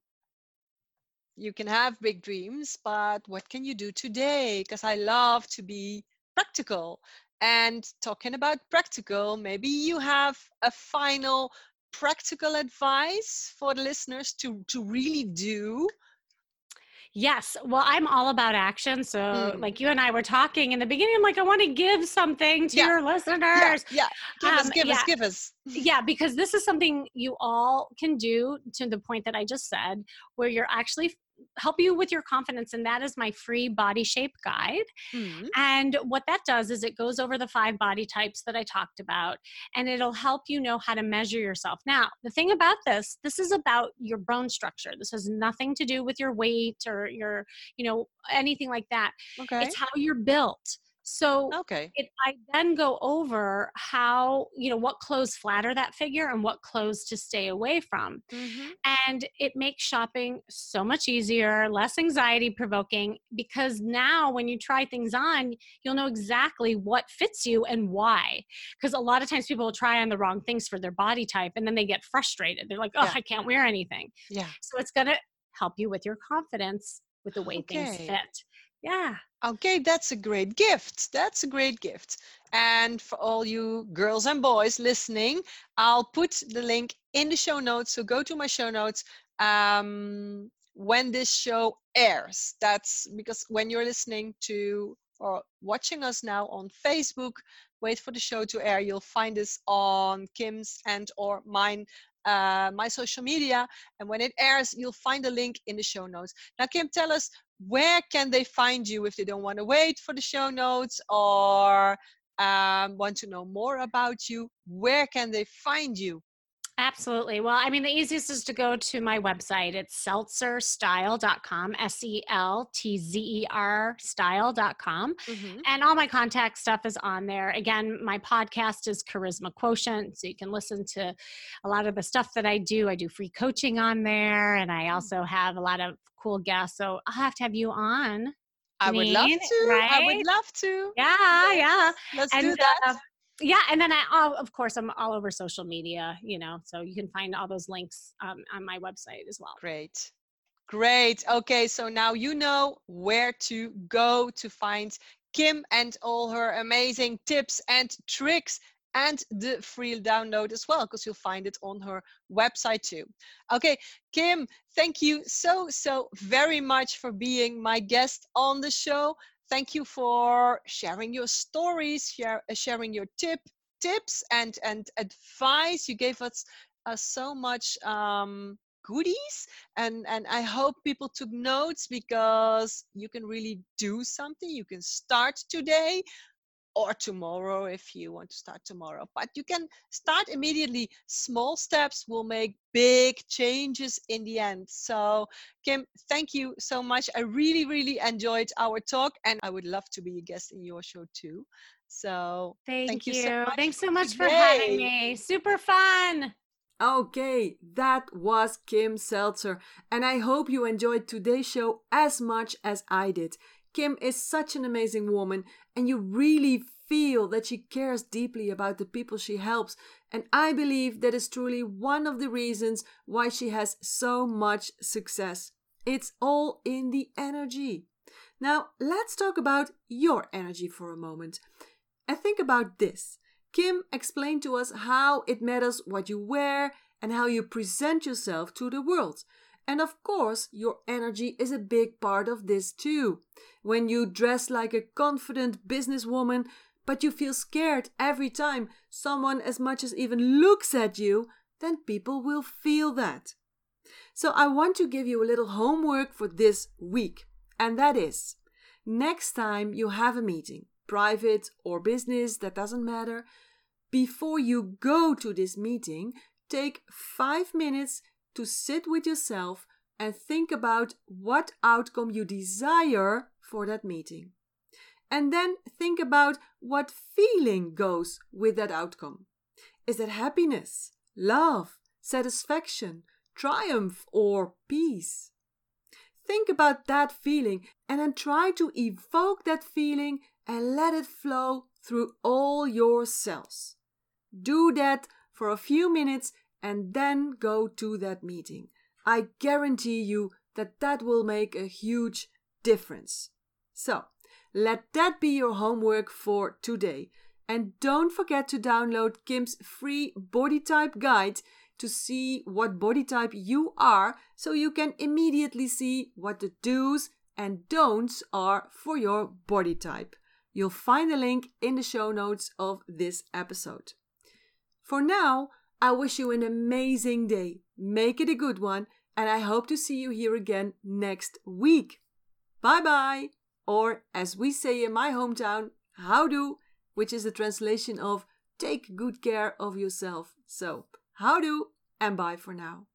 you 1.36 1.52
can 1.52 1.66
have 1.66 2.00
big 2.00 2.22
dreams, 2.22 2.76
but 2.84 3.20
what 3.26 3.48
can 3.48 3.64
you 3.64 3.74
do 3.74 3.90
today? 3.92 4.62
Because 4.62 4.84
I 4.84 4.96
love 4.96 5.46
to 5.48 5.62
be 5.62 6.04
practical. 6.36 7.00
And 7.40 7.84
talking 8.00 8.34
about 8.34 8.58
practical, 8.70 9.36
maybe 9.36 9.68
you 9.68 9.98
have 9.98 10.38
a 10.62 10.70
final 10.70 11.50
practical 11.92 12.54
advice 12.56 13.54
for 13.58 13.74
the 13.74 13.82
listeners 13.82 14.32
to, 14.34 14.64
to 14.68 14.82
really 14.84 15.24
do. 15.24 15.88
Yes. 17.14 17.58
Well, 17.62 17.82
I'm 17.84 18.06
all 18.06 18.30
about 18.30 18.54
action. 18.54 19.04
So, 19.04 19.18
Mm. 19.18 19.60
like 19.60 19.80
you 19.80 19.88
and 19.88 20.00
I 20.00 20.10
were 20.10 20.22
talking 20.22 20.72
in 20.72 20.78
the 20.78 20.86
beginning, 20.86 21.14
I'm 21.16 21.22
like, 21.22 21.36
I 21.36 21.42
want 21.42 21.60
to 21.60 21.66
give 21.66 22.08
something 22.08 22.68
to 22.68 22.76
Yeah. 22.76 22.86
your 22.86 23.02
listeners. 23.02 23.84
yeah. 23.90 24.08
Give 24.40 24.50
us, 24.50 24.64
Um, 24.66 24.70
give 24.74 24.88
us, 24.88 25.02
give 25.04 25.20
us. 25.20 25.52
yeah, 25.66 26.00
because 26.00 26.34
this 26.36 26.54
is 26.54 26.64
something 26.64 27.06
you 27.12 27.36
all 27.38 27.90
can 27.98 28.16
do 28.16 28.58
to 28.74 28.86
the 28.86 28.98
point 28.98 29.26
that 29.26 29.34
I 29.34 29.44
just 29.44 29.68
said, 29.68 30.04
where 30.36 30.48
you're 30.48 30.68
actually 30.70 31.14
help 31.58 31.76
you 31.78 31.94
with 31.94 32.12
your 32.12 32.22
confidence. 32.22 32.72
And 32.72 32.84
that 32.86 33.02
is 33.02 33.16
my 33.16 33.30
free 33.32 33.68
body 33.68 34.04
shape 34.04 34.32
guide. 34.44 34.84
Mm. 35.14 35.48
And 35.56 35.98
what 36.04 36.24
that 36.26 36.40
does 36.46 36.70
is 36.70 36.84
it 36.84 36.96
goes 36.96 37.18
over 37.18 37.38
the 37.38 37.48
five 37.48 37.78
body 37.78 38.06
types 38.06 38.42
that 38.46 38.56
I 38.56 38.62
talked 38.64 39.00
about, 39.00 39.38
and 39.76 39.88
it'll 39.88 40.12
help 40.12 40.42
you 40.48 40.60
know 40.60 40.78
how 40.78 40.94
to 40.94 41.02
measure 41.02 41.38
yourself. 41.38 41.80
Now, 41.86 42.08
the 42.22 42.30
thing 42.30 42.50
about 42.52 42.76
this, 42.86 43.18
this 43.22 43.38
is 43.38 43.52
about 43.52 43.90
your 43.98 44.18
bone 44.18 44.48
structure. 44.48 44.92
This 44.98 45.10
has 45.12 45.28
nothing 45.28 45.74
to 45.76 45.84
do 45.84 46.04
with 46.04 46.18
your 46.18 46.32
weight 46.32 46.82
or 46.86 47.08
your, 47.08 47.46
you 47.76 47.84
know, 47.84 48.06
anything 48.30 48.68
like 48.68 48.86
that. 48.90 49.12
Okay. 49.40 49.64
It's 49.64 49.76
how 49.76 49.88
you're 49.96 50.14
built. 50.14 50.78
So 51.16 51.58
Okay. 51.60 51.94
it, 51.94 52.08
I 52.26 52.34
then 52.54 52.74
go 52.74 52.98
over 53.02 53.70
how, 53.76 54.46
you 54.56 54.70
know, 54.70 54.78
what 54.78 54.98
clothes 55.00 55.36
flatter 55.36 55.74
that 55.74 55.94
figure 55.94 56.28
and 56.28 56.42
what 56.42 56.62
clothes 56.62 57.04
to 57.04 57.18
stay 57.18 57.48
away 57.48 57.80
from. 57.80 58.22
hmm 58.30 58.72
And 59.06 59.28
it 59.38 59.52
makes 59.54 59.84
shopping 59.84 60.40
so 60.50 60.82
much 60.82 61.08
easier, 61.08 61.68
less 61.70 61.98
anxiety 61.98 62.50
provoking, 62.50 63.18
because 63.34 63.80
now 63.80 64.32
when 64.32 64.48
you 64.48 64.58
try 64.58 64.84
things 64.84 65.14
on, 65.14 65.54
you'll 65.84 65.94
know 65.94 66.06
exactly 66.08 66.74
what 66.74 67.08
fits 67.10 67.46
you 67.46 67.64
and 67.64 67.90
why. 67.90 68.42
Because 68.80 68.92
a 68.94 68.98
lot 68.98 69.22
of 69.22 69.30
times 69.30 69.46
people 69.46 69.66
will 69.66 69.72
try 69.72 70.02
on 70.02 70.08
the 70.08 70.18
wrong 70.18 70.40
things 70.40 70.66
for 70.66 70.80
their 70.80 70.90
body 70.90 71.26
type 71.26 71.52
and 71.56 71.66
then 71.66 71.76
they 71.76 71.86
get 71.86 72.04
frustrated. 72.04 72.68
They're 72.68 72.78
like, 72.78 72.92
oh, 72.96 73.02
Yeah. 73.02 73.14
I 73.14 73.20
can't 73.20 73.46
wear 73.46 73.64
anything. 73.64 74.10
Yeah. 74.28 74.54
So 74.62 74.78
it's 74.78 74.90
going 74.90 75.06
to 75.08 75.18
help 75.54 75.74
you 75.76 75.88
with 75.90 76.04
your 76.04 76.16
confidence 76.28 77.02
with 77.24 77.34
the 77.34 77.42
way 77.42 77.62
things 77.68 78.02
fit. 78.06 78.44
Yeah. 78.82 79.16
Okay, 79.44 79.78
that's 79.80 80.12
a 80.12 80.16
great 80.16 80.54
gift. 80.56 81.12
That's 81.12 81.42
a 81.42 81.46
great 81.48 81.80
gift. 81.80 82.18
And 82.52 83.00
for 83.02 83.18
all 83.18 83.44
you 83.44 83.88
girls 83.92 84.26
and 84.26 84.40
boys 84.42 84.78
listening, 84.78 85.42
I'll 85.76 86.04
put 86.04 86.42
the 86.48 86.62
link 86.62 86.94
in 87.12 87.28
the 87.28 87.36
show 87.36 87.58
notes. 87.58 87.92
So 87.92 88.04
go 88.04 88.22
to 88.22 88.36
my 88.36 88.46
show 88.46 88.70
notes 88.70 89.04
um, 89.40 90.50
when 90.74 91.10
this 91.10 91.32
show 91.32 91.78
airs. 91.96 92.54
That's 92.60 93.08
because 93.16 93.44
when 93.48 93.68
you're 93.70 93.84
listening 93.84 94.34
to 94.42 94.96
or 95.18 95.42
watching 95.60 96.02
us 96.04 96.22
now 96.22 96.46
on 96.48 96.68
Facebook, 96.68 97.32
wait 97.80 97.98
for 97.98 98.12
the 98.12 98.20
show 98.20 98.44
to 98.44 98.64
air. 98.66 98.80
You'll 98.80 99.00
find 99.00 99.38
us 99.38 99.58
on 99.66 100.26
Kim's 100.34 100.80
and 100.86 101.08
or 101.16 101.42
mine 101.44 101.86
uh, 102.24 102.70
my 102.72 102.86
social 102.88 103.22
media 103.24 103.66
and 103.98 104.08
when 104.08 104.20
it 104.20 104.32
airs 104.38 104.72
you'll 104.76 104.92
find 104.92 105.24
the 105.24 105.30
link 105.30 105.60
in 105.66 105.74
the 105.76 105.82
show 105.82 106.06
notes 106.06 106.32
now 106.56 106.66
kim 106.66 106.88
tell 106.88 107.10
us 107.10 107.28
where 107.68 108.00
can 108.10 108.30
they 108.30 108.44
find 108.44 108.86
you 108.88 109.06
if 109.06 109.16
they 109.16 109.24
don't 109.24 109.42
want 109.42 109.58
to 109.58 109.64
wait 109.64 109.98
for 109.98 110.14
the 110.14 110.20
show 110.20 110.50
notes 110.50 111.00
or 111.08 111.96
um, 112.38 112.96
want 112.96 113.16
to 113.18 113.26
know 113.28 113.44
more 113.44 113.78
about 113.78 114.28
you? 114.28 114.48
Where 114.66 115.06
can 115.06 115.30
they 115.30 115.44
find 115.44 115.98
you 115.98 116.22
Absolutely. 116.82 117.38
Well, 117.38 117.54
I 117.54 117.70
mean, 117.70 117.84
the 117.84 117.90
easiest 117.90 118.28
is 118.28 118.42
to 118.42 118.52
go 118.52 118.76
to 118.76 119.00
my 119.00 119.20
website. 119.20 119.74
It's 119.74 120.04
seltzerstyle.com, 120.04 121.76
S 121.78 122.02
E 122.02 122.24
L 122.28 122.68
T 122.74 122.98
Z 122.98 123.20
E 123.20 123.46
R 123.50 123.96
style.com. 124.00 125.14
Mm-hmm. 125.14 125.58
And 125.66 125.84
all 125.84 125.94
my 125.94 126.08
contact 126.08 126.58
stuff 126.58 126.80
is 126.84 126.96
on 126.96 127.26
there. 127.26 127.50
Again, 127.50 128.04
my 128.04 128.18
podcast 128.18 128.88
is 128.88 129.04
Charisma 129.04 129.54
Quotient. 129.54 130.18
So 130.18 130.26
you 130.26 130.34
can 130.34 130.50
listen 130.50 130.84
to 130.94 131.14
a 131.62 131.68
lot 131.68 131.86
of 131.86 131.94
the 131.94 132.02
stuff 132.02 132.30
that 132.34 132.46
I 132.46 132.58
do. 132.58 132.88
I 132.88 132.96
do 132.96 133.08
free 133.08 133.30
coaching 133.30 133.78
on 133.78 134.02
there, 134.02 134.56
and 134.56 134.72
I 134.72 134.86
mm. 134.86 134.94
also 134.94 135.22
have 135.22 135.56
a 135.56 135.60
lot 135.60 135.80
of 135.80 135.94
cool 136.20 136.38
guests. 136.38 136.78
So 136.78 136.98
I'll 137.06 137.14
have 137.14 137.36
to 137.36 137.44
have 137.44 137.54
you 137.54 137.70
on. 137.70 138.34
I 138.80 138.90
would 138.90 139.06
love 139.06 139.28
to. 139.28 139.66
Right? 139.68 139.92
I 139.92 140.04
would 140.04 140.26
love 140.26 140.52
to. 140.54 140.92
Yeah, 140.96 141.52
yes. 141.52 141.56
yeah. 141.56 141.92
Let's 142.18 142.34
and, 142.34 142.42
do 142.42 142.56
that. 142.56 142.80
Uh, 142.84 142.94
yeah 143.40 143.60
and 143.70 143.80
then 143.80 143.92
i 143.92 144.34
of 144.38 144.52
course 144.52 144.76
i'm 144.76 144.90
all 144.96 145.12
over 145.12 145.30
social 145.30 145.64
media 145.64 146.18
you 146.22 146.38
know 146.38 146.58
so 146.64 146.80
you 146.82 146.94
can 146.94 147.08
find 147.08 147.34
all 147.34 147.48
those 147.48 147.68
links 147.68 148.14
um, 148.22 148.44
on 148.54 148.64
my 148.64 148.78
website 148.78 149.28
as 149.28 149.38
well. 149.40 149.54
Great. 149.60 150.10
Great. 150.68 151.24
Okay 151.30 151.66
so 151.66 151.88
now 151.88 152.12
you 152.12 152.34
know 152.34 152.76
where 152.86 153.32
to 153.40 153.70
go 153.88 154.30
to 154.36 154.48
find 154.48 154.96
kim 155.32 155.64
and 155.70 155.96
all 156.02 156.30
her 156.30 156.60
amazing 156.60 157.18
tips 157.26 157.60
and 157.68 157.94
tricks 158.06 158.58
and 158.94 159.22
the 159.30 159.56
free 159.62 159.98
download 159.98 160.52
as 160.52 160.64
well 160.68 160.82
because 160.82 161.06
you'll 161.06 161.14
find 161.14 161.46
it 161.46 161.56
on 161.62 161.80
her 161.80 162.02
website 162.30 162.82
too. 162.82 163.04
Okay 163.52 163.76
kim 164.12 164.46
thank 164.76 165.02
you 165.02 165.22
so 165.26 165.66
so 165.70 166.08
very 166.16 166.60
much 166.60 166.98
for 166.98 167.12
being 167.12 167.62
my 167.62 167.80
guest 167.80 168.26
on 168.36 168.60
the 168.60 168.70
show 168.70 169.14
thank 169.52 169.74
you 169.74 169.84
for 169.84 170.60
sharing 170.66 171.12
your 171.12 171.26
stories, 171.26 172.10
share, 172.10 172.42
uh, 172.50 172.54
sharing 172.54 172.94
your 172.94 173.06
tip 173.18 173.40
tips 173.82 174.24
and 174.32 174.58
and 174.64 174.88
advice. 174.96 175.88
You 175.88 175.96
gave 175.96 176.22
us 176.22 176.44
uh, 176.86 176.96
so 176.96 177.34
much 177.34 177.76
um, 177.84 178.58
goodies, 178.82 179.36
and 179.76 180.06
and 180.08 180.26
I 180.26 180.40
hope 180.40 180.76
people 180.84 181.10
took 181.10 181.30
notes 181.30 181.86
because 181.86 182.84
you 182.94 183.08
can 183.10 183.26
really 183.26 183.60
do 183.76 184.04
something. 184.04 184.50
You 184.50 184.64
can 184.64 184.80
start 184.80 185.36
today 185.50 186.02
or 186.74 186.94
tomorrow 186.94 187.64
if 187.64 187.94
you 187.94 188.12
want 188.12 188.30
to 188.30 188.36
start 188.36 188.60
tomorrow. 188.64 189.08
But 189.14 189.28
you 189.34 189.44
can 189.44 189.66
start 189.90 190.28
immediately. 190.28 190.88
Small 191.06 191.56
steps 191.56 192.06
will 192.08 192.24
make 192.24 192.56
big 192.72 193.16
changes 193.28 193.98
in 194.08 194.24
the 194.24 194.38
end. 194.38 194.66
So, 194.68 195.26
Kim, 195.64 195.84
thank 196.08 196.34
you 196.34 196.54
so 196.58 196.82
much. 196.82 197.10
I 197.16 197.20
really, 197.20 197.64
really 197.64 197.98
enjoyed 197.98 198.50
our 198.58 198.80
talk, 198.80 199.12
and 199.24 199.38
I 199.42 199.50
would 199.50 199.66
love 199.66 199.84
to 199.92 200.02
be 200.02 200.18
a 200.18 200.22
guest 200.22 200.52
in 200.52 200.64
your 200.64 200.82
show 200.82 201.04
too. 201.14 201.44
So, 201.88 202.56
thank, 202.66 202.88
thank 202.88 203.06
you. 203.06 203.14
you 203.14 203.22
so 203.22 203.44
Thanks 203.56 203.78
so 203.78 203.90
much 203.90 204.14
for 204.16 204.28
having 204.28 204.76
me. 204.76 205.16
Super 205.16 205.58
fun. 205.58 206.34
Okay, 206.82 207.58
that 207.74 208.08
was 208.12 208.58
Kim 208.66 208.96
Seltzer, 208.96 209.60
and 209.88 210.04
I 210.04 210.18
hope 210.18 210.50
you 210.50 210.64
enjoyed 210.64 211.06
today's 211.06 211.46
show 211.46 211.82
as 211.92 212.20
much 212.20 212.56
as 212.64 212.82
I 212.88 213.12
did. 213.12 213.36
Kim 213.72 213.96
is 214.00 214.22
such 214.22 214.54
an 214.56 214.64
amazing 214.64 215.12
woman, 215.12 215.44
and 215.74 215.88
you 215.88 215.98
really 215.98 216.62
feel 216.88 217.26
that 217.28 217.46
she 217.46 217.58
cares 217.58 218.02
deeply 218.02 218.50
about 218.50 218.78
the 218.78 218.84
people 218.84 219.16
she 219.16 219.38
helps. 219.38 219.76
And 220.10 220.24
I 220.32 220.52
believe 220.52 221.00
that 221.00 221.14
is 221.14 221.28
truly 221.28 221.62
one 221.62 222.06
of 222.06 222.20
the 222.20 222.28
reasons 222.28 222.84
why 223.06 223.28
she 223.28 223.48
has 223.48 223.76
so 223.80 224.26
much 224.26 224.72
success. 224.80 225.52
It's 225.86 226.12
all 226.20 226.60
in 226.64 226.90
the 226.90 227.08
energy. 227.16 227.86
Now, 228.40 228.66
let's 228.78 229.16
talk 229.16 229.38
about 229.38 229.70
your 229.88 230.26
energy 230.32 230.68
for 230.68 230.92
a 230.92 230.96
moment. 230.96 231.40
And 232.06 232.18
think 232.18 232.38
about 232.38 232.78
this. 232.78 233.18
Kim 233.52 233.82
explained 233.92 234.42
to 234.42 234.56
us 234.56 234.72
how 234.74 235.22
it 235.26 235.40
matters 235.40 235.82
what 235.86 236.08
you 236.08 236.18
wear 236.18 236.72
and 237.00 237.12
how 237.12 237.26
you 237.26 237.42
present 237.42 238.06
yourself 238.06 238.52
to 238.54 238.70
the 238.70 238.82
world. 238.82 239.24
And 239.66 239.80
of 239.80 240.02
course, 240.02 240.48
your 240.52 240.78
energy 240.88 241.36
is 241.38 241.52
a 241.52 241.58
big 241.58 242.00
part 242.00 242.28
of 242.28 242.46
this 242.46 242.72
too. 242.72 243.20
When 243.62 243.88
you 243.88 244.06
dress 244.06 244.50
like 244.50 244.74
a 244.74 244.82
confident 244.82 245.66
businesswoman, 245.68 246.46
but 246.84 247.02
you 247.02 247.12
feel 247.12 247.32
scared 247.32 247.90
every 247.98 248.28
time 248.28 248.68
someone 248.90 249.40
as 249.40 249.60
much 249.60 249.84
as 249.84 249.94
even 249.94 250.40
looks 250.40 250.74
at 250.74 250.98
you, 250.98 251.28
then 251.60 251.76
people 251.76 252.22
will 252.22 252.42
feel 252.42 252.92
that. 252.94 253.34
So 254.14 254.32
I 254.34 254.48
want 254.48 254.76
to 254.76 254.88
give 254.88 255.06
you 255.06 255.22
a 255.22 255.26
little 255.26 255.48
homework 255.48 256.12
for 256.12 256.26
this 256.26 256.68
week, 256.80 257.26
and 257.58 257.78
that 257.78 257.96
is 257.96 258.36
next 258.84 259.32
time 259.32 259.72
you 259.72 259.90
have 259.90 260.16
a 260.16 260.22
meeting, 260.22 260.66
private 260.86 261.50
or 261.64 261.78
business, 261.78 262.38
that 262.38 262.54
doesn't 262.54 262.84
matter, 262.84 263.24
before 263.90 264.38
you 264.38 264.76
go 264.80 265.14
to 265.14 265.32
this 265.32 265.56
meeting, 265.56 266.14
take 266.48 266.82
five 266.90 267.54
minutes 267.54 268.02
to 268.34 268.44
sit 268.44 268.84
with 268.86 269.06
yourself 269.06 269.66
and 269.98 270.14
think 270.14 270.50
about 270.50 270.94
what 271.06 271.52
outcome 271.62 272.10
you 272.10 272.24
desire 272.24 273.28
for 273.40 273.66
that 273.66 273.84
meeting. 273.84 274.30
And 275.10 275.32
then 275.32 275.56
think 275.68 276.00
about 276.00 276.38
what 276.60 276.90
feeling 276.90 277.74
goes 277.74 278.18
with 278.32 278.56
that 278.56 278.70
outcome. 278.70 279.26
Is 279.86 280.00
it 280.00 280.08
happiness, 280.08 280.92
love, 281.16 281.78
satisfaction, 282.00 283.02
triumph, 283.34 284.06
or 284.12 284.54
peace? 284.68 285.30
Think 286.26 286.48
about 286.48 286.86
that 286.86 287.12
feeling 287.12 287.66
and 287.88 288.00
then 288.00 288.14
try 288.14 288.52
to 288.56 288.72
evoke 288.74 289.44
that 289.44 289.62
feeling 289.62 290.20
and 290.46 290.76
let 290.76 290.94
it 290.94 291.06
flow 291.06 291.66
through 291.84 292.12
all 292.22 292.66
your 292.66 293.04
cells. 293.06 293.76
Do 294.32 294.72
that 294.72 295.08
for 295.32 295.50
a 295.50 295.56
few 295.56 295.92
minutes 295.92 296.32
and 296.62 296.94
then 296.94 297.32
go 297.38 297.68
to 297.68 297.98
that 297.98 298.22
meeting. 298.22 298.68
I 299.04 299.26
guarantee 299.38 300.00
you 300.00 300.30
that 300.54 300.80
that 300.80 301.02
will 301.02 301.24
make 301.24 301.54
a 301.54 301.66
huge 301.66 302.28
difference. 302.62 303.30
So, 303.72 304.04
let 304.54 304.84
that 304.92 305.20
be 305.20 305.30
your 305.30 305.54
homework 305.54 306.10
for 306.10 306.58
today. 306.62 307.10
And 307.48 307.78
don't 307.80 308.12
forget 308.12 308.48
to 308.48 308.58
download 308.58 309.16
Kim's 309.26 309.56
free 309.62 310.12
body 310.16 310.60
type 310.60 310.98
guide 310.98 311.40
to 311.78 311.88
see 311.88 312.42
what 312.44 312.78
body 312.78 313.02
type 313.02 313.32
you 313.34 313.72
are 313.76 314.14
so 314.36 314.52
you 314.52 314.70
can 314.70 314.94
immediately 314.98 315.66
see 315.66 316.12
what 316.14 316.40
the 316.40 316.52
do's 316.62 317.10
and 317.36 317.68
don'ts 317.68 318.22
are 318.32 318.68
for 318.70 318.96
your 318.96 319.32
body 319.46 319.74
type. 319.74 320.14
You'll 320.52 320.70
find 320.70 321.10
the 321.10 321.16
link 321.16 321.48
in 321.60 321.74
the 321.74 321.82
show 321.82 322.12
notes 322.12 322.50
of 322.58 322.82
this 322.86 323.24
episode. 323.32 323.94
For 324.82 325.00
now, 325.00 325.48
I 325.82 325.90
wish 325.90 326.20
you 326.20 326.30
an 326.30 326.44
amazing 326.44 327.26
day. 327.26 327.62
Make 327.76 328.20
it 328.20 328.28
a 328.28 328.36
good 328.36 328.60
one, 328.60 328.86
and 329.16 329.28
I 329.28 329.40
hope 329.40 329.66
to 329.66 329.76
see 329.76 330.00
you 330.00 330.10
here 330.10 330.36
again 330.36 330.74
next 330.84 331.40
week. 331.44 331.98
Bye 332.60 332.80
bye! 332.80 333.30
Or, 333.66 334.04
as 334.14 334.36
we 334.36 334.52
say 334.52 334.84
in 334.84 334.92
my 334.92 335.10
hometown, 335.10 335.70
houdoe, 335.98 336.58
which 336.94 337.12
is 337.12 337.24
the 337.24 337.32
translation 337.32 337.98
of 337.98 338.26
take 338.60 338.94
good 338.94 339.20
care 339.20 339.60
of 339.60 339.76
yourself. 339.76 340.36
So, 340.46 340.86
houdoe, 341.20 341.72
and 342.00 342.16
bye 342.16 342.36
for 342.36 342.54
now. 342.54 342.86